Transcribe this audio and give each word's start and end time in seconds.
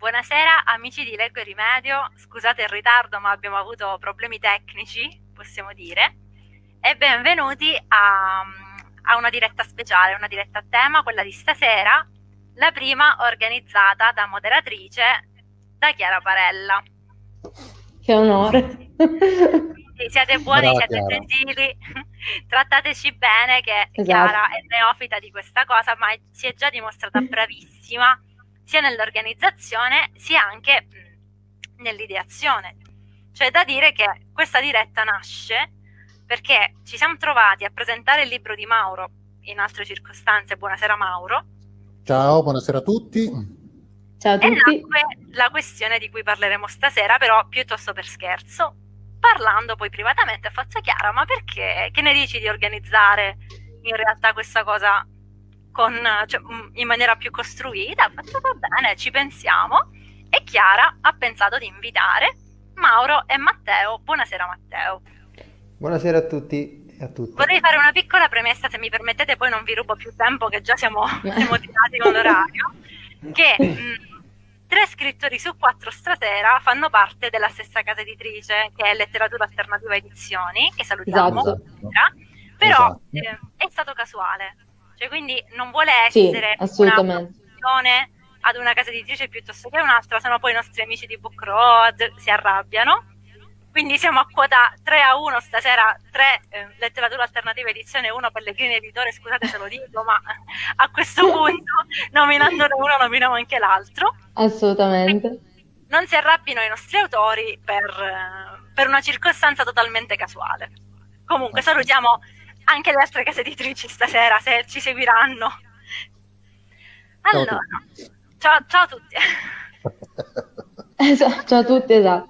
Buonasera 0.00 0.64
amici 0.64 1.04
di 1.04 1.14
Leggo 1.14 1.40
e 1.40 1.44
Rimedio, 1.44 2.10
scusate 2.14 2.62
il 2.62 2.68
ritardo 2.68 3.20
ma 3.20 3.32
abbiamo 3.32 3.58
avuto 3.58 3.98
problemi 4.00 4.38
tecnici, 4.38 5.06
possiamo 5.30 5.74
dire, 5.74 6.16
e 6.80 6.96
benvenuti 6.96 7.76
a, 7.88 8.40
a 9.02 9.16
una 9.18 9.28
diretta 9.28 9.62
speciale, 9.62 10.14
una 10.14 10.26
diretta 10.26 10.60
a 10.60 10.64
tema, 10.66 11.02
quella 11.02 11.22
di 11.22 11.32
stasera, 11.32 12.02
la 12.54 12.72
prima 12.72 13.14
organizzata 13.20 14.10
da 14.12 14.26
moderatrice 14.26 15.02
da 15.76 15.92
Chiara 15.92 16.22
Parella. 16.22 16.82
Che 18.02 18.14
onore! 18.14 18.62
Quindi 18.96 20.08
siete 20.08 20.38
buoni, 20.38 20.62
Brava, 20.62 20.78
siete 20.78 20.94
Chiara. 20.94 21.08
gentili, 21.08 21.76
trattateci 22.48 23.12
bene 23.18 23.60
che 23.60 23.90
esatto. 23.92 24.02
Chiara 24.02 24.48
è 24.48 24.62
neofita 24.66 25.18
di 25.18 25.30
questa 25.30 25.66
cosa 25.66 25.94
ma 25.96 26.06
si 26.30 26.46
è 26.46 26.54
già 26.54 26.70
dimostrata 26.70 27.20
bravissima 27.20 28.18
sia 28.70 28.80
nell'organizzazione 28.80 30.12
sia 30.14 30.46
anche 30.46 30.86
nell'ideazione. 31.78 32.76
Cioè 33.32 33.50
da 33.50 33.64
dire 33.64 33.90
che 33.90 34.28
questa 34.32 34.60
diretta 34.60 35.02
nasce 35.02 35.72
perché 36.24 36.74
ci 36.84 36.96
siamo 36.96 37.16
trovati 37.16 37.64
a 37.64 37.70
presentare 37.74 38.22
il 38.22 38.28
libro 38.28 38.54
di 38.54 38.66
Mauro 38.66 39.10
in 39.46 39.58
altre 39.58 39.84
circostanze. 39.84 40.56
Buonasera 40.56 40.94
Mauro. 40.94 41.44
Ciao, 42.04 42.44
buonasera 42.44 42.78
a 42.78 42.82
tutti. 42.82 43.28
Ciao 44.18 44.34
a 44.34 44.38
tutti. 44.38 44.46
E 44.46 44.60
nacque 44.64 45.00
la 45.32 45.50
questione 45.50 45.98
di 45.98 46.08
cui 46.08 46.22
parleremo 46.22 46.68
stasera, 46.68 47.18
però 47.18 47.44
piuttosto 47.48 47.92
per 47.92 48.06
scherzo, 48.06 48.76
parlando 49.18 49.74
poi 49.74 49.90
privatamente 49.90 50.46
a 50.46 50.52
faccia 50.52 50.78
chiara, 50.78 51.10
ma 51.10 51.24
perché? 51.24 51.88
Che 51.90 52.02
ne 52.02 52.12
dici 52.12 52.38
di 52.38 52.46
organizzare 52.46 53.36
in 53.82 53.96
realtà 53.96 54.32
questa 54.32 54.62
cosa 54.62 55.04
con, 55.72 55.94
cioè, 56.26 56.40
mm, 56.40 56.70
in 56.74 56.86
maniera 56.86 57.16
più 57.16 57.30
costruita, 57.30 58.10
faccio 58.14 58.40
va 58.40 58.52
bene, 58.54 58.96
ci 58.96 59.10
pensiamo. 59.10 59.90
E 60.28 60.44
Chiara 60.44 60.98
ha 61.00 61.12
pensato 61.12 61.58
di 61.58 61.66
invitare 61.66 62.36
Mauro 62.74 63.26
e 63.26 63.36
Matteo. 63.36 63.98
Buonasera 63.98 64.46
Matteo. 64.46 65.02
Buonasera 65.76 66.18
a 66.18 66.22
tutti 66.22 66.86
e 66.98 67.04
a 67.04 67.08
tutti. 67.08 67.32
Vorrei 67.34 67.60
fare 67.60 67.76
una 67.76 67.92
piccola 67.92 68.28
premessa, 68.28 68.68
se 68.68 68.78
mi 68.78 68.90
permettete, 68.90 69.36
poi 69.36 69.50
non 69.50 69.64
vi 69.64 69.74
rubo 69.74 69.96
più 69.96 70.14
tempo, 70.14 70.48
che 70.48 70.60
già 70.60 70.76
siamo, 70.76 71.06
siamo 71.22 71.58
tirati 71.58 71.98
con 71.98 72.12
l'orario. 72.12 72.72
Che 73.32 73.56
mh, 73.58 73.64
mm, 73.66 74.20
tre 74.66 74.86
scrittori 74.86 75.38
su 75.38 75.56
quattro 75.56 75.90
stasera 75.90 76.60
fanno 76.62 76.90
parte 76.90 77.28
della 77.30 77.48
stessa 77.48 77.82
casa 77.82 78.00
editrice, 78.00 78.70
che 78.76 78.84
è 78.84 78.94
Letteratura 78.94 79.44
Alternativa 79.44 79.94
Edizioni, 79.94 80.72
che 80.76 80.84
salutiamo. 80.84 81.40
Esatto. 81.40 81.62
Però 82.56 82.76
esatto. 82.76 83.00
eh, 83.10 83.38
è 83.56 83.68
stato 83.70 83.92
casuale 83.94 84.56
cioè, 85.00 85.08
quindi 85.08 85.42
non 85.56 85.70
vuole 85.70 85.90
essere 86.06 86.58
sì, 86.66 86.82
una 86.82 86.94
ad 88.42 88.56
una 88.56 88.74
casa 88.74 88.90
editrice 88.90 89.28
piuttosto 89.28 89.70
che 89.70 89.78
a 89.78 89.82
un'altra, 89.82 90.20
sennò 90.20 90.38
poi 90.38 90.50
i 90.52 90.54
nostri 90.54 90.82
amici 90.82 91.06
di 91.06 91.16
Book 91.16 91.42
Road 91.42 92.16
si 92.16 92.28
arrabbiano. 92.28 93.06
Quindi 93.70 93.96
siamo 93.96 94.20
a 94.20 94.26
quota 94.30 94.74
3 94.82 95.00
a 95.00 95.16
1 95.16 95.40
stasera, 95.40 95.96
3 96.10 96.40
eh, 96.48 96.68
letteratura 96.78 97.22
alternativa 97.22 97.70
edizione 97.70 98.10
1 98.10 98.30
Pellegrini 98.30 98.74
editore, 98.74 99.12
scusate 99.12 99.46
se 99.46 99.56
lo 99.56 99.68
dico, 99.68 100.02
ma 100.02 100.20
a 100.76 100.90
questo 100.90 101.22
punto 101.30 101.72
nominandone 102.10 102.74
uno 102.74 102.96
nominiamo 102.98 103.34
anche 103.34 103.58
l'altro. 103.58 104.14
Assolutamente. 104.34 105.28
Quindi 105.28 105.48
non 105.88 106.06
si 106.06 106.14
arrabbino 106.14 106.60
i 106.60 106.68
nostri 106.68 106.98
autori 106.98 107.58
per, 107.64 108.70
per 108.74 108.86
una 108.86 109.00
circostanza 109.00 109.64
totalmente 109.64 110.16
casuale. 110.16 110.72
Comunque 111.24 111.62
salutiamo 111.62 112.18
anche 112.74 112.92
le 112.92 113.00
altre 113.00 113.22
case 113.24 113.40
editrici 113.40 113.88
stasera, 113.88 114.38
se 114.38 114.64
ci 114.68 114.80
seguiranno. 114.80 115.48
Allora, 117.22 117.58
ciao, 118.38 118.58
ciao 118.66 118.82
a 118.82 118.86
tutti. 118.86 119.16
ciao 121.46 121.58
a 121.58 121.64
tutti, 121.64 121.92
esatto. 121.94 122.28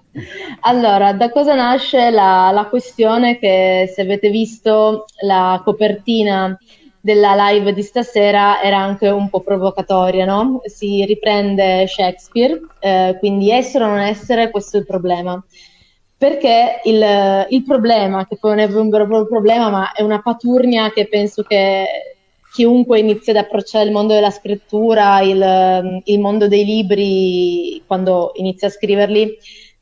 Allora, 0.61 1.13
da 1.13 1.31
cosa 1.31 1.55
nasce 1.55 2.11
la, 2.11 2.51
la, 2.53 2.67
questione 2.67 3.39
che 3.39 3.91
se 3.95 4.01
avete 4.01 4.31
visto 4.31 5.05
la 5.23 5.61
copertina 5.65 6.59
della 7.01 7.35
live 7.51 7.73
di 7.73 7.83
stasera 7.83 8.61
era 8.61 8.79
anche 8.79 9.09
un 9.09 9.31
po' 9.31 9.41
provocatoria, 9.41 10.25
no? 10.25 10.61
Si 10.65 11.05
riprende 11.05 11.87
Shakespeare, 11.87 12.61
eh, 12.81 13.17
quindi 13.19 13.51
essere 13.51 13.85
o 13.85 13.89
non 13.89 14.01
essere, 14.01 14.51
questo 14.51 14.77
è 14.77 14.81
il 14.81 14.87
problema 14.87 15.43
perché 16.21 16.83
il, 16.85 17.47
il, 17.49 17.63
problema, 17.63 18.27
che 18.27 18.37
poi 18.37 18.51
non 18.51 18.59
è 18.59 18.71
un 18.75 18.91
vero 18.91 19.07
problema, 19.27 19.71
ma 19.71 19.93
è 19.93 20.03
una 20.03 20.21
paturnia 20.21 20.93
che 20.93 21.09
penso 21.09 21.43
che 21.43 21.87
chiunque 22.53 22.99
inizi 22.99 23.31
ad 23.31 23.37
approcciare 23.37 23.87
il 23.87 23.91
mondo 23.91 24.13
della 24.13 24.29
scrittura, 24.29 25.23
il, 25.23 26.03
il 26.05 26.21
mondo 26.21 26.47
dei 26.47 26.67
libri, 26.67 27.83
quando 27.87 28.33
inizia 28.35 28.69
a 28.69 28.71
scriverli, 28.71 29.35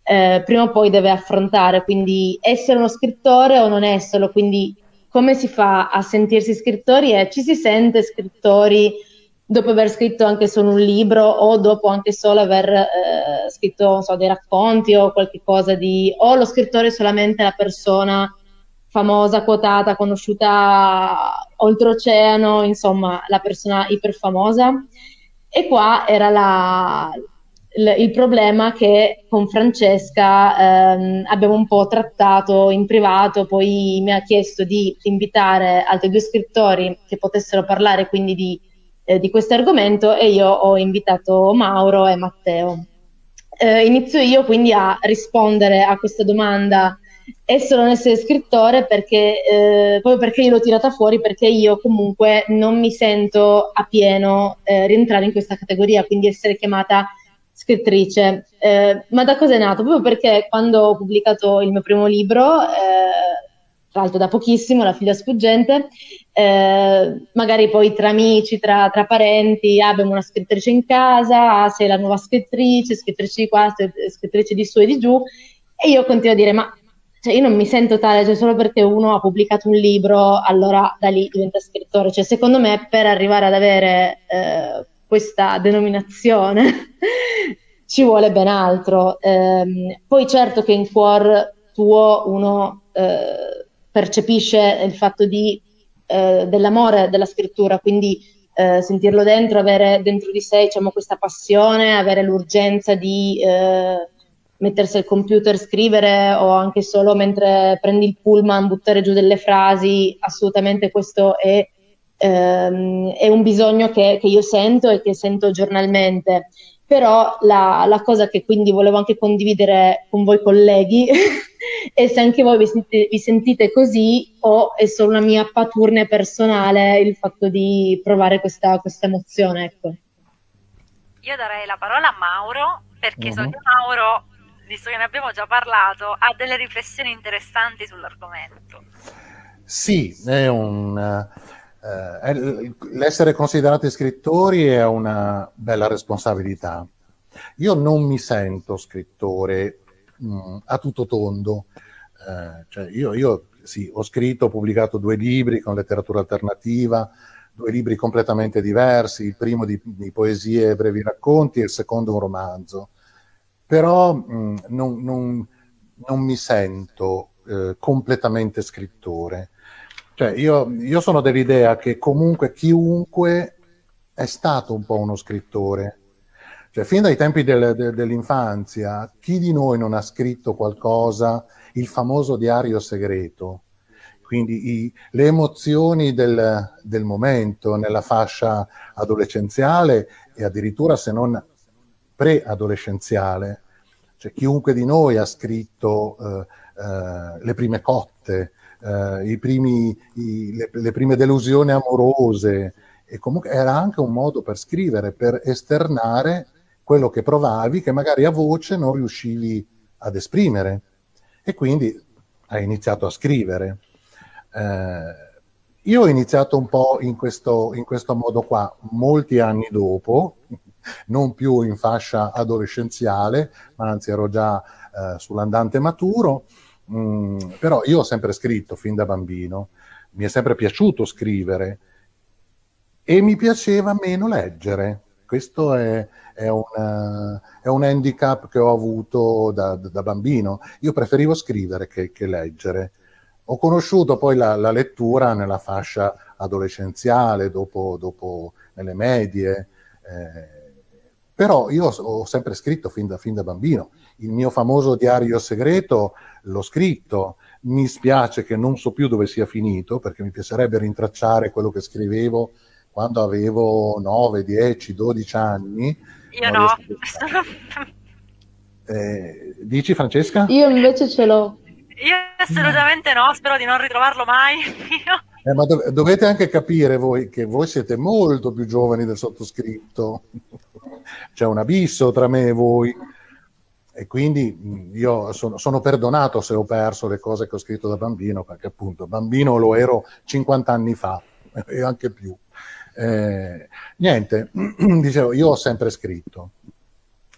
eh, 0.05 0.43
prima 0.45 0.63
o 0.63 0.71
poi 0.71 0.91
deve 0.91 1.11
affrontare, 1.11 1.83
quindi 1.83 2.39
essere 2.41 2.79
uno 2.79 2.87
scrittore 2.87 3.59
o 3.59 3.67
non 3.67 3.83
esserlo, 3.83 4.31
quindi 4.31 4.73
come 5.09 5.35
si 5.35 5.49
fa 5.49 5.91
a 5.91 6.03
sentirsi 6.03 6.55
scrittori? 6.55 7.15
E 7.15 7.29
ci 7.33 7.43
si 7.43 7.57
sente 7.57 8.05
scrittori 8.05 8.95
dopo 9.51 9.71
aver 9.71 9.89
scritto 9.89 10.27
anche 10.27 10.47
solo 10.47 10.73
un 10.73 10.81
libro 10.81 11.25
o 11.25 11.57
dopo 11.57 11.89
anche 11.89 12.13
solo 12.13 12.41
aver 12.41 12.69
eh, 12.69 13.51
scritto 13.51 14.03
so, 14.03 14.15
dei 14.15 14.29
racconti 14.29 14.95
o 14.95 15.11
qualche 15.11 15.41
cosa 15.43 15.75
di... 15.75 16.15
o 16.19 16.35
lo 16.35 16.45
scrittore 16.45 16.89
è 16.89 16.91
solamente 16.91 17.43
la 17.43 17.55
persona 17.57 18.31
famosa, 18.89 19.45
quotata, 19.45 19.97
conosciuta 19.97 21.47
oltreoceano, 21.57 22.63
insomma 22.63 23.23
la 23.29 23.39
persona 23.39 23.87
iperfamosa. 23.89 24.87
E 25.49 25.67
qua 25.67 26.07
era 26.07 26.29
la, 26.29 27.11
il, 27.77 27.95
il 27.97 28.11
problema 28.11 28.73
che 28.73 29.25
con 29.31 29.49
Francesca 29.49 30.93
ehm, 30.93 31.23
abbiamo 31.27 31.55
un 31.55 31.67
po' 31.67 31.87
trattato 31.87 32.69
in 32.69 32.85
privato, 32.85 33.47
poi 33.47 34.01
mi 34.03 34.13
ha 34.13 34.21
chiesto 34.21 34.65
di 34.65 34.95
invitare 35.05 35.85
altri 35.85 36.11
due 36.11 36.21
scrittori 36.21 36.99
che 37.09 37.17
potessero 37.17 37.65
parlare 37.65 38.09
quindi 38.09 38.35
di 38.35 38.61
eh, 39.09 39.19
di 39.19 39.31
questo 39.31 39.55
argomento 39.55 40.15
e 40.15 40.31
io 40.31 40.47
ho 40.47 40.77
invitato 40.77 41.55
Mauro 41.55 42.07
e 42.07 42.17
Matteo. 42.17 42.85
Eh, 43.59 43.87
inizio 43.87 44.21
io 44.21 44.45
quindi 44.45 44.71
a 44.71 44.99
rispondere 45.01 45.83
a 45.83 45.97
questa 45.97 46.25
domanda 46.25 46.99
essere 47.47 47.81
o 47.81 47.85
non 47.85 47.93
essere 47.93 48.17
scrittore 48.17 48.85
perché, 48.85 49.43
eh, 49.43 50.01
proprio 50.03 50.19
perché 50.19 50.43
io 50.43 50.51
l'ho 50.51 50.61
tirata 50.61 50.91
fuori 50.91 51.21
perché 51.21 51.47
io 51.47 51.81
comunque 51.81 52.45
non 52.49 52.79
mi 52.79 52.91
sento 52.91 53.71
a 53.73 53.87
pieno 53.89 54.59
eh, 54.63 54.87
rientrare 54.87 55.25
in 55.25 55.33
questa 55.33 55.57
categoria, 55.57 56.05
quindi 56.05 56.27
essere 56.27 56.57
chiamata 56.57 57.07
scrittrice. 57.51 58.47
Eh, 58.59 59.07
ma 59.09 59.25
da 59.25 59.39
cosa 59.39 59.55
è 59.55 59.59
nato? 59.59 59.83
Proprio 59.83 60.03
perché 60.03 60.47
quando 60.51 60.81
ho 60.81 60.97
pubblicato 60.97 61.63
il 61.63 61.71
mio 61.71 61.81
primo 61.81 62.07
libro, 62.07 62.61
eh, 62.61 63.49
tra 63.91 64.03
l'altro 64.03 64.19
da 64.19 64.29
pochissimo, 64.29 64.85
La 64.85 64.93
figlia 64.93 65.15
sfuggente, 65.15 65.89
eh, 66.39 67.21
magari 67.33 67.69
poi 67.69 67.93
tra 67.95 68.11
amici, 68.11 68.61
tra, 68.61 68.89
tra 68.91 69.07
parenti, 69.07 69.81
ah, 69.81 69.89
abbiamo 69.89 70.13
una 70.13 70.23
scrittrice 70.23 70.71
in 70.71 70.87
casa, 70.87 71.65
ah, 71.65 71.69
sei 71.69 71.89
la 71.89 71.97
nuova 71.97 72.17
scrittrice, 72.17 72.95
scrittrice 72.95 73.43
di 73.43 73.49
qua, 73.49 73.75
scrittrice 74.09 74.55
di 74.55 74.65
su 74.65 74.79
e 74.79 74.87
di 74.87 74.99
giù, 75.01 75.21
e 75.75 75.89
io 75.89 76.05
continuo 76.05 76.35
a 76.35 76.37
dire, 76.37 76.53
ma 76.53 76.73
cioè, 77.21 77.35
io 77.35 77.41
non 77.41 77.57
mi 77.57 77.67
sento 77.67 77.99
tale, 77.99 78.25
cioè, 78.25 78.37
solo 78.37 78.55
perché 78.55 78.83
uno 78.83 79.17
ha 79.17 79.21
pubblicato 79.21 79.69
un 79.69 79.75
libro, 79.75 80.41
allora 80.41 80.97
da 81.01 81.09
lì 81.09 81.29
diventa 81.29 81.59
scrittore. 81.59 82.13
Cioè, 82.13 82.23
secondo 82.23 82.61
me, 82.61 82.87
per 82.89 83.07
arrivare 83.07 83.47
ad 83.47 83.55
avere 83.55 84.21
eh, 84.29 84.87
questa 85.09 85.59
denominazione 85.59 86.95
ci 87.85 88.05
vuole 88.05 88.31
ben 88.31 88.47
altro. 88.47 89.19
Eh, 89.21 90.03
poi 90.07 90.27
certo 90.29 90.63
che 90.63 90.71
in 90.73 90.89
cuor 90.93 91.53
tuo 91.73 92.23
uno 92.27 92.83
eh, 92.93 93.67
percepisce 93.91 94.81
il 94.85 94.93
fatto 94.93 95.27
di, 95.27 95.61
eh, 96.09 96.47
dell'amore 96.49 97.11
della 97.11 97.27
scrittura, 97.27 97.79
quindi 97.79 98.19
eh, 98.55 98.81
sentirlo 98.83 99.23
dentro, 99.23 99.59
avere 99.59 100.01
dentro 100.03 100.33
di 100.33 100.41
sé 100.41 100.63
diciamo, 100.63 100.91
questa 100.91 101.17
passione, 101.17 101.97
avere 101.97 102.23
l'urgenza 102.23 102.95
di 102.95 103.41
eh, 103.41 104.09
mettersi 104.57 104.97
al 104.97 105.05
computer, 105.05 105.57
scrivere 105.59 106.33
o 106.33 106.49
anche 106.49 106.83
solo 106.83 107.15
mentre 107.15 107.79
prendi 107.81 108.07
il 108.07 108.17
pullman, 108.21 108.67
buttare 108.67 109.03
giù 109.03 109.13
delle 109.13 109.37
frasi, 109.37 110.17
assolutamente 110.19 110.91
questo 110.91 111.39
è, 111.39 111.65
ehm, 112.17 113.13
è 113.13 113.29
un 113.29 113.43
bisogno 113.43 113.91
che, 113.91 114.19
che 114.21 114.27
io 114.27 114.43
sento 114.43 114.89
e 114.89 115.03
che 115.03 115.15
sento 115.15 115.51
giornalmente 115.51 116.49
però 116.89 117.37
la, 117.43 117.85
la, 117.87 118.01
cosa 118.01 118.31
che 118.31 118.47
quindi 118.47 118.73
volevo 118.73 118.97
anche 118.97 119.19
condividere 119.19 120.07
con 120.09 120.25
voi 120.25 120.43
colleghi 120.43 121.07
è 121.93 122.07
se 122.07 122.19
anche 122.19 122.43
voi 122.43 122.57
vi 122.57 122.67
sentite, 122.67 123.09
vi 123.11 123.19
sentite, 123.19 123.71
così 123.71 124.39
o 124.41 124.75
è 124.75 124.87
solo 124.87 125.11
una 125.11 125.21
mia 125.21 125.47
paturne 125.53 126.09
personale 126.09 126.99
il 127.01 127.15
fatto 127.15 127.51
di 127.51 128.01
provare 128.03 128.41
questa, 128.41 128.79
questa 128.79 129.05
emozione. 129.05 129.65
Ecco. 129.65 129.95
Io 131.21 131.37
darei 131.37 131.67
la 131.67 131.77
parola 131.79 132.09
a 132.09 132.17
Mauro 132.19 132.85
perché 132.99 133.29
uh-huh. 133.29 133.35
so 133.35 133.43
che 133.43 133.59
Mauro, 133.63 134.25
visto 134.67 134.89
che 134.89 134.97
ne 134.97 135.05
abbiamo 135.05 135.31
già 135.31 135.47
parlato, 135.47 136.07
ha 136.07 136.35
delle 136.39 136.57
riflessioni 136.57 137.11
interessanti 137.11 137.87
sull'argomento. 137.87 138.83
Sì, 139.63 140.17
è 140.27 140.47
un... 140.47 140.97
Uh 140.97 141.48
eh, 141.81 142.75
l'essere 142.93 143.33
considerati 143.33 143.89
scrittori 143.91 144.67
è 144.67 144.85
una 144.85 145.51
bella 145.55 145.87
responsabilità. 145.87 146.87
io 147.57 147.75
non 147.75 148.05
mi 148.05 148.19
sento 148.19 148.77
scrittore 148.77 149.79
mh, 150.17 150.35
mm, 150.35 150.57
a 150.65 150.79
tutto 150.79 151.07
tondo. 151.07 151.67
Eh, 152.29 152.65
cioè 152.69 152.91
io, 152.91 153.15
io 153.15 153.47
sì, 153.63 153.91
ho 153.93 154.03
scritto, 154.03 154.47
ho 154.47 154.49
pubblicato 154.49 154.99
due 154.99 155.17
libri 155.17 155.61
con 155.61 155.75
letteratura 155.75 156.21
alternativa, 156.21 157.11
due 157.53 157.71
libri 157.71 157.97
completamente 157.97 158.63
diversi, 158.63 159.25
il 159.25 159.37
primo 159.37 159.65
di, 159.65 159.81
di 159.85 160.11
poesie 160.13 160.71
e 160.71 160.77
brevi 160.77 161.03
racconti 161.03 161.61
e 161.61 161.65
il 161.65 161.71
secondo 161.71 162.15
un 162.15 162.21
romanzo. 162.21 162.91
Però 163.67 164.15
mh, 164.15 164.35
mm, 164.35 164.57
non, 164.69 165.03
non, 165.03 165.49
non, 166.07 166.21
mi 166.21 166.37
sento 166.37 167.31
eh, 167.47 167.77
completamente 167.79 168.63
scrittore. 168.63 169.51
Cioè, 170.19 170.33
io, 170.33 170.69
io 170.81 170.99
sono 170.99 171.21
dell'idea 171.21 171.77
che 171.77 171.97
comunque 171.97 172.53
chiunque 172.53 173.55
è 174.13 174.27
stato 174.27 174.75
un 174.75 174.85
po' 174.85 174.99
uno 174.99 175.15
scrittore. 175.15 176.01
Cioè, 176.73 176.83
fin 176.83 177.03
dai 177.03 177.15
tempi 177.15 177.45
del, 177.45 177.77
de, 177.77 177.93
dell'infanzia, 177.93 179.13
chi 179.21 179.39
di 179.39 179.53
noi 179.53 179.79
non 179.79 179.95
ha 179.95 180.01
scritto 180.01 180.57
qualcosa, 180.57 181.45
il 181.75 181.87
famoso 181.87 182.37
diario 182.37 182.81
segreto? 182.81 183.63
Quindi 184.21 184.87
i, 184.87 184.93
le 185.13 185.27
emozioni 185.27 186.13
del, 186.13 186.69
del, 186.83 187.05
momento 187.05 187.77
nella 187.77 188.01
fascia 188.01 188.67
adolescenziale 188.95 190.09
e 190.35 190.43
addirittura 190.43 190.97
se 190.97 191.13
non 191.13 191.41
preadolescenziale. 192.17 193.63
Cioè, 194.19 194.33
chiunque 194.33 194.75
di 194.75 194.85
noi 194.85 195.17
ha 195.17 195.25
scritto 195.25 196.17
eh, 196.19 196.47
eh, 196.83 197.45
le 197.45 197.55
prime 197.55 197.81
cotte, 197.81 198.53
eh, 198.83 199.39
primi, 199.41 199.97
i, 200.15 200.55
le, 200.57 200.71
le 200.73 200.93
prime 200.93 201.15
delusioni 201.15 201.71
amorose, 201.71 202.75
e 203.07 203.19
comunque 203.19 203.51
era 203.51 203.75
anche 203.75 204.01
un 204.01 204.13
modo 204.13 204.43
per 204.43 204.59
scrivere, 204.59 205.13
per 205.13 205.41
esternare 205.45 206.49
quello 206.83 207.11
che 207.11 207.23
provavi, 207.23 207.81
che 207.81 207.93
magari 207.93 208.25
a 208.25 208.31
voce 208.31 208.77
non 208.77 208.93
riuscivi 208.93 209.67
ad 209.99 210.17
esprimere. 210.17 210.83
E 211.43 211.55
quindi 211.55 211.99
hai 212.49 212.65
iniziato 212.65 213.07
a 213.07 213.11
scrivere. 213.11 213.79
Eh, 214.53 215.27
io 215.83 216.01
ho 216.03 216.09
iniziato 216.09 216.59
un 216.59 216.67
po' 216.67 216.99
in 217.01 217.17
questo, 217.17 217.73
in 217.73 217.85
questo 217.85 218.15
modo 218.15 218.43
qua, 218.43 218.75
molti 218.91 219.39
anni 219.39 219.69
dopo, 219.71 220.39
non 221.07 221.35
più 221.35 221.63
in 221.63 221.77
fascia 221.77 222.33
adolescenziale, 222.33 223.53
ma 223.77 223.89
anzi 223.89 224.11
ero 224.11 224.29
già 224.29 224.63
eh, 224.63 225.19
sull'andante 225.19 225.79
maturo, 225.79 226.45
mm, 226.91 227.39
però 227.59 227.83
io 227.85 228.01
ho 228.01 228.05
sempre 228.05 228.33
scritto 228.33 228.77
fin 228.77 228.95
da 228.95 229.05
bambino, 229.05 229.69
mi 230.13 230.25
è 230.25 230.29
sempre 230.29 230.55
piaciuto 230.55 231.05
scrivere, 231.05 231.79
e 233.11 233.23
mi 233.23 233.37
piaceva 233.37 233.97
meno 233.99 234.29
leggere. 234.29 235.01
Questo 235.25 235.75
è, 235.75 236.07
è, 236.35 236.49
un, 236.49 236.63
è 237.63 237.69
un, 237.69 237.83
handicap 237.83 238.49
che 238.49 238.59
ho 238.59 238.71
avuto 238.71 239.51
da, 239.51 239.77
da 239.77 240.03
bambino. 240.03 240.61
Io 240.81 240.93
preferivo 240.93 241.33
scrivere 241.33 241.87
che, 241.87 242.13
che 242.13 242.27
leggere. 242.27 242.93
Ho 243.45 243.57
conosciuto 243.57 244.19
poi 244.19 244.37
la, 244.37 244.57
la, 244.57 244.71
lettura 244.71 245.33
nella 245.33 245.57
fascia 245.57 246.35
adolescenziale, 246.37 247.51
dopo, 247.51 247.97
dopo 247.99 248.53
nelle 248.75 248.93
medie, 248.93 249.69
eh, 250.03 250.58
però 251.39 251.71
io 251.71 251.85
ho 251.85 252.25
sempre 252.25 252.53
scritto 252.53 252.89
fin 252.89 253.07
da, 253.07 253.17
fin 253.17 253.33
da, 253.33 253.45
bambino. 253.45 253.91
Il 254.17 254.33
mio 254.33 254.51
famoso 254.51 254.97
diario 254.97 255.39
segreto 255.39 256.15
l'ho 256.43 256.63
scritto, 256.63 257.37
mi 257.61 257.87
spiace 257.87 258.43
che 258.43 258.57
non 258.57 258.77
so 258.77 258.91
più 258.91 259.07
dove 259.07 259.29
sia 259.29 259.47
finito, 259.47 260.01
perché 260.01 260.25
mi 260.25 260.33
piacerebbe 260.33 260.79
rintracciare 260.79 261.53
quello 261.53 261.71
che 261.71 261.81
scrivevo 261.81 262.51
quando 262.91 263.23
avevo 263.23 264.01
9, 264.01 264.43
10, 264.43 264.95
12 264.95 265.37
anni. 265.37 265.97
Io 266.41 266.51
no. 266.51 266.75
eh, 268.93 269.55
dici 269.61 269.95
Francesca? 269.95 270.47
Io 270.49 270.69
invece 270.69 271.09
ce 271.09 271.25
l'ho. 271.25 271.59
Io 272.05 272.17
assolutamente 272.37 273.15
no, 273.15 273.33
spero 273.33 273.57
di 273.57 273.65
non 273.65 273.81
ritrovarlo 273.81 274.25
mai. 274.25 274.57
Eh, 275.45 275.53
ma 275.53 275.65
dov- 275.65 275.89
dovete 275.89 276.27
anche 276.27 276.49
capire 276.49 276.97
voi 276.97 277.29
che 277.29 277.45
voi 277.45 277.67
siete 277.67 277.97
molto 277.97 278.53
più 278.53 278.67
giovani 278.67 279.05
del 279.05 279.17
sottoscritto. 279.17 280.23
C'è 281.33 281.45
un 281.45 281.59
abisso 281.59 282.11
tra 282.13 282.29
me 282.29 282.49
e 282.49 282.53
voi. 282.53 282.95
E 283.93 284.07
quindi 284.07 284.91
io 284.93 285.33
sono, 285.33 285.59
sono, 285.59 285.81
perdonato 285.81 286.41
se 286.41 286.55
ho 286.55 286.65
perso 286.65 287.09
le 287.09 287.19
cose 287.19 287.49
che 287.49 287.57
ho 287.57 287.59
scritto 287.59 287.89
da 287.89 287.97
bambino, 287.97 288.45
perché 288.45 288.69
appunto 288.69 289.09
bambino 289.09 289.57
lo 289.57 289.75
ero 289.75 290.05
50 290.25 290.73
anni 290.73 290.95
fa 290.95 291.21
e 291.67 291.83
anche 291.83 292.11
più. 292.11 292.37
Eh, 292.95 293.69
niente, 293.97 294.51
dicevo, 295.01 295.33
io 295.33 295.49
ho 295.49 295.57
sempre 295.57 295.91
scritto. 295.91 296.51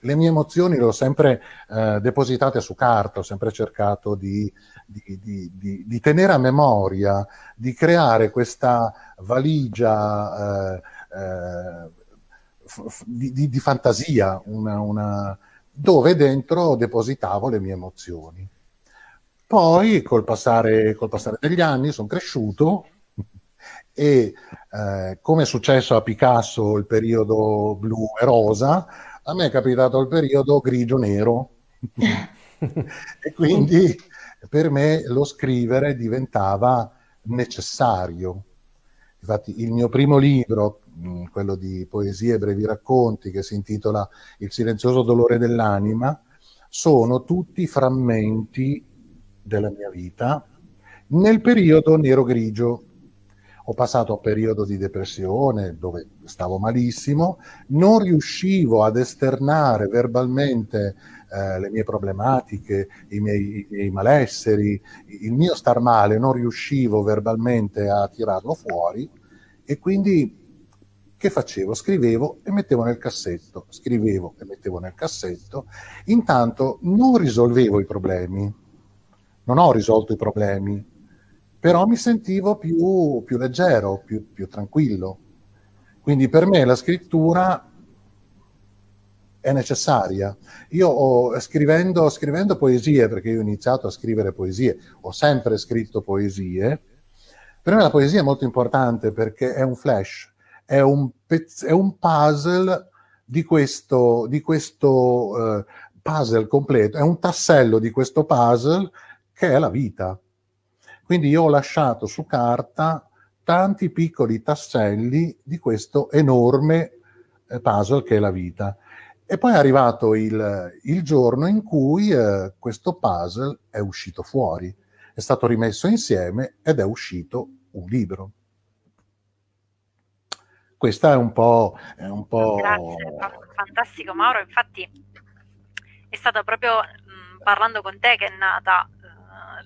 Le 0.01 0.15
mie 0.15 0.29
emozioni 0.29 0.77
le 0.77 0.85
ho 0.85 0.93
sempre 0.93 1.43
eh, 1.69 1.99
depositate 2.01 2.61
su 2.61 2.75
carta, 2.75 3.21
ho 3.21 3.23
sempre 3.23 3.53
cercato 3.53 4.15
di, 4.15 4.51
di, 4.91 5.51
di, 5.53 5.85
di, 5.87 6.01
tenere 6.01 6.33
a 6.33 6.39
memoria, 6.39 7.27
di 7.55 7.73
creare 7.75 8.31
questa 8.31 8.93
valigia 9.19 10.75
eh, 10.75 10.83
eh 11.17 11.91
f- 12.71 13.05
di, 13.07 13.59
fantasia, 13.59 14.41
una, 14.45 14.81
una, 14.81 15.39
dove 15.73 16.15
dentro 16.15 16.77
depositavo 16.77 17.49
le 17.49 17.61
mie 17.61 17.73
emozioni. 17.73 18.49
Poi, 19.47 20.03
col 20.03 20.25
passare, 20.25 20.95
col 20.95 21.09
passare 21.09 21.37
degli 21.41 21.61
anni, 21.61 21.91
sono 21.91 22.07
cresciuto, 22.07 22.87
e 23.93 24.33
eh, 24.71 25.19
come 25.21 25.43
è 25.43 25.47
successo 25.47 25.97
a 25.97 26.03
Picasso 26.03 26.77
il 26.77 26.87
periodo 26.87 27.77
blu 27.79 28.07
e 28.21 28.25
rosa, 28.25 28.87
a 29.23 29.35
me 29.35 29.47
è 29.47 29.51
capitato 29.51 30.01
il 30.01 30.09
periodo 30.09 30.61
grigio-nero 30.61 31.51
e 31.99 33.33
quindi 33.35 33.97
per 34.49 34.71
me 34.71 35.03
lo 35.07 35.25
scrivere 35.25 35.97
diventava 35.97 36.91
necessario. 37.23 38.45
Infatti 39.21 39.61
il 39.63 39.73
mio 39.73 39.89
primo 39.89 40.17
libro, 40.17 40.81
mm, 40.99 41.25
quello 41.27 41.55
di 41.55 41.87
poesie 41.89 42.35
e 42.35 42.39
brevi 42.39 42.65
racconti, 42.65 43.31
che 43.31 43.43
si 43.43 43.55
intitola 43.55 44.09
Il 44.39 44.51
silenzioso 44.51 45.03
dolore 45.03 45.39
dell'anima, 45.39 46.19
sono 46.69 47.25
tutti 47.25 47.67
frammenti 47.67 48.85
della 49.43 49.71
mia 49.71 49.91
vita 49.91 50.45
nel 51.13 51.41
periodo 51.41 51.97
nero-grigio 51.97 52.85
ho 53.71 53.75
passato 53.75 54.15
un 54.15 54.21
periodo 54.21 54.65
di 54.65 54.77
depressione 54.77 55.77
dove 55.79 56.09
stavo 56.25 56.59
malissimo, 56.59 57.39
non 57.69 58.01
riuscivo 58.01 58.83
ad 58.83 58.97
esternare 58.97 59.87
verbalmente 59.87 60.97
eh, 61.33 61.61
le 61.61 61.71
mie 61.71 61.85
problematiche, 61.85 62.89
i 63.11 63.21
miei, 63.21 63.61
i 63.61 63.67
miei, 63.71 63.91
malesseri, 63.91 64.83
il 65.21 65.33
mio 65.33 65.55
star 65.55 65.79
male, 65.79 66.19
non 66.19 66.33
riuscivo 66.33 67.05
verbalmente 67.05 67.89
a 67.89 68.09
tirarlo 68.09 68.55
fuori. 68.55 69.09
E 69.65 69.79
quindi 69.79 70.37
che 71.17 71.31
facevo? 71.31 71.73
Scrivevo 71.73 72.41
e 72.43 72.51
mettevo 72.51 72.83
nel 72.83 72.99
cassetto, 72.99 73.67
scrivevo 73.69 74.35
e 74.41 74.47
mettevo 74.47 74.81
nel 74.81 74.95
cassetto, 74.95 75.67
intanto 76.07 76.81
non 76.83 77.17
risolvevo 77.19 77.79
i 77.79 77.85
problemi, 77.85 78.53
non 79.45 79.59
ho 79.59 79.71
risolto 79.71 80.13
i 80.13 80.17
problemi, 80.17 80.90
però 81.61 81.85
mi 81.85 81.97
sentivo 81.97 82.57
più, 82.57 83.23
più 83.25 83.37
leggero, 83.37 84.03
più, 84.03 84.33
più, 84.33 84.49
tranquillo. 84.49 85.19
Quindi 86.01 86.31
per 86.31 86.47
me 86.47 86.65
la 86.65 86.75
scrittura 86.75 87.71
è 89.39 89.53
necessaria. 89.53 90.35
Io 90.71 90.89
ho, 90.89 91.39
scrivendo, 91.39 92.09
scrivendo 92.09 92.57
poesie, 92.57 93.09
perché 93.09 93.29
io 93.29 93.41
ho 93.41 93.43
iniziato 93.43 93.87
a 93.87 93.91
scrivere 93.91 94.33
poesie, 94.33 94.79
ho 95.03 95.13
sempre 95.13 95.59
scritto 95.59 96.01
poesie, 96.01 96.81
per 97.63 97.75
me 97.75 97.83
la 97.83 97.91
poesia 97.91 98.21
è 98.21 98.25
molto 98.25 98.45
importante 98.45 99.13
perché 99.13 99.53
è 99.53 99.61
un 99.61 99.77
flash, 99.77 100.33
è 100.65 100.81
un, 100.81 101.11
pezz- 101.27 101.67
è 101.67 101.73
un 101.73 101.99
puzzle 101.99 102.89
di 103.23 103.45
questo, 103.45 104.27
di 104.29 104.41
questo 104.41 104.89
uh, 104.89 105.65
puzzle 106.01 106.47
completo, 106.47 106.97
è 106.97 107.03
un 107.03 107.19
tassello 107.19 107.79
di 107.79 107.91
questo 107.91 108.25
puzzle 108.25 108.91
che 109.35 109.53
è 109.53 109.59
la 109.59 109.69
vita. 109.69 110.19
Quindi 111.11 111.27
io 111.27 111.43
ho 111.43 111.49
lasciato 111.49 112.07
su 112.07 112.25
carta 112.25 113.05
tanti 113.43 113.91
piccoli 113.91 114.43
tasselli 114.43 115.37
di 115.43 115.59
questo 115.59 116.09
enorme 116.13 116.99
eh, 117.49 117.61
puzzle 117.61 118.05
che 118.05 118.15
è 118.15 118.19
la 118.21 118.31
vita. 118.31 118.77
E 119.27 119.37
poi 119.37 119.55
è 119.55 119.57
arrivato 119.57 120.15
il, 120.15 120.79
il 120.85 121.03
giorno 121.03 121.49
in 121.49 121.65
cui 121.65 122.11
eh, 122.11 122.55
questo 122.61 122.95
puzzle 122.95 123.59
è 123.71 123.81
uscito 123.81 124.23
fuori, 124.23 124.73
è 125.13 125.19
stato 125.19 125.49
rimesso 125.49 125.89
insieme 125.89 126.59
ed 126.63 126.79
è 126.79 126.85
uscito 126.85 127.49
un 127.73 127.87
libro. 127.89 128.31
Questa 130.77 131.11
è 131.11 131.17
un 131.17 131.33
po'... 131.33 131.77
È 131.97 132.07
un 132.07 132.29
po'... 132.29 132.55
Grazie, 132.55 133.17
fantastico 133.57 134.15
Mauro, 134.15 134.39
infatti 134.39 134.89
è 136.09 136.15
stato 136.15 136.45
proprio 136.45 136.75
mh, 136.77 137.43
parlando 137.43 137.83
con 137.83 137.99
te 137.99 138.15
che 138.15 138.27
è 138.27 138.37
nata 138.37 138.89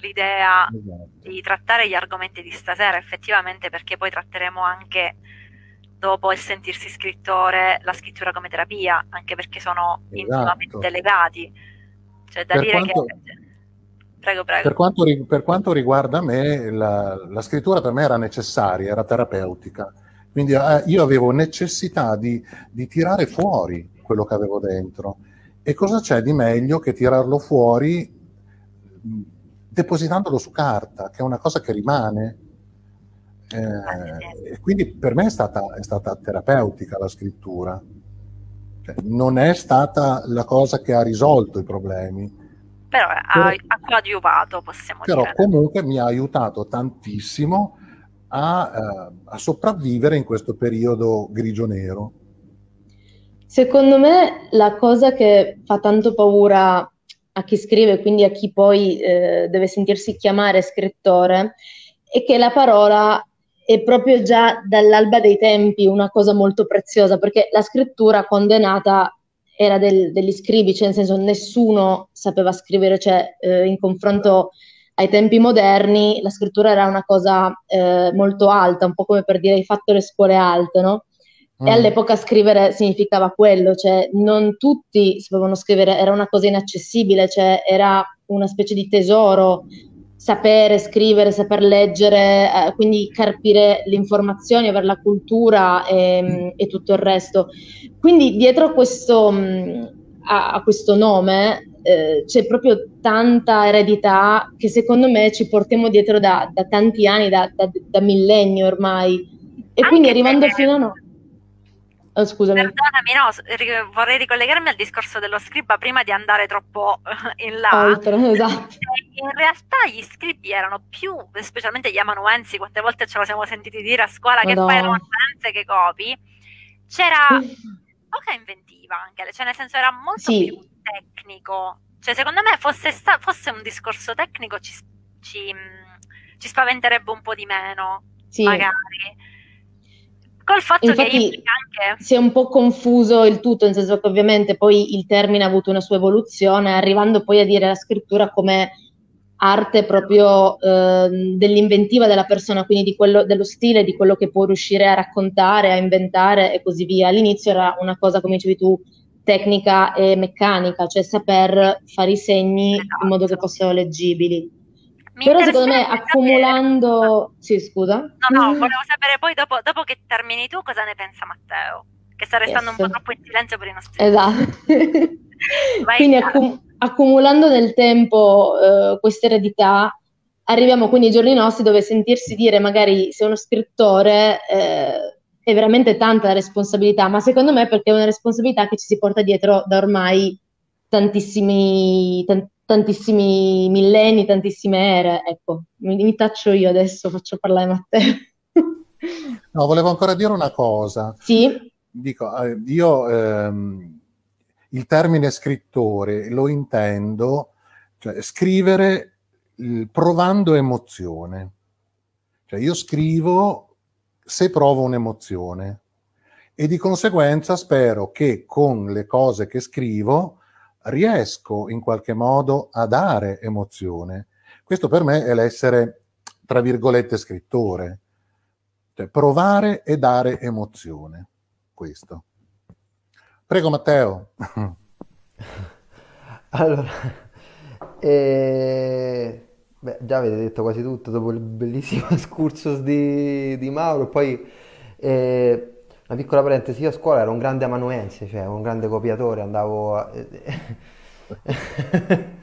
l'idea 0.01 0.67
esatto. 0.69 1.29
di 1.29 1.41
trattare 1.41 1.89
gli 1.89 1.95
argomenti 1.95 2.43
di 2.43 2.51
stasera, 2.51 2.97
effettivamente, 2.97 3.71
perché 3.71 3.97
poi 3.97 4.11
tratteremo 4.11 4.63
anche 4.63 5.17
dopo 5.99 6.33
il 6.33 6.39
sentirsi 6.39 6.89
scrittore 6.89 7.81
la 7.83 7.93
scrittura 7.93 8.33
come 8.33 8.49
terapia, 8.49 9.07
anche 9.09 9.35
perché 9.35 9.61
sono 9.61 10.03
esatto. 10.11 10.17
intimamente 10.17 10.91
legati. 10.91 11.53
Cioè, 12.31 12.45
da 12.45 12.55
per 12.55 12.63
dire 12.63 12.73
quanto... 12.73 13.03
che... 13.05 13.43
Prego, 14.21 14.45
prego. 14.45 14.63
Per 14.63 14.73
quanto, 14.75 15.05
per 15.27 15.43
quanto 15.43 15.73
riguarda 15.73 16.23
me, 16.23 16.71
la, 16.71 17.15
la, 17.29 17.43
scrittura 17.43 17.81
per 17.83 17.93
me 17.93 18.03
era 18.05 18.17
necessaria, 18.17 18.91
era 18.91 19.05
terapeutica. 19.05 19.93
Quindi 20.33 20.53
eh, 20.53 20.83
io 20.87 21.03
avevo 21.03 21.31
necessità 21.31 22.17
di, 22.17 22.43
di 22.71 22.87
tirare 22.87 23.27
fuori 23.27 23.91
quello 24.03 24.25
che 24.25 24.35
avevo 24.35 24.61
dentro. 24.61 25.19
E 25.63 25.75
cosa 25.75 26.01
c'è 26.01 26.23
di 26.23 26.33
meglio 26.33 26.79
che 26.79 26.93
tirarlo 26.93 27.39
fuori 27.39 28.11
depositandolo 29.75 30.39
su 30.39 30.51
carta, 30.51 31.11
che 31.11 31.19
è 31.19 31.23
una 31.23 31.39
cosa 31.39 31.61
che 31.61 31.73
rimane. 31.73 32.39
Eh, 33.51 34.59
quindi 34.61 34.87
per 34.87 35.15
me 35.15 35.27
è 35.27 35.31
stata, 35.31 35.75
è 35.75 35.83
stata 35.83 36.17
terapeutica 36.17 36.97
la 36.99 37.09
scrittura. 37.09 37.83
Cioè, 38.83 38.95
non 39.03 39.39
è 39.39 39.53
stata 39.55 40.23
la 40.27 40.45
cosa 40.45 40.81
che 40.81 40.95
ha 40.95 41.03
risolto 41.03 41.59
i 41.59 41.65
problemi. 41.65 42.43
Però, 42.89 43.07
però 43.33 43.47
ha, 43.47 43.49
ha 43.49 43.81
coadiuvato, 43.85 44.63
possiamo 44.63 45.03
però 45.05 45.23
dire. 45.23 45.35
Però 45.35 45.49
comunque 45.49 45.83
mi 45.83 45.99
ha 45.99 46.05
aiutato 46.05 46.67
tantissimo 46.67 47.79
a, 48.29 48.71
uh, 48.73 49.19
a 49.25 49.39
sopravvivere 49.39 50.17
in 50.17 50.25
questo 50.25 50.55
periodo 50.55 51.29
grigio-nero. 51.31 52.13
Secondo 53.47 53.99
me 53.99 54.49
la 54.51 54.77
cosa 54.77 55.13
che 55.13 55.61
fa 55.65 55.79
tanto 55.79 56.15
paura 56.15 56.89
a 57.37 57.45
chi 57.45 57.57
scrive, 57.57 58.01
quindi 58.01 58.25
a 58.25 58.31
chi 58.31 58.53
poi 58.53 58.99
eh, 58.99 59.49
deve 59.51 59.67
sentirsi 59.67 60.17
chiamare 60.17 60.63
scrittore, 60.63 61.55
è 62.11 62.23
che 62.25 62.39
la 62.39 62.51
parola 62.51 63.25
è 63.67 63.83
proprio 63.83 64.23
già 64.23 64.63
dall'alba 64.67 65.21
dei 65.21 65.39
tempi 65.39 65.87
una 65.87 66.11
cosa 66.11 66.33
molto 66.33 66.67
preziosa, 66.67 67.19
perché 67.19 67.49
la 67.51 67.63
scrittura 67.63 68.25
quando 68.25 68.55
è 68.55 68.59
nata 68.59 69.17
era 69.57 69.79
del, 69.79 70.13
degli 70.13 70.33
scrivi, 70.33 70.75
cioè 70.75 70.89
nel 70.89 70.97
senso 70.97 71.17
nessuno 71.17 72.09
sapeva 72.13 72.53
scrivere, 72.53 72.99
cioè 72.99 73.37
eh, 73.41 73.67
in 73.67 73.79
confronto 73.79 74.51
ai 74.95 75.09
tempi 75.09 75.39
moderni 75.39 76.21
la 76.23 76.31
scrittura 76.31 76.71
era 76.71 76.87
una 76.87 77.05
cosa 77.05 77.53
eh, 77.67 78.13
molto 78.13 78.49
alta, 78.49 78.87
un 78.87 78.95
po' 78.95 79.05
come 79.05 79.25
per 79.25 79.41
dire 79.41 79.55
hai 79.55 79.65
fatto 79.65 79.93
le 79.93 80.01
scuole 80.01 80.37
alte, 80.37 80.81
no? 80.81 81.05
E 81.65 81.71
mm. 81.71 81.73
all'epoca 81.73 82.17
scrivere 82.17 82.73
significava 82.73 83.31
quello, 83.31 83.75
cioè 83.75 84.09
non 84.13 84.57
tutti 84.59 85.21
sapevano 85.21 85.55
scrivere, 85.55 85.99
era 85.99 86.13
una 86.13 86.29
cosa 86.29 86.47
inaccessibile, 86.47 87.29
cioè 87.29 87.63
era 87.67 88.05
una 88.27 88.47
specie 88.47 88.75
di 88.75 88.89
tesoro 88.89 89.65
sapere 90.25 90.79
scrivere, 90.79 91.33
saper 91.33 91.61
leggere, 91.61 92.51
eh, 92.51 92.75
quindi 92.77 93.11
carpire 93.13 93.83
le 93.85 93.95
informazioni, 93.95 94.69
avere 94.69 94.87
la 94.87 94.99
cultura 94.99 95.85
e, 95.87 96.23
mm, 96.23 96.49
e 96.57 96.67
tutto 96.67 96.93
il 96.93 96.99
resto. 96.99 97.49
Quindi 98.01 98.35
dietro 98.37 98.67
a 98.67 98.73
questo, 98.73 99.31
mm, 99.31 99.83
a, 100.27 100.53
a 100.53 100.63
questo 100.63 100.97
nome 100.97 101.71
eh, 101.83 102.25
c'è 102.27 102.47
proprio 102.47 102.87
tanta 103.03 103.69
eredità 103.69 104.51
che 104.57 104.71
secondo 104.71 105.11
me 105.11 105.31
ci 105.31 105.47
portiamo 105.47 105.91
dietro 105.91 106.19
da, 106.19 106.51
da 106.51 106.65
tanti 106.65 107.07
anni, 107.07 107.29
da, 107.29 107.53
da, 107.55 107.71
da 107.89 108.01
millenni 108.01 108.63
ormai. 108.63 109.17
E 109.75 109.83
Anche 109.83 109.89
quindi 109.89 110.09
arrivando 110.09 110.47
fino 110.49 110.73
a 110.73 110.79
noi 110.79 111.04
Oh, 112.17 112.25
scusami. 112.25 112.61
Perdonami, 112.61 113.13
no, 113.13 113.91
vorrei 113.93 114.19
ricollegarmi 114.19 114.69
al 114.69 114.77
discorso 114.77 115.19
dello 115.19 115.41
scriba 115.41 115.79
prima 115.79 116.05
di 116.05 116.13
andare 116.13 116.47
troppo 116.47 117.01
in 117.45 117.59
là. 117.59 117.87
Oltre, 117.87 118.15
esatto. 118.31 118.77
In 119.15 119.31
realtà 119.35 119.87
gli 119.91 120.03
scribi 120.03 120.53
erano 120.53 120.81
più, 120.89 121.17
specialmente 121.41 121.91
gli 121.91 121.99
amanuensi, 121.99 122.57
quante 122.57 122.81
volte 122.81 123.07
ce 123.07 123.19
lo 123.19 123.25
siamo 123.25 123.45
sentiti 123.45 123.83
dire 123.83 124.03
a 124.03 124.07
scuola, 124.07 124.43
Madonna. 124.45 124.55
che 124.55 124.73
fai 124.73 124.79
amanuense, 124.79 125.51
che 125.53 125.65
copi. 125.65 126.19
C'era 126.89 127.41
poca 128.09 128.33
inventiva 128.33 129.03
anche, 129.03 129.33
cioè 129.33 129.45
nel 129.45 129.57
senso 129.57 129.77
era 129.77 129.91
molto 129.91 130.31
sì. 130.31 130.45
più 130.47 130.59
tecnico. 130.83 131.81
Cioè 132.01 132.15
secondo 132.15 132.43
me 132.43 132.57
fosse, 132.59 132.93
sta- 132.93 133.19
fosse 133.19 133.51
un 133.51 133.63
discorso 133.63 134.15
tecnico 134.15 134.61
ci, 134.61 134.73
ci, 135.21 135.53
ci 136.39 136.49
spaventerebbe 136.49 137.11
un 137.11 137.23
po' 137.23 137.35
di 137.35 137.45
meno, 137.45 138.05
sì. 138.29 138.45
magari 138.45 138.77
Col 140.45 140.61
fatto 140.61 140.87
Infatti, 140.87 141.31
che 141.31 141.43
anche... 141.89 142.05
si 142.05 142.15
è 142.15 142.19
un 142.19 142.31
po' 142.31 142.49
confuso 142.49 143.25
il 143.25 143.41
tutto, 143.41 143.65
nel 143.65 143.75
senso 143.75 143.99
che 143.99 144.07
ovviamente 144.07 144.57
poi 144.57 144.95
il 144.95 145.07
termine 145.07 145.43
ha 145.43 145.47
avuto 145.47 145.71
una 145.71 145.81
sua 145.81 145.97
evoluzione, 145.97 146.75
arrivando 146.75 147.25
poi 147.25 147.41
a 147.41 147.45
dire 147.45 147.67
la 147.67 147.75
scrittura 147.75 148.31
come 148.31 148.73
arte 149.37 149.85
proprio 149.85 150.59
eh, 150.61 151.09
dell'inventiva 151.37 152.07
della 152.07 152.25
persona, 152.25 152.65
quindi 152.65 152.91
di 152.91 152.97
quello, 152.97 153.25
dello 153.25 153.45
stile, 153.45 153.85
di 153.85 153.97
quello 153.97 154.17
che 154.17 154.31
può 154.31 154.45
riuscire 154.45 154.87
a 154.87 154.95
raccontare, 154.95 155.73
a 155.73 155.77
inventare 155.77 156.55
e 156.55 156.63
così 156.63 156.85
via. 156.85 157.09
All'inizio 157.09 157.51
era 157.51 157.77
una 157.81 157.97
cosa, 157.99 158.21
come 158.21 158.37
dicevi 158.37 158.57
tu, 158.57 158.79
tecnica 159.23 159.95
e 159.95 160.15
meccanica, 160.17 160.87
cioè 160.87 161.03
saper 161.03 161.83
fare 161.87 162.11
i 162.11 162.17
segni 162.17 162.75
esatto. 162.75 163.03
in 163.03 163.09
modo 163.09 163.27
che 163.27 163.33
esatto. 163.33 163.47
fossero 163.47 163.73
leggibili. 163.73 164.63
Mi 165.15 165.25
Però 165.25 165.41
secondo 165.41 165.69
me 165.69 165.87
accumulando... 165.87 167.01
Sapere... 167.01 167.35
Sì, 167.39 167.61
scusa. 167.61 167.99
No, 167.99 168.29
no, 168.31 168.47
volevo 168.53 168.83
sapere 168.87 169.17
poi 169.19 169.35
dopo, 169.35 169.59
dopo, 169.63 169.83
che 169.83 170.01
termini 170.07 170.49
tu 170.49 170.61
cosa 170.63 170.85
ne 170.85 170.95
pensa 170.97 171.25
Matteo, 171.25 171.87
che 172.17 172.27
sta 172.27 172.39
restando 172.39 172.71
yes. 172.71 172.79
un 172.79 172.85
po' 172.87 172.91
troppo 172.91 173.13
in 173.13 173.23
silenzio 173.23 173.59
per 173.59 173.69
i 173.69 173.73
nostri... 173.73 174.05
Esatto. 174.05 174.59
quindi 175.97 176.17
accum- 176.17 176.61
accumulando 176.79 177.49
nel 177.49 177.75
tempo 177.75 178.55
uh, 178.59 178.99
questa 178.99 179.27
eredità, 179.27 179.97
arriviamo 180.45 180.89
quindi 180.89 181.07
ai 181.07 181.13
giorni 181.13 181.35
nostri 181.35 181.63
dove 181.63 181.81
sentirsi 181.81 182.35
dire 182.35 182.59
magari 182.59 183.13
se 183.13 183.25
uno 183.25 183.37
scrittore... 183.37 184.41
Eh, 184.49 185.15
è 185.45 185.53
veramente 185.53 185.99
tanta 185.99 186.33
responsabilità, 186.33 187.07
ma 187.09 187.21
secondo 187.21 187.53
me 187.53 187.69
perché 187.69 187.91
è 187.91 187.95
una 187.95 188.07
responsabilità 188.07 188.67
che 188.67 188.79
ci 188.79 188.87
si 188.87 188.99
porta 188.99 189.21
dietro 189.21 189.63
da 189.67 189.77
ormai 189.77 190.37
tantissimi, 190.89 192.25
tant- 192.25 192.49
tantissimi 192.65 193.69
millenni, 193.71 194.27
tantissime 194.27 194.99
ere. 194.99 195.23
Ecco, 195.27 195.65
mi, 195.77 195.97
mi 195.97 196.15
taccio 196.15 196.53
io 196.53 196.69
adesso, 196.69 197.11
faccio 197.11 197.37
parlare 197.39 197.67
Matteo. 197.67 198.15
no, 199.53 199.67
volevo 199.67 199.91
ancora 199.91 200.15
dire 200.15 200.33
una 200.33 200.51
cosa. 200.51 201.15
Sì. 201.19 201.73
Dico, 201.91 202.37
eh, 202.43 202.61
io 202.67 203.09
ehm, 203.09 204.01
il 204.71 204.87
termine 204.87 205.31
scrittore 205.31 206.29
lo 206.31 206.49
intendo, 206.49 207.53
cioè 207.99 208.21
scrivere 208.23 209.19
provando 209.93 210.55
emozione. 210.55 211.51
Cioè 212.47 212.61
io 212.61 212.75
scrivo 212.75 213.77
se 214.25 214.51
provo 214.51 214.83
un'emozione 214.83 215.81
e 216.55 216.67
di 216.67 216.77
conseguenza 216.77 217.57
spero 217.57 218.11
che 218.11 218.45
con 218.47 218.87
le 218.87 219.07
cose 219.07 219.47
che 219.47 219.61
scrivo 219.61 220.39
riesco 220.85 221.69
in 221.69 221.81
qualche 221.81 222.15
modo 222.15 222.69
a 222.73 222.87
dare 222.87 223.41
emozione. 223.41 224.29
Questo 224.65 224.89
per 224.89 225.05
me 225.05 225.25
è 225.25 225.35
l'essere, 225.35 226.05
tra 226.47 226.61
virgolette, 226.61 227.17
scrittore. 227.17 228.01
Cioè, 228.95 229.09
provare 229.09 229.83
e 229.83 229.99
dare 229.99 230.41
emozione. 230.41 231.29
Questo. 231.73 232.25
Prego 233.47 233.71
Matteo. 233.71 234.31
allora, 236.51 236.91
eh, 237.99 239.49
beh, 239.79 239.99
già 240.03 240.19
avete 240.19 240.37
detto 240.37 240.63
quasi 240.63 240.83
tutto 240.83 241.11
dopo 241.11 241.31
il 241.31 241.41
bellissimo 241.41 242.09
excursus 242.13 242.81
di, 242.81 243.59
di 243.59 243.71
Mauro, 243.71 244.09
poi 244.09 244.51
eh, 244.97 245.74
una 246.07 246.19
piccola 246.19 246.43
parentesi, 246.43 246.83
io 246.83 246.91
a 246.91 246.93
scuola 246.93 247.23
ero 247.23 247.31
un 247.31 247.39
grande 247.39 247.65
amanuense, 247.65 248.27
cioè 248.27 248.45
un 248.47 248.61
grande 248.63 248.89
copiatore, 248.89 249.41
andavo... 249.41 249.97
A... 249.97 250.11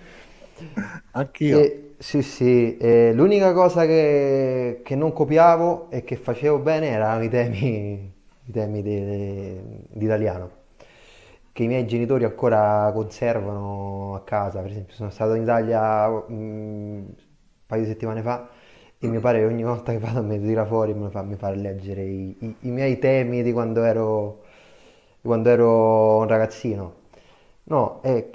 Anch'io. 1.12 1.60
E, 1.60 1.94
sì, 2.00 2.24
sì, 2.24 2.78
e 2.78 3.14
l'unica 3.14 3.54
cosa 3.54 3.86
che, 3.86 4.82
che, 4.84 4.96
non 4.96 5.14
copiavo 5.14 5.92
e 5.92 6.04
che 6.04 6.16
facevo 6.16 6.58
bene 6.58 6.88
erano 6.88 7.24
i 7.24 7.30
temi, 7.30 8.12
i 8.46 8.52
temi 8.52 8.82
di, 8.82 10.04
italiano, 10.04 10.50
che 11.52 11.64
i 11.64 11.68
miei 11.68 11.86
genitori 11.86 12.24
ancora 12.24 12.90
conservano 12.94 14.16
a 14.16 14.24
casa, 14.24 14.62
per 14.62 14.72
esempio 14.72 14.96
sono 14.96 15.12
stato 15.12 15.36
in 15.36 15.44
Italia 15.44 16.10
mh, 16.10 16.24
un 16.28 17.06
paio 17.68 17.82
di 17.84 17.88
settimane 17.88 18.22
fa 18.24 18.50
e 19.04 19.08
mio 19.08 19.20
padre 19.20 19.46
ogni 19.46 19.64
volta 19.64 19.92
che 19.92 19.98
vado 19.98 20.22
mi 20.22 20.40
tira 20.40 20.64
fuori 20.64 20.94
mi 20.94 21.10
fa, 21.10 21.24
mi 21.24 21.36
fa 21.36 21.50
leggere 21.50 22.04
i, 22.04 22.36
i, 22.40 22.56
i, 22.62 22.70
miei 22.70 23.00
temi 23.00 23.42
di 23.42 23.52
quando 23.52 23.84
ero, 23.84 24.44
quando 25.22 25.50
ero 25.50 26.18
un 26.18 26.28
ragazzino. 26.28 26.96
No, 27.64 28.00
è, 28.04 28.30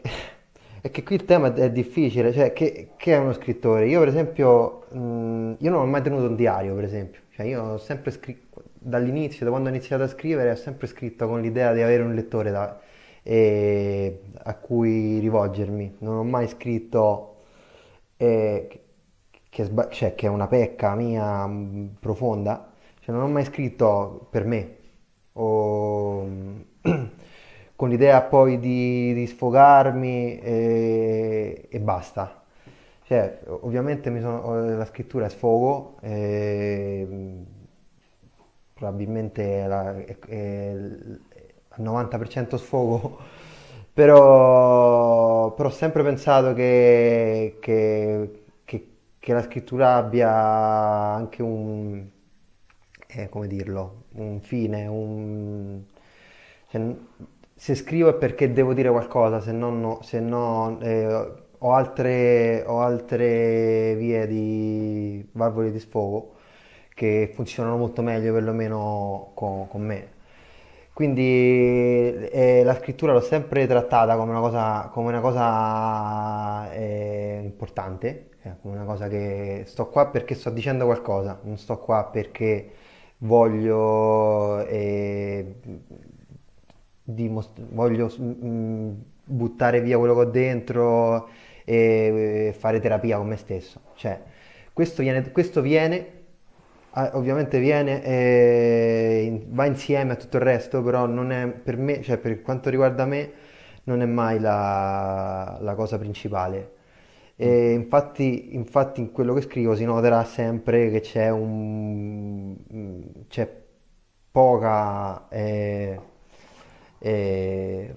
è, 0.81 0.91
che 0.91 1.03
qui 1.05 1.15
il 1.15 1.25
tema 1.25 1.55
è 1.55 1.71
difficile, 1.71 2.33
cioè 2.33 2.53
che, 2.53 2.91
che 2.97 3.15
è 3.15 3.19
uno 3.19 3.33
scrittore? 3.33 3.87
Io 3.87 4.01
per 4.01 4.09
esempio, 4.09 4.87
mh, 4.91 5.55
io 5.59 5.71
non 5.71 5.83
ho 5.83 5.87
mai 5.87 6.03
tenuto 6.03 6.25
un 6.27 6.35
diario 6.35 6.75
per 6.75 6.85
esempio, 6.85 7.21
cioè 7.31 7.47
io 7.47 7.63
ho 7.63 7.79
sempre 7.79 8.11
scritto, 8.11 8.65
dall'inizio, 8.73 9.45
da 9.45 9.53
quando 9.53 9.69
ho 9.69 9.73
iniziato 9.73 10.03
a 10.03 10.09
scrivere, 10.09 10.51
ho 10.51 10.57
sempre 10.57 10.89
scritto 10.89 11.29
con 11.29 11.41
l'idea 11.43 11.73
di 11.75 11.83
avere 11.83 12.03
un 12.03 12.13
lettore 12.15 12.51
da, 12.51 12.81
e, 13.23 14.21
a 14.43 14.55
cui 14.57 15.21
rivolgermi, 15.21 15.97
non 16.01 16.17
ho 16.17 16.25
mai 16.25 16.49
scritto... 16.49 17.35
Eh, 18.17 18.81
che, 19.57 19.65
sba- 19.65 19.89
cioè, 19.89 20.15
che 20.15 20.27
è 20.27 20.29
una 20.29 20.49
pecca 20.49 20.95
mia 20.95 21.47
mh, 21.47 21.53
mm, 21.55 21.87
profonda, 21.99 22.73
cioè 23.01 23.15
non 23.15 23.25
ho 23.25 23.29
mai 23.29 23.45
scritto 23.47 24.27
per 24.31 24.45
me, 24.45 24.77
o 25.33 26.27
con 27.75 27.89
l'idea 27.89 28.21
poi 28.21 28.59
di, 28.61 29.15
di 29.15 29.27
sfogarmi 29.27 30.39
e, 30.41 31.69
e 31.71 31.81
basta. 31.81 32.43
Cioè, 33.05 33.41
ovviamente 33.47 34.11
sono, 34.21 34.77
la 34.77 34.85
scrittura 34.85 35.25
è 35.25 35.31
sfogo, 35.31 35.97
e, 36.03 37.07
probabilmente 38.75 39.67
la, 39.67 39.97
è, 39.97 40.19
è, 40.19 40.71
al 41.71 41.83
90% 41.83 42.57
sfogo, 42.57 43.19
però, 43.95 45.55
però 45.55 45.69
ho 45.71 45.73
sempre 45.73 46.03
pensato 46.03 46.53
che, 46.53 47.57
che, 47.61 48.45
che, 49.27 49.33
la 49.33 49.43
scrittura 49.43 49.97
abbia 49.97 50.31
anche 50.31 51.43
un, 51.43 52.07
eh, 53.09 53.29
come 53.29 53.49
dirlo, 53.49 54.05
un 54.13 54.41
fine, 54.41 54.87
un... 54.87 55.83
Cioè, 56.69 56.95
se 57.55 57.75
scrivo 57.75 58.11
è 58.11 58.15
perché 58.15 58.53
devo 58.53 58.73
dire 58.73 58.89
qualcosa, 58.91 59.41
se 59.41 59.51
no, 59.53 59.71
no, 59.71 60.01
se 60.03 60.21
no 60.21 60.79
eh, 60.81 61.07
ho, 61.59 61.73
altre, 61.73 62.63
ho 62.67 62.81
altre 62.81 63.95
vie 63.97 64.27
di 64.27 65.29
valvole 65.33 65.73
di 65.73 65.81
sfogo 65.81 66.35
che 66.95 67.31
funzionano 67.35 67.77
molto 67.77 68.03
meglio 68.03 68.33
perlomeno 68.33 69.33
con, 69.35 69.67
con 69.69 69.83
me. 69.83 70.15
Quindi 70.93 71.23
eh, 72.31 72.63
la 72.65 72.75
scrittura 72.77 73.13
l'ho 73.13 73.21
sempre 73.21 73.67
trattata 73.67 74.17
come 74.17 74.31
una 74.31 74.41
cosa, 74.41 74.89
come 74.93 75.09
una 75.09 75.21
cosa 75.21 76.73
eh, 76.73 77.41
importante, 77.43 78.36
eh, 78.47 78.57
come 78.63 78.75
una 78.77 78.85
cosa 78.85 79.09
che 79.09 79.65
sto 79.67 79.89
qua 79.89 80.07
perché 80.09 80.35
sto 80.35 80.51
dicendo 80.51 80.85
qualcosa, 80.87 81.41
non 81.43 81.59
sto 81.59 81.79
qua 81.79 82.05
perché 82.05 82.71
voglio, 83.19 84.65
eh, 84.67 85.57
dimost- 87.03 87.61
voglio 87.61 88.07
mh, 88.17 88.47
mm, 88.47 88.93
buttare 89.25 89.81
via 89.81 89.99
quello 89.99 90.15
che 90.15 90.21
ho 90.21 90.25
dentro 90.25 91.29
e 91.65 92.55
fare 92.57 92.81
terapia 92.81 93.17
con 93.17 93.27
me 93.29 93.37
stesso. 93.37 93.81
Cioè, 93.95 94.21
questo 94.73 95.03
viene, 95.03 95.31
questo 95.33 95.61
viene 95.61 96.15
ovviamente 97.13 97.59
viene 97.61 98.03
e 98.03 99.45
va 99.49 99.67
insieme 99.67 100.13
a 100.13 100.17
tutto 100.17 100.39
il 100.39 100.43
resto, 100.45 100.83
però 100.83 101.07
non 101.07 101.31
è 101.31 101.47
per 101.49 101.77
me, 101.77 102.03
cioè 102.03 102.17
per 102.17 102.41
quanto 102.43 102.71
riguarda 102.71 103.05
me, 103.05 103.33
non 103.85 104.01
è 104.01 104.07
mai 104.07 104.39
la, 104.41 105.59
la 105.61 105.75
cosa 105.75 105.99
principale. 105.99 106.76
E 107.37 107.73
infatti, 107.73 108.55
infatti 108.55 109.01
in 109.01 109.13
quello 109.13 109.35
che 109.35 109.43
scrivo 109.43 109.75
si 109.75 109.85
noterà 109.85 110.25
sempre 110.25 110.91
che 110.91 111.01
c'è 111.01 111.29
un 111.31 112.57
c'è 113.29 113.65
poca 114.31 115.29
eh, 115.29 116.01
eh, 116.99 117.95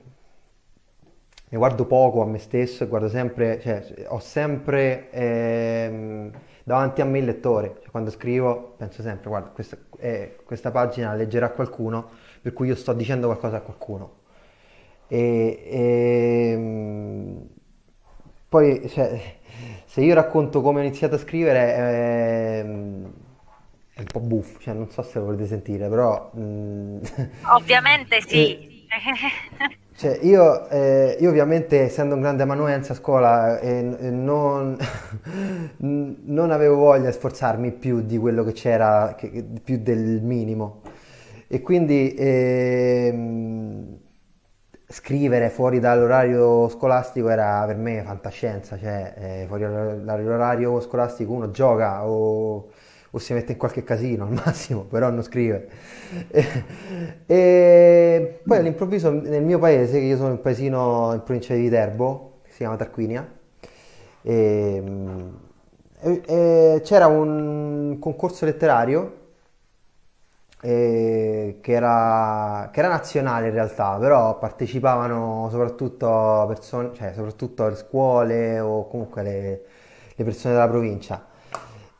mi 1.51 1.57
guardo 1.57 1.85
poco 1.85 2.21
a 2.21 2.25
me 2.25 2.37
stesso 2.37 2.83
e 2.83 2.87
guardo 2.87 3.09
sempre, 3.09 3.59
cioè, 3.59 4.05
ho 4.07 4.19
sempre 4.19 5.09
eh, 5.09 6.31
davanti 6.63 7.01
a 7.01 7.05
me 7.05 7.17
il 7.19 7.25
lettore, 7.25 7.77
cioè, 7.81 7.89
quando 7.89 8.11
scrivo 8.11 8.75
penso 8.77 9.01
sempre, 9.01 9.29
guarda, 9.29 9.49
questa, 9.49 9.77
eh, 9.97 10.37
questa, 10.45 10.69
pagina 10.69 11.15
leggerà 11.15 11.49
qualcuno, 11.49 12.09
per 12.41 12.53
cui 12.53 12.67
io 12.67 12.75
sto 12.75 12.93
dicendo 12.93 13.25
qualcosa 13.27 13.57
a 13.57 13.61
qualcuno. 13.61 14.17
E, 15.07 15.63
e 15.65 16.51
ehm, 16.51 17.47
poi, 18.49 18.89
cioè, 18.89 19.21
se 19.85 20.01
io 20.01 20.15
racconto 20.15 20.61
come 20.61 20.79
ho 20.79 20.83
iniziato 20.83 21.15
a 21.15 21.19
scrivere, 21.19 21.75
è, 21.75 22.59
ehm, 22.59 23.11
è 23.93 23.99
un 23.99 24.05
po' 24.11 24.19
buffo, 24.19 24.59
cioè, 24.59 24.73
non 24.73 24.89
so 24.89 25.03
se 25.03 25.19
lo 25.19 25.25
volete 25.25 25.45
sentire, 25.45 25.87
però... 25.87 26.31
Mm, 26.35 26.97
Ovviamente 27.53 28.21
sì. 28.27 28.87
Cioè, 29.95 30.19
io, 30.23 30.67
eh, 30.69 31.17
io, 31.19 31.29
ovviamente, 31.29 31.81
essendo 31.81 32.15
un 32.15 32.21
grande 32.21 32.41
amanuense 32.41 32.93
a 32.93 32.95
scuola, 32.95 33.59
eh, 33.59 33.81
non, 33.81 34.77
non, 35.77 36.51
avevo 36.51 36.75
voglia 36.77 37.07
di 37.09 37.13
sforzarmi 37.13 37.71
più 37.73 38.01
di 38.01 38.17
quello 38.17 38.43
che 38.43 38.53
c'era, 38.53 39.13
che, 39.15 39.45
più 39.63 39.77
del 39.77 40.21
minimo. 40.23 40.81
E 41.47 41.61
quindi 41.61 42.15
ehm, 42.17 43.99
scrivere 44.91 45.49
fuori 45.49 45.79
dall'orario 45.79 46.67
scolastico 46.69 47.29
era 47.29 47.63
per 47.65 47.77
me 47.77 48.01
fantascienza, 48.03 48.77
cioè 48.77 49.13
eh, 49.17 49.45
fuori 49.47 49.63
dall'orario 49.63 50.79
scolastico 50.81 51.31
uno 51.31 51.51
gioca 51.51 52.05
o 52.07 52.69
o 53.11 53.17
si 53.17 53.33
mette 53.33 53.53
in 53.53 53.57
qualche 53.57 53.83
casino 53.83 54.25
al 54.25 54.33
massimo, 54.45 54.81
però 54.83 55.09
non 55.09 55.23
scrive. 55.23 55.67
E, 56.29 56.63
e 57.25 58.39
poi 58.45 58.57
all'improvviso 58.57 59.11
nel 59.11 59.43
mio 59.43 59.59
paese, 59.59 59.99
che 59.99 60.05
io 60.05 60.17
sono 60.17 60.31
un 60.31 60.41
paesino 60.41 61.13
in 61.13 61.23
provincia 61.23 61.53
di 61.53 61.61
Viterbo, 61.61 62.41
si 62.47 62.57
chiama 62.57 62.75
Tarquinia, 62.75 63.27
e, 64.21 64.83
e 66.01 66.81
c'era 66.83 67.07
un 67.07 67.97
concorso 67.99 68.45
letterario 68.45 69.17
che 70.61 71.57
era, 71.63 72.69
che, 72.71 72.79
era, 72.79 72.89
nazionale 72.89 73.47
in 73.47 73.53
realtà, 73.53 73.97
però 73.97 74.37
partecipavano 74.37 75.47
soprattutto 75.49 76.45
persone, 76.47 76.91
cioè 76.93 77.13
soprattutto 77.15 77.67
le 77.69 77.75
scuole 77.75 78.59
o 78.59 78.87
comunque 78.87 79.23
le, 79.23 79.61
le 80.13 80.23
persone 80.23 80.53
della 80.53 80.67
provincia. 80.67 81.25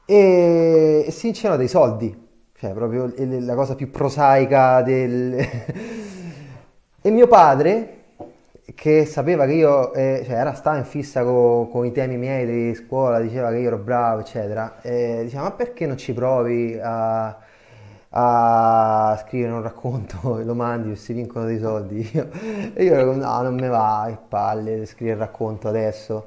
E, 0.05 1.05
e 1.07 1.11
si 1.11 1.27
vincevano 1.27 1.57
dei 1.57 1.69
soldi, 1.69 2.27
cioè 2.57 2.73
proprio 2.73 3.11
la 3.15 3.55
cosa 3.55 3.75
più 3.75 3.89
prosaica 3.89 4.81
del... 4.81 5.35
e 7.01 7.09
mio 7.11 7.27
padre, 7.27 7.95
che 8.75 9.05
sapeva 9.05 9.45
che 9.45 9.53
io, 9.53 9.93
eh, 9.93 10.23
cioè 10.25 10.35
era, 10.35 10.53
stava 10.53 10.77
in 10.77 10.85
fissa 10.85 11.23
con, 11.23 11.69
con, 11.69 11.85
i 11.85 11.93
temi 11.93 12.17
miei 12.17 12.45
di 12.45 12.75
scuola, 12.75 13.19
diceva 13.19 13.51
che 13.51 13.57
io 13.57 13.67
ero 13.67 13.77
bravo, 13.77 14.19
eccetera, 14.19 14.81
e 14.81 15.21
diceva 15.23 15.43
ma 15.43 15.51
perché 15.51 15.85
non 15.85 15.97
ci 15.97 16.13
provi 16.13 16.77
a, 16.81 17.37
a 18.11 19.21
scrivere 19.23 19.51
un 19.51 19.61
racconto 19.61 20.39
e 20.39 20.43
lo 20.45 20.55
mandi 20.55 20.91
e 20.91 20.95
si 20.95 21.13
vincono 21.13 21.45
dei 21.45 21.59
soldi? 21.59 22.09
e 22.73 22.83
io 22.83 22.93
ero 22.93 23.15
no, 23.15 23.41
non 23.41 23.55
me 23.55 23.67
va, 23.67 24.05
che 24.07 24.17
palle, 24.27 24.85
scrivere 24.85 25.17
il 25.17 25.21
racconto 25.21 25.67
adesso. 25.67 26.25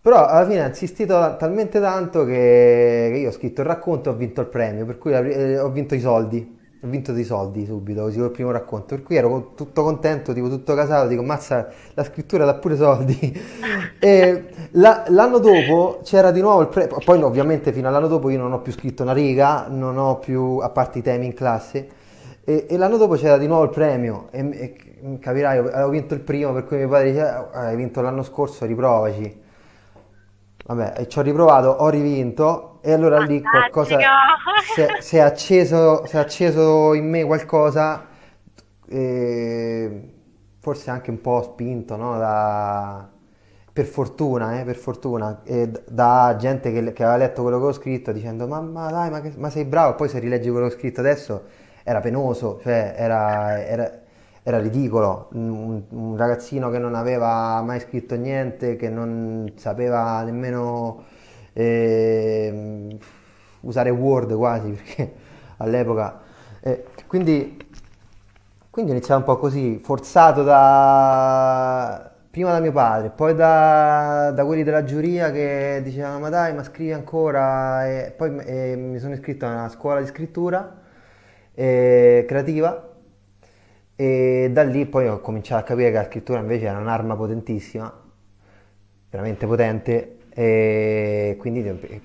Però 0.00 0.26
alla 0.26 0.46
fine 0.46 0.62
ha 0.62 0.66
insistito 0.66 1.36
talmente 1.38 1.80
tanto 1.80 2.26
che 2.26 3.16
io 3.16 3.28
ho 3.28 3.32
scritto 3.32 3.62
il 3.62 3.66
racconto 3.66 4.10
e 4.10 4.12
ho 4.12 4.16
vinto 4.16 4.42
il 4.42 4.48
premio, 4.48 4.84
per 4.84 4.98
cui 4.98 5.12
eh, 5.12 5.58
ho 5.58 5.70
vinto 5.70 5.94
i 5.94 6.00
soldi. 6.00 6.53
Ho 6.84 6.86
vinto 6.86 7.12
dei 7.12 7.24
soldi 7.24 7.64
subito, 7.64 8.02
così 8.02 8.18
col 8.18 8.30
primo 8.30 8.50
racconto. 8.50 8.94
Per 8.94 9.02
cui 9.02 9.16
ero 9.16 9.52
tutto 9.54 9.82
contento, 9.82 10.34
tipo 10.34 10.50
tutto 10.50 10.74
casato, 10.74 11.08
dico, 11.08 11.22
mazza, 11.22 11.68
la 11.94 12.04
scrittura 12.04 12.44
dà 12.44 12.54
pure 12.56 12.76
soldi. 12.76 13.40
e 13.98 14.44
la, 14.72 15.04
l'anno 15.08 15.38
dopo 15.38 16.00
c'era 16.02 16.30
di 16.30 16.42
nuovo 16.42 16.60
il 16.60 16.68
premio. 16.68 16.98
Poi 17.02 17.22
ovviamente 17.22 17.72
fino 17.72 17.88
all'anno 17.88 18.06
dopo 18.06 18.28
io 18.28 18.36
non 18.36 18.52
ho 18.52 18.60
più 18.60 18.70
scritto 18.70 19.02
una 19.02 19.14
riga, 19.14 19.66
non 19.70 19.96
ho 19.96 20.18
più, 20.18 20.58
a 20.58 20.68
parte 20.68 20.98
i 20.98 21.02
temi 21.02 21.24
in 21.24 21.32
classe. 21.32 21.88
E, 22.44 22.66
e 22.68 22.76
l'anno 22.76 22.98
dopo 22.98 23.14
c'era 23.14 23.38
di 23.38 23.46
nuovo 23.46 23.64
il 23.64 23.70
premio. 23.70 24.28
E, 24.30 24.76
e 25.00 25.18
capirai, 25.20 25.56
avevo 25.56 25.88
vinto 25.88 26.12
il 26.12 26.20
primo, 26.20 26.52
per 26.52 26.66
cui 26.66 26.76
mio 26.76 26.88
padre 26.88 27.12
diceva, 27.12 27.50
ah, 27.50 27.60
hai 27.60 27.76
vinto 27.76 28.02
l'anno 28.02 28.22
scorso, 28.22 28.66
riprovaci. 28.66 29.40
Vabbè, 30.66 31.06
ci 31.06 31.18
ho 31.18 31.22
riprovato, 31.22 31.68
ho 31.68 31.88
rivinto 31.88 32.73
e 32.86 32.92
allora 32.92 33.20
lì 33.20 33.40
qualcosa 33.40 33.98
si 35.00 35.16
è, 35.16 35.20
acceso, 35.20 36.04
si 36.04 36.16
è 36.16 36.18
acceso 36.18 36.92
in 36.92 37.08
me 37.08 37.24
qualcosa, 37.24 38.04
eh, 38.86 40.12
forse 40.58 40.90
anche 40.90 41.08
un 41.08 41.22
po' 41.22 41.40
spinto, 41.42 41.96
no? 41.96 42.18
Da, 42.18 43.08
per 43.72 43.86
fortuna, 43.86 44.60
eh, 44.60 44.64
per 44.64 44.76
fortuna, 44.76 45.40
da 45.88 46.36
gente 46.38 46.72
che, 46.72 46.92
che, 46.92 47.02
aveva 47.02 47.16
letto 47.16 47.40
quello 47.40 47.58
che 47.58 47.64
ho 47.64 47.72
scritto 47.72 48.12
dicendo 48.12 48.46
ma, 48.46 48.60
ma 48.60 48.90
dai, 48.90 49.08
ma, 49.08 49.22
che, 49.22 49.32
ma, 49.38 49.48
sei 49.48 49.64
bravo, 49.64 49.94
poi 49.94 50.10
se 50.10 50.18
rileggi 50.18 50.50
quello 50.50 50.68
che 50.68 50.74
ho 50.74 50.76
scritto 50.76 51.00
adesso 51.00 51.44
era 51.84 52.00
penoso, 52.00 52.60
cioè 52.62 52.94
era, 52.98 53.64
era 53.64 54.02
era 54.46 54.58
ridicolo, 54.60 55.28
un, 55.32 55.84
un, 55.88 56.16
ragazzino 56.18 56.68
che 56.68 56.78
non 56.78 56.94
aveva 56.94 57.62
mai 57.62 57.80
scritto 57.80 58.14
niente, 58.14 58.76
che 58.76 58.90
non 58.90 59.50
sapeva 59.56 60.22
nemmeno 60.22 61.02
eh, 61.54 62.98
usare 63.60 63.90
Word 63.90 64.34
quasi, 64.34 64.70
perché 64.70 65.14
all'epoca... 65.58 66.20
Eh, 66.60 66.84
quindi, 67.06 67.56
quindi 68.70 68.90
ho 68.90 68.94
iniziato 68.94 69.20
un 69.20 69.26
po' 69.26 69.38
così, 69.38 69.80
forzato 69.82 70.42
da, 70.42 72.12
prima 72.30 72.52
da 72.52 72.60
mio 72.60 72.72
padre, 72.72 73.10
poi 73.10 73.34
da, 73.34 74.32
da, 74.32 74.44
quelli 74.44 74.64
della 74.64 74.84
giuria 74.84 75.30
che 75.30 75.80
dicevano 75.84 76.18
ma 76.18 76.28
dai 76.30 76.54
ma 76.54 76.64
scrivi 76.64 76.92
ancora 76.92 77.86
e 77.86 78.10
poi 78.16 78.36
e 78.38 78.74
mi 78.76 78.98
sono 78.98 79.14
iscritto 79.14 79.46
a 79.46 79.50
una 79.50 79.68
scuola 79.68 80.00
di 80.00 80.06
scrittura 80.06 80.80
eh, 81.54 82.24
creativa 82.26 82.92
e 83.96 84.50
da 84.52 84.62
lì 84.64 84.86
poi 84.86 85.06
ho 85.06 85.20
cominciato 85.20 85.60
a 85.62 85.64
capire 85.64 85.90
che 85.90 85.96
la 85.96 86.04
scrittura 86.06 86.40
invece 86.40 86.66
era 86.66 86.78
un'arma 86.78 87.14
potentissima, 87.14 87.92
veramente 89.08 89.46
potente, 89.46 90.18
E 90.36 91.36
quindi 91.38 91.60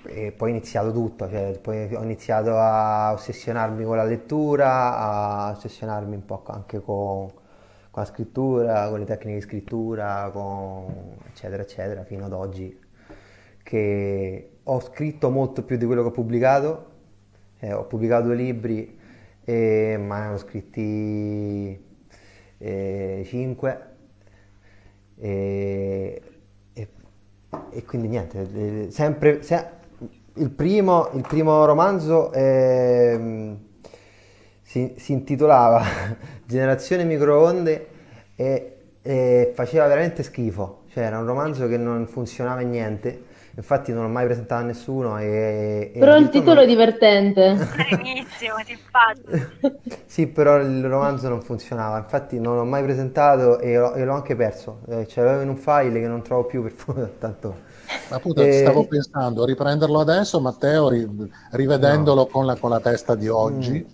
e, 0.05 0.31
poi 0.31 0.51
ho 0.51 0.53
iniziato 0.53 0.91
tutto, 0.91 1.27
cioè, 1.27 1.57
poi 1.59 1.95
ho 1.95 2.03
iniziato 2.03 2.57
a 2.57 3.11
ossessionarmi 3.13 3.83
con 3.83 3.95
la 3.95 4.03
lettura, 4.03 4.97
a 4.97 5.51
ossessionarmi 5.51 6.15
un 6.15 6.25
po' 6.25 6.43
anche 6.45 6.79
con, 6.79 7.27
con 7.27 8.03
la 8.03 8.05
scrittura, 8.05 8.87
con 8.89 8.99
le 8.99 9.05
tecniche 9.05 9.39
di 9.39 9.41
scrittura, 9.41 10.29
con, 10.31 11.17
eccetera, 11.27 11.63
eccetera, 11.63 12.03
fino 12.03 12.25
ad 12.25 12.33
oggi 12.33 12.79
che 13.63 14.51
ho 14.63 14.79
scritto 14.79 15.29
molto 15.29 15.63
più 15.63 15.77
di 15.77 15.85
quello 15.85 16.01
che 16.03 16.07
ho 16.09 16.11
pubblicato, 16.11 16.85
eh, 17.59 17.73
ho 17.73 17.85
pubblicato 17.85 18.25
due 18.25 18.35
libri, 18.35 18.97
eh, 19.43 19.97
ma 19.99 20.27
ne 20.27 20.33
ho 20.33 20.37
scritti 20.37 21.85
eh, 22.59 23.23
cinque. 23.25 23.87
E, 27.71 27.83
quindi 27.83 28.07
niente, 28.07 28.91
sempre, 28.91 29.41
se, 29.41 29.65
il, 30.35 30.49
primo, 30.51 31.09
il, 31.13 31.25
primo, 31.27 31.65
romanzo 31.65 32.31
eh, 32.31 33.55
si, 34.61 34.93
si, 34.97 35.11
intitolava 35.13 35.83
Generazione 36.45 37.03
microonde 37.05 37.87
e, 38.35 38.77
e, 39.01 39.51
faceva 39.55 39.87
veramente 39.87 40.21
schifo, 40.23 40.83
cioè 40.89 41.05
era 41.05 41.17
un 41.17 41.25
romanzo 41.25 41.67
che 41.67 41.77
non 41.77 42.05
funzionava 42.07 42.61
in 42.61 42.69
niente. 42.69 43.23
Infatti 43.59 43.91
non 43.91 44.03
l'ho 44.03 44.09
mai 44.09 44.23
presentato 44.23 44.63
a 44.63 44.65
nessuno. 44.65 45.19
E, 45.19 45.91
però 45.93 46.15
il 46.15 46.29
titolo 46.29 46.55
non... 46.55 46.63
è 46.63 46.67
divertente. 46.67 47.57
Carinissimo, 47.75 48.55
simpatico. 48.63 49.77
sì, 50.07 50.27
però 50.27 50.59
il 50.59 50.85
romanzo 50.85 51.27
non 51.27 51.41
funzionava. 51.41 51.97
Infatti 51.97 52.39
non 52.39 52.55
l'ho 52.55 52.63
mai 52.63 52.83
presentato 52.83 53.59
e 53.59 53.77
l'ho, 53.77 53.93
e 53.95 54.05
l'ho 54.05 54.13
anche 54.13 54.37
perso. 54.37 54.79
Eh, 54.87 55.05
ce 55.07 55.21
l'avevo 55.21 55.41
in 55.41 55.49
un 55.49 55.57
file 55.57 55.99
che 55.99 56.07
non 56.07 56.21
trovo 56.21 56.45
più 56.45 56.63
per 56.63 57.11
tanto. 57.19 57.67
Appunto, 58.07 58.41
e... 58.43 58.53
stavo 58.53 58.87
pensando, 58.87 59.43
riprenderlo 59.43 59.99
adesso, 59.99 60.39
Matteo, 60.39 60.87
ri, 60.87 61.05
rivedendolo 61.51 62.21
no. 62.21 62.27
con, 62.27 62.45
la, 62.45 62.55
con, 62.55 62.69
la, 62.69 62.79
testa 62.79 63.13
di 63.15 63.27
oggi. 63.27 63.85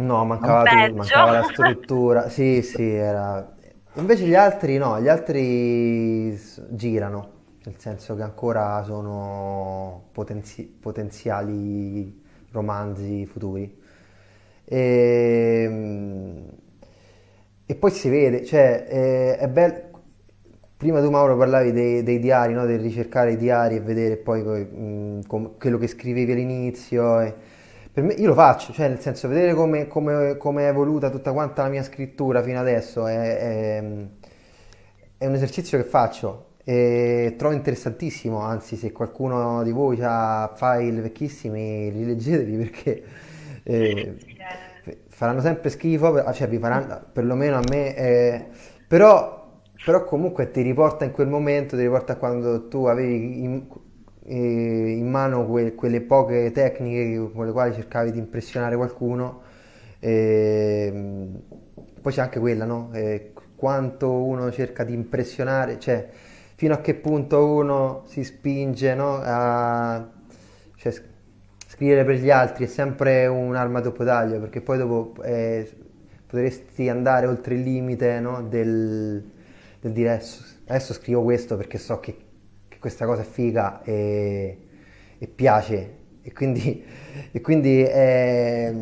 Mm. 0.00 0.04
No, 0.04 0.24
mancava, 0.24 0.64
mancava 0.92 1.30
la 1.30 1.42
struttura. 1.44 2.28
Sì, 2.28 2.60
sì, 2.62 2.90
era... 2.90 3.54
Invece 3.94 4.24
gli 4.24 4.34
altri 4.34 4.78
no, 4.78 5.00
gli 5.00 5.08
altri 5.08 6.36
girano 6.70 7.34
nel 7.66 7.74
senso 7.78 8.14
che 8.14 8.22
ancora 8.22 8.82
sono 8.84 10.08
potenzi- 10.12 10.64
potenziali 10.64 12.22
romanzi 12.52 13.26
futuri. 13.26 13.82
E, 14.64 15.62
ehm, 15.64 16.50
e, 17.66 17.74
poi 17.74 17.90
si 17.90 18.08
vede, 18.08 18.44
cioè 18.44 18.84
è, 18.86 19.36
è 19.38 19.48
bello. 19.48 19.84
Prima 20.76 21.00
tu 21.00 21.10
Mauro 21.10 21.36
parlavi 21.36 21.72
dei, 21.72 22.02
dei 22.02 22.18
diari, 22.18 22.52
no? 22.52 22.66
del 22.66 22.78
ricercare 22.80 23.32
i 23.32 23.36
diari 23.36 23.76
e 23.76 23.80
vedere 23.80 24.16
poi 24.16 24.42
mh, 24.42 25.26
com- 25.26 25.56
quello 25.58 25.78
che 25.78 25.88
scrivevi 25.88 26.32
all'inizio. 26.32 27.20
E, 27.20 27.34
per 27.92 28.04
me, 28.04 28.12
io 28.14 28.28
lo 28.28 28.34
faccio, 28.34 28.72
cioè 28.72 28.88
nel 28.88 29.00
senso 29.00 29.26
vedere 29.26 29.54
come, 29.54 29.88
come, 29.88 30.36
come, 30.36 30.64
è 30.64 30.68
evoluta 30.68 31.10
tutta 31.10 31.32
quanta 31.32 31.62
la 31.62 31.70
mia 31.70 31.82
scrittura 31.82 32.42
fino 32.42 32.60
adesso 32.60 33.06
è, 33.06 33.38
è, 33.38 33.84
è 35.18 35.26
un 35.26 35.34
esercizio 35.34 35.78
che 35.78 35.84
faccio 35.84 36.45
e 36.68 37.36
trovo 37.38 37.54
interessantissimo, 37.54 38.40
anzi 38.40 38.74
se 38.74 38.90
qualcuno 38.90 39.62
di 39.62 39.70
voi 39.70 40.00
ha 40.02 40.52
file 40.56 41.00
vecchissimi 41.00 41.90
rileggetevi 41.90 42.56
perché 42.56 43.04
eh, 43.62 44.16
faranno 45.06 45.40
sempre 45.40 45.70
schifo, 45.70 46.32
cioè 46.32 46.48
vi 46.48 46.58
faranno, 46.58 47.04
perlomeno 47.12 47.58
a 47.58 47.62
me, 47.68 47.94
eh, 47.94 48.46
però, 48.84 49.60
però, 49.84 50.02
comunque 50.02 50.50
ti 50.50 50.62
riporta 50.62 51.04
in 51.04 51.12
quel 51.12 51.28
momento, 51.28 51.76
ti 51.76 51.82
riporta 51.82 52.14
a 52.14 52.16
quando 52.16 52.66
tu 52.66 52.86
avevi 52.86 53.44
in, 53.44 53.62
eh, 54.24 54.34
in 54.34 55.08
mano 55.08 55.46
que, 55.46 55.72
quelle 55.76 56.00
poche 56.00 56.50
tecniche 56.50 57.30
con 57.32 57.46
le 57.46 57.52
quali 57.52 57.74
cercavi 57.74 58.10
di 58.10 58.18
impressionare 58.18 58.74
qualcuno. 58.74 59.42
Ehm, 60.00 61.42
poi 62.02 62.12
c'è 62.12 62.22
anche 62.22 62.40
quella, 62.40 62.64
no? 62.64 62.90
Eh, 62.92 63.30
quanto 63.54 64.10
uno 64.12 64.50
cerca 64.50 64.82
di 64.82 64.94
impressionare, 64.94 65.78
cioè 65.78 66.08
fino 66.56 66.72
a 66.72 66.78
che 66.78 66.94
punto 66.94 67.46
uno 67.46 68.02
si 68.06 68.24
spinge 68.24 68.94
no? 68.94 69.20
a 69.22 70.10
cioè, 70.76 70.94
scrivere 71.68 72.04
per 72.04 72.16
gli 72.16 72.30
altri 72.30 72.64
è 72.64 72.66
sempre 72.66 73.26
un'arma 73.26 73.78
a 73.78 73.82
doppio 73.82 74.04
taglio 74.06 74.40
perché 74.40 74.62
poi 74.62 74.78
dopo 74.78 75.22
eh, 75.22 75.70
potresti 76.26 76.88
andare 76.88 77.26
oltre 77.26 77.54
il 77.54 77.62
limite 77.62 78.20
no? 78.20 78.42
del, 78.42 79.22
del, 79.80 79.92
dire 79.92 80.12
adesso, 80.12 80.42
adesso, 80.66 80.94
scrivo 80.94 81.22
questo 81.22 81.58
perché 81.58 81.76
so 81.76 82.00
che, 82.00 82.16
che 82.68 82.78
questa 82.78 83.04
cosa 83.04 83.20
è 83.20 83.26
figa 83.26 83.82
e, 83.82 84.58
e 85.18 85.26
piace 85.26 86.04
e 86.22 86.32
quindi, 86.32 86.82
e 87.32 87.40
quindi 87.42 87.84
eh, 87.84 88.74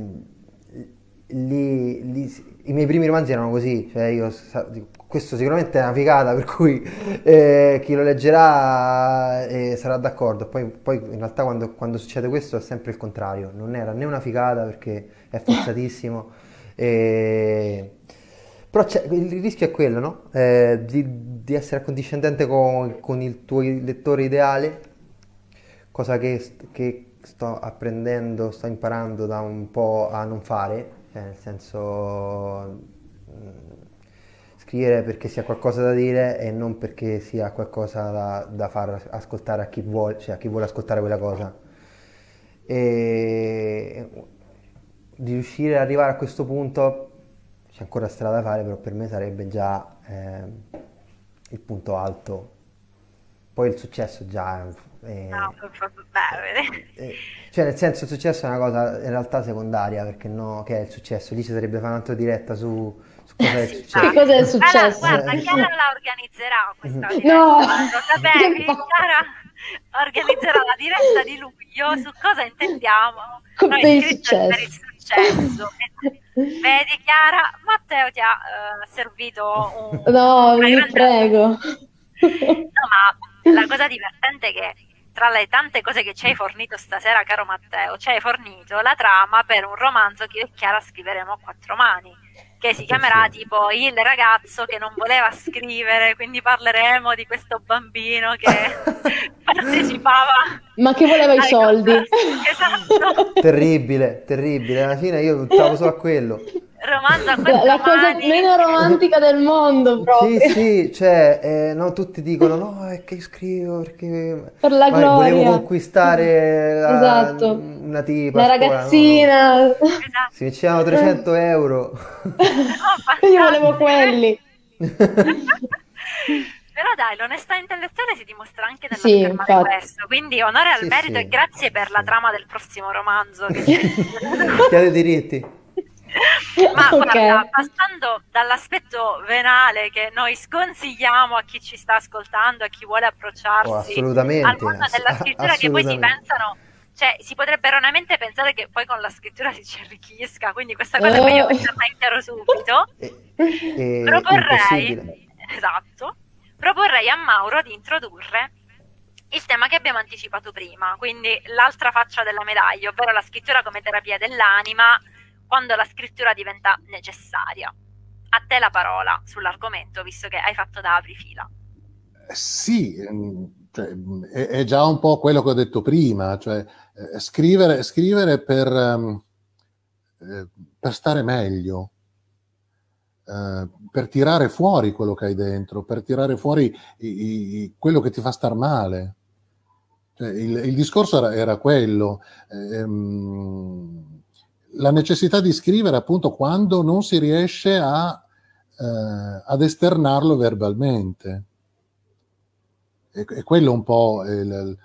lì, 1.27 2.13
lì, 2.13 2.45
i 2.67 2.73
miei 2.73 2.87
primi 2.87 3.07
romanzi 3.07 3.33
erano 3.33 3.51
così, 3.51 3.91
cioè 3.91 4.05
io 4.05 4.31
questo 5.15 5.37
sicuramente 5.37 5.79
è 5.79 5.83
una 5.83 5.93
figata, 5.93 6.35
per 6.35 6.43
cui 6.43 6.83
eh, 7.23 7.81
chi 7.85 7.95
lo 7.95 8.03
leggerà 8.03 9.47
eh, 9.47 9.77
sarà 9.77 9.97
d'accordo. 9.97 10.49
Poi, 10.49 10.65
poi 10.65 10.97
in 10.97 11.19
realtà 11.19 11.45
quando, 11.45 11.71
quando, 11.71 11.99
succede 11.99 12.27
questo 12.27 12.57
è 12.57 12.61
sempre 12.61 12.91
il 12.91 12.97
contrario, 12.97 13.53
non 13.55 13.77
era 13.77 13.93
né 13.93 14.05
una 14.07 14.19
figata 14.19 14.65
perché 14.65 15.09
è 15.31 15.39
forzatissimo. 15.39 16.31
eh, 16.75 17.91
però 18.69 18.85
il 19.11 19.41
rischio 19.41 19.69
è 19.69 19.71
quello, 19.71 20.01
no? 20.01 20.23
Eh, 20.33 20.81
di, 20.85 21.45
di, 21.45 21.55
essere 21.55 21.83
accondiscendente 21.83 22.49
con, 22.49 22.99
con, 22.99 23.23
il 23.23 23.45
tuo 23.45 23.61
lettore 23.61 24.25
ideale, 24.25 24.81
cosa 25.93 26.19
che, 26.19 26.57
che 26.73 27.13
sto 27.23 27.57
apprendendo, 27.57 28.51
sto 28.51 28.67
imparando 28.67 29.27
da 29.27 29.39
un 29.39 29.71
po' 29.71 30.11
a 30.11 30.25
non 30.25 30.41
fare, 30.41 30.91
cioè 31.13 31.23
nel 31.23 31.37
senso 31.37 32.81
scrivere 34.65 35.03
perché 35.03 35.29
sia 35.29 35.45
qualcosa 35.45 35.83
da 35.83 35.93
dire 35.93 36.39
e 36.39 36.51
non 36.51 36.79
perché 36.79 37.21
sia 37.21 37.53
qualcosa 37.53 38.11
da, 38.11 38.49
da 38.51 38.69
far 38.69 39.09
ascoltare 39.11 39.63
a 39.63 39.67
chi 39.67 39.83
vuole, 39.83 40.19
cioè 40.19 40.35
a 40.35 40.39
chi 40.39 40.49
vuole 40.49 40.65
ascoltare 40.65 41.01
quella 41.01 41.19
cosa. 41.19 41.55
E 42.67 44.09
di 45.17 45.33
riuscire 45.33 45.77
ad 45.77 45.83
arrivare 45.83 46.13
a 46.13 46.17
questo 46.17 46.45
punto 46.45 47.11
c'è 47.71 47.83
ancora 47.83 48.09
strada 48.09 48.37
da 48.37 48.43
fare, 48.43 48.63
però 48.63 48.77
per 48.77 48.95
me 48.95 49.07
sarebbe 49.07 49.49
già 49.49 49.97
eh, 50.07 50.43
il 51.51 51.61
punto 51.61 51.97
alto. 51.97 52.53
Poi 53.53 53.69
il 53.69 53.77
successo 53.77 54.27
già 54.27 54.67
è... 55.01 55.29
no, 55.29 55.55
beh, 56.11 57.03
eh, 57.05 57.15
cioè 57.51 57.65
nel 57.65 57.77
senso 57.77 58.05
il 58.05 58.11
successo 58.11 58.47
è 58.47 58.49
una 58.49 58.59
cosa 58.59 59.01
in 59.03 59.11
realtà 59.11 59.43
secondaria 59.43 60.03
perché 60.05 60.29
no, 60.29 60.63
che 60.65 60.79
è 60.79 60.81
il 60.81 60.91
successo? 60.91 61.35
Lì 61.35 61.43
ci 61.43 61.53
sarebbe 61.53 61.79
fare 61.79 61.93
un'altra 61.93 62.15
diretta 62.15 62.55
su 62.55 63.01
Cosa 63.37 63.59
è 63.59 63.67
successo? 63.67 64.01
Che 64.01 64.13
cosa 64.13 64.35
è 64.35 64.45
successo? 64.45 65.05
Allora, 65.05 65.23
guarda, 65.23 65.41
Chiara 65.41 65.75
la 65.75 65.93
organizzerà 65.95 66.75
questa 66.79 67.07
diretta. 67.09 67.35
No! 67.35 67.59
Lo 67.59 68.01
sapevi? 68.15 68.65
Chiara 68.65 69.25
organizzerà 70.05 70.63
la 70.63 70.75
diretta 70.77 71.23
di 71.25 71.39
luglio 71.39 71.97
su 71.97 72.11
cosa 72.21 72.43
intendiamo 72.43 73.43
Come 73.57 73.81
per 73.81 73.95
il 73.95 74.05
successo. 74.05 74.49
Per 74.49 74.61
il 74.61 74.71
successo. 74.71 75.71
Vedi 76.35 77.01
Chiara, 77.05 77.59
Matteo 77.65 78.11
ti 78.11 78.21
ha 78.21 78.35
uh, 78.35 78.93
servito 78.93 79.91
un... 79.91 80.13
No, 80.13 80.57
vi 80.59 80.87
prego. 80.91 81.47
No, 81.47 81.59
ma 82.25 83.53
la 83.53 83.67
cosa 83.67 83.87
divertente 83.87 84.49
è 84.49 84.53
che 84.53 84.75
tra 85.13 85.31
le 85.31 85.47
tante 85.47 85.81
cose 85.81 86.03
che 86.03 86.15
ci 86.15 86.27
hai 86.27 86.35
fornito 86.35 86.77
stasera, 86.77 87.23
caro 87.23 87.45
Matteo, 87.45 87.97
ci 87.99 88.09
hai 88.09 88.21
fornito 88.21 88.81
la 88.81 88.95
trama 88.97 89.45
per 89.45 89.65
un 89.65 89.77
romanzo 89.77 90.27
che 90.27 90.39
io 90.39 90.45
e 90.45 90.51
Chiara 90.55 90.81
scriveremo 90.81 91.33
a 91.33 91.39
quattro 91.41 91.77
mani 91.77 92.24
che 92.65 92.73
si 92.73 92.85
chiamerà 92.87 93.29
tipo 93.31 93.71
Il 93.71 93.93
ragazzo 93.93 94.65
che 94.65 94.79
non 94.79 94.95
voleva 94.97 95.31
scrivere, 95.33 96.15
quindi 96.17 96.41
parleremo 96.41 97.15
di 97.15 97.27
questo 97.27 97.61
bambino 97.63 98.35
che 98.39 98.49
partecipava. 99.45 100.63
Ma 100.77 100.95
che 100.95 101.07
voleva 101.07 101.35
i 101.35 101.43
soldi. 101.43 101.93
Esatto. 101.93 103.33
terribile, 103.35 104.25
terribile, 104.27 104.83
alla 104.83 104.97
fine 104.97 105.21
io 105.21 105.45
stavo 105.45 105.77
solo 105.77 105.91
a 105.91 105.97
quello 105.97 106.41
romanzo 106.85 107.31
a 107.31 107.37
la, 107.37 107.65
la 107.65 107.79
cosa 107.79 108.15
meno 108.15 108.57
romantica 108.57 109.19
del 109.19 109.39
mondo 109.39 110.03
proprio. 110.03 110.39
Sì, 110.41 110.49
sì, 110.51 110.93
cioè, 110.93 111.41
eh, 111.43 111.75
no, 111.75 111.93
tutti 111.93 112.23
dicono 112.23 112.57
no, 112.57 112.89
è 112.89 113.05
che 113.05 113.15
io 113.15 113.21
scrivo 113.21 113.79
perché 113.81 114.53
per 114.61 114.71
la 114.71 114.91
Vai, 114.91 115.01
gloria. 115.01 115.33
volevo 115.33 115.51
conquistare 115.51 116.81
la, 116.81 116.97
esatto. 116.97 117.53
una 117.53 118.03
tipa. 118.03 118.41
La 118.41 118.47
ragazzina. 118.47 119.57
No? 119.67 119.73
Esatto. 119.73 120.33
Si 120.33 120.45
vincevano 120.45 120.83
300 120.83 121.35
euro. 121.35 121.99
No, 122.23 122.35
io 123.29 123.43
volevo 123.43 123.77
quelli. 123.77 124.39
Però 126.75 126.89
dai, 126.97 127.17
l'onestà 127.17 127.55
intellettuale 127.55 128.17
si 128.17 128.25
dimostra 128.25 128.67
anche 128.67 128.89
nell'affermare 128.91 129.53
sì, 129.53 129.77
questo. 129.79 130.07
Quindi 130.07 130.43
onore 130.43 130.71
al 130.71 130.81
sì, 130.81 130.87
merito 130.89 131.19
sì. 131.19 131.25
e 131.25 131.29
grazie 131.29 131.71
per 131.71 131.91
la 131.93 132.03
trama 132.03 132.33
del 132.33 132.47
prossimo 132.49 132.91
romanzo. 132.91 133.47
Che 133.47 133.63
Chiede 134.69 134.91
diritti. 134.91 135.63
Ma 136.75 136.89
okay. 136.95 137.27
guarda, 137.27 137.49
passando 137.51 138.23
dall'aspetto 138.31 139.23
venale 139.27 139.91
che 139.91 140.11
noi 140.15 140.37
sconsigliamo 140.37 141.37
a 141.37 141.43
chi 141.43 141.61
ci 141.61 141.77
sta 141.77 141.97
ascoltando, 141.97 142.65
a 142.65 142.69
chi 142.69 142.85
vuole 142.85 143.07
approcciarsi 143.07 143.71
oh, 143.71 143.77
assolutamente, 143.79 144.49
al 144.49 144.57
mondo 144.61 144.87
della 144.91 145.17
scrittura, 145.17 145.55
che 145.57 145.71
poi 145.71 145.85
si 145.85 145.99
pensano 145.99 146.57
cioè 146.97 147.17
si 147.19 147.35
potrebbe 147.35 147.67
erroneamente 147.67 148.17
pensare 148.19 148.55
che 148.55 148.69
poi 148.71 148.87
con 148.87 149.01
la 149.01 149.11
scrittura 149.11 149.53
si 149.53 149.65
ci 149.65 149.81
arricchisca, 149.81 150.53
quindi 150.53 150.75
questa 150.75 150.99
cosa 150.99 151.21
oh. 151.21 151.23
è 151.23 151.25
meglio 151.25 151.47
metterla 151.49 151.87
in 151.91 151.99
chiaro 151.99 152.21
subito. 152.21 152.87
E, 152.99 153.33
e, 153.37 154.03
proporrei, 154.05 155.29
esatto, 155.57 156.17
proporrei 156.57 157.09
a 157.09 157.17
Mauro 157.17 157.63
di 157.63 157.75
introdurre 157.75 158.53
il 159.31 159.45
tema 159.45 159.67
che 159.67 159.75
abbiamo 159.75 159.99
anticipato 159.99 160.53
prima, 160.53 160.95
quindi 160.97 161.37
l'altra 161.47 161.91
faccia 161.91 162.23
della 162.23 162.45
medaglia, 162.45 162.91
ovvero 162.91 163.11
la 163.11 163.23
scrittura 163.23 163.65
come 163.65 163.81
terapia 163.81 164.17
dell'anima, 164.17 164.97
quando 165.47 165.75
la 165.75 165.85
scrittura 165.85 166.35
diventa 166.35 166.79
necessaria. 166.87 167.69
A 167.69 168.45
te 168.47 168.59
la 168.59 168.71
parola 168.71 169.21
sull'argomento, 169.25 170.03
visto 170.03 170.29
che 170.29 170.39
hai 170.39 170.55
fatto 170.55 170.81
da 170.81 170.97
aprifila. 170.97 171.49
Eh, 172.29 172.35
sì, 172.35 172.97
ehm, 172.97 173.69
cioè, 173.71 173.93
è, 174.33 174.47
è, 174.49 174.65
già 174.65 174.85
un 174.85 174.99
po' 174.99 175.19
quello 175.19 175.43
che 175.43 175.51
ho 175.51 175.55
detto 175.55 175.83
prima, 175.83 176.39
cioè 176.39 176.65
eh, 176.95 177.19
scrivere, 177.19 177.83
scrivere 177.83 178.41
per, 178.43 178.73
um, 178.73 179.23
eh, 180.21 180.49
per, 180.79 180.95
stare 180.95 181.23
meglio, 181.23 181.91
eh, 183.25 183.69
per 183.91 184.09
tirare 184.09 184.49
fuori 184.49 184.93
quello 184.93 185.15
che 185.15 185.27
hai 185.27 185.35
dentro, 185.35 185.85
per 185.85 186.03
tirare 186.03 186.37
fuori 186.37 186.75
i, 186.99 187.09
i, 187.09 187.75
quello 187.79 188.01
che 188.01 188.11
ti 188.11 188.21
fa 188.21 188.31
star 188.31 188.55
male. 188.55 189.17
Cioè, 190.15 190.29
il, 190.29 190.57
il, 190.67 190.75
discorso 190.75 191.19
era, 191.19 191.35
era 191.35 191.57
quello. 191.57 192.21
Ehm, 192.49 194.23
la 194.77 194.91
necessità 194.91 195.41
di 195.41 195.53
scrivere 195.53 195.97
appunto 195.97 196.31
quando 196.31 196.83
non 196.83 197.03
si 197.03 197.19
riesce 197.19 197.77
a, 197.77 198.23
eh, 198.79 199.43
ad 199.45 199.63
esternarlo 199.63 200.37
verbalmente. 200.37 201.45
E, 203.13 203.27
e 203.29 203.43
quello 203.43 203.73
un 203.73 203.83
po' 203.85 204.25
il, 204.25 204.77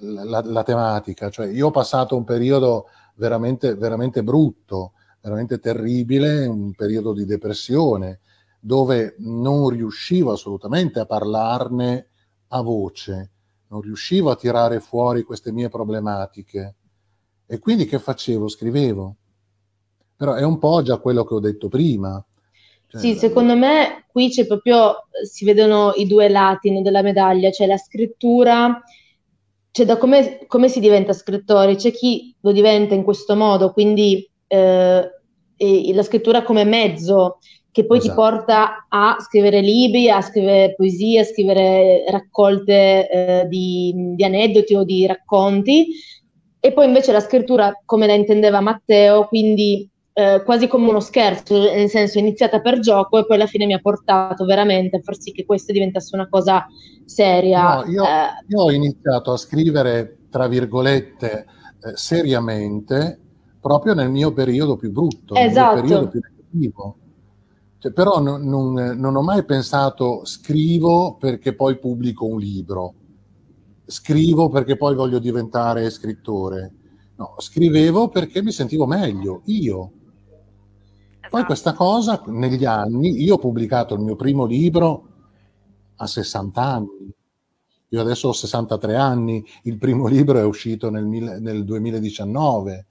la, 0.00 0.42
la, 0.44 0.62
tematica. 0.62 1.30
Cioè, 1.30 1.48
io 1.48 1.68
ho 1.68 1.70
passato 1.70 2.16
un 2.16 2.24
periodo 2.24 2.86
veramente, 3.14 3.74
veramente 3.74 4.22
brutto, 4.22 4.92
veramente 5.20 5.58
terribile, 5.58 6.46
un 6.46 6.72
periodo 6.72 7.12
di 7.12 7.24
depressione, 7.24 8.20
dove 8.58 9.14
non 9.18 9.70
riuscivo 9.70 10.32
assolutamente 10.32 11.00
a 11.00 11.06
parlarne 11.06 12.08
a 12.48 12.60
voce, 12.60 13.30
non 13.68 13.80
riuscivo 13.80 14.30
a 14.30 14.36
tirare 14.36 14.80
fuori 14.80 15.22
queste 15.22 15.52
mie 15.52 15.68
problematiche 15.68 16.74
e 17.52 17.58
quindi 17.58 17.84
che 17.84 17.98
facevo? 17.98 18.46
Scrivevo. 18.46 19.16
Però 20.16 20.34
è 20.34 20.44
un 20.44 20.60
po' 20.60 20.82
già 20.82 20.98
quello 20.98 21.24
che 21.24 21.34
ho 21.34 21.40
detto 21.40 21.66
prima. 21.66 22.24
Cioè, 22.86 23.00
sì, 23.00 23.14
secondo 23.16 23.56
me 23.56 24.04
qui 24.12 24.28
c'è 24.28 24.46
proprio, 24.46 25.08
si 25.28 25.44
vedono 25.44 25.92
i 25.96 26.06
due 26.06 26.28
lati 26.28 26.80
della 26.80 27.02
medaglia, 27.02 27.50
cioè 27.50 27.66
la 27.66 27.76
scrittura, 27.76 28.80
cioè 29.72 29.84
da 29.84 29.96
come, 29.96 30.44
come 30.46 30.68
si 30.68 30.78
diventa 30.78 31.12
scrittori, 31.12 31.74
c'è 31.74 31.90
chi 31.90 32.32
lo 32.40 32.52
diventa 32.52 32.94
in 32.94 33.02
questo 33.02 33.34
modo, 33.34 33.72
quindi 33.72 34.30
eh, 34.46 35.10
la 35.92 36.02
scrittura 36.04 36.44
come 36.44 36.62
mezzo 36.62 37.38
che 37.72 37.84
poi 37.84 37.98
esatto. 37.98 38.10
ti 38.10 38.20
porta 38.20 38.86
a 38.88 39.16
scrivere 39.20 39.60
libri, 39.60 40.08
a 40.08 40.20
scrivere 40.20 40.74
poesie, 40.74 41.20
a 41.20 41.24
scrivere 41.24 42.04
raccolte 42.10 43.08
eh, 43.08 43.46
di, 43.48 43.92
di, 44.14 44.24
aneddoti 44.24 44.74
o 44.74 44.84
di 44.84 45.06
racconti, 45.06 45.88
e 46.60 46.72
poi 46.72 46.86
invece 46.86 47.10
la 47.10 47.20
scrittura 47.20 47.72
come 47.86 48.06
la 48.06 48.12
intendeva 48.12 48.60
Matteo, 48.60 49.26
quindi 49.26 49.88
eh, 50.12 50.42
quasi 50.44 50.68
come 50.68 50.88
uno 50.90 51.00
scherzo, 51.00 51.58
nel 51.58 51.88
senso 51.88 52.18
iniziata 52.18 52.60
per 52.60 52.80
gioco 52.80 53.18
e 53.18 53.24
poi 53.24 53.36
alla 53.36 53.46
fine 53.46 53.64
mi 53.64 53.72
ha 53.72 53.80
portato 53.80 54.44
veramente 54.44 54.96
a 54.96 55.00
far 55.00 55.18
sì 55.18 55.32
che 55.32 55.46
questo 55.46 55.72
diventasse 55.72 56.14
una 56.14 56.28
cosa 56.28 56.66
seria. 57.06 57.76
No, 57.76 57.90
io, 57.90 58.04
eh, 58.04 58.44
io 58.46 58.60
ho 58.60 58.70
iniziato 58.70 59.32
a 59.32 59.38
scrivere, 59.38 60.18
tra 60.28 60.48
virgolette, 60.48 61.46
eh, 61.82 61.92
seriamente 61.94 63.18
proprio 63.58 63.94
nel 63.94 64.10
mio 64.10 64.32
periodo 64.32 64.76
più 64.76 64.92
brutto, 64.92 65.34
esatto. 65.34 65.76
nel 65.76 65.84
mio 65.84 65.90
periodo 65.90 66.08
più 66.08 66.20
negativo. 66.20 66.96
Cioè, 67.78 67.92
però 67.92 68.20
non, 68.20 68.42
non, 68.42 68.74
non 68.74 69.16
ho 69.16 69.22
mai 69.22 69.42
pensato 69.46 70.26
scrivo 70.26 71.16
perché 71.18 71.54
poi 71.54 71.78
pubblico 71.78 72.26
un 72.26 72.38
libro 72.38 72.94
scrivo 73.90 74.48
perché 74.48 74.76
poi 74.76 74.94
voglio 74.94 75.18
diventare 75.18 75.90
scrittore. 75.90 76.74
No, 77.16 77.34
scrivevo 77.38 78.08
perché 78.08 78.42
mi 78.42 78.52
sentivo 78.52 78.86
meglio, 78.86 79.42
io. 79.46 79.78
Poi 81.30 81.40
esatto. 81.40 81.44
questa 81.44 81.72
cosa 81.74 82.22
negli 82.26 82.64
anni, 82.64 83.22
io 83.22 83.34
ho 83.34 83.38
pubblicato 83.38 83.94
il 83.94 84.00
mio 84.00 84.16
primo 84.16 84.46
libro 84.46 85.08
a 85.96 86.06
60 86.06 86.62
anni, 86.62 87.14
io 87.88 88.00
adesso 88.00 88.28
ho 88.28 88.32
63 88.32 88.96
anni, 88.96 89.44
il 89.64 89.76
primo 89.76 90.06
libro 90.06 90.38
è 90.38 90.44
uscito 90.44 90.90
nel, 90.90 91.04
nel 91.04 91.64
2019, 91.64 92.86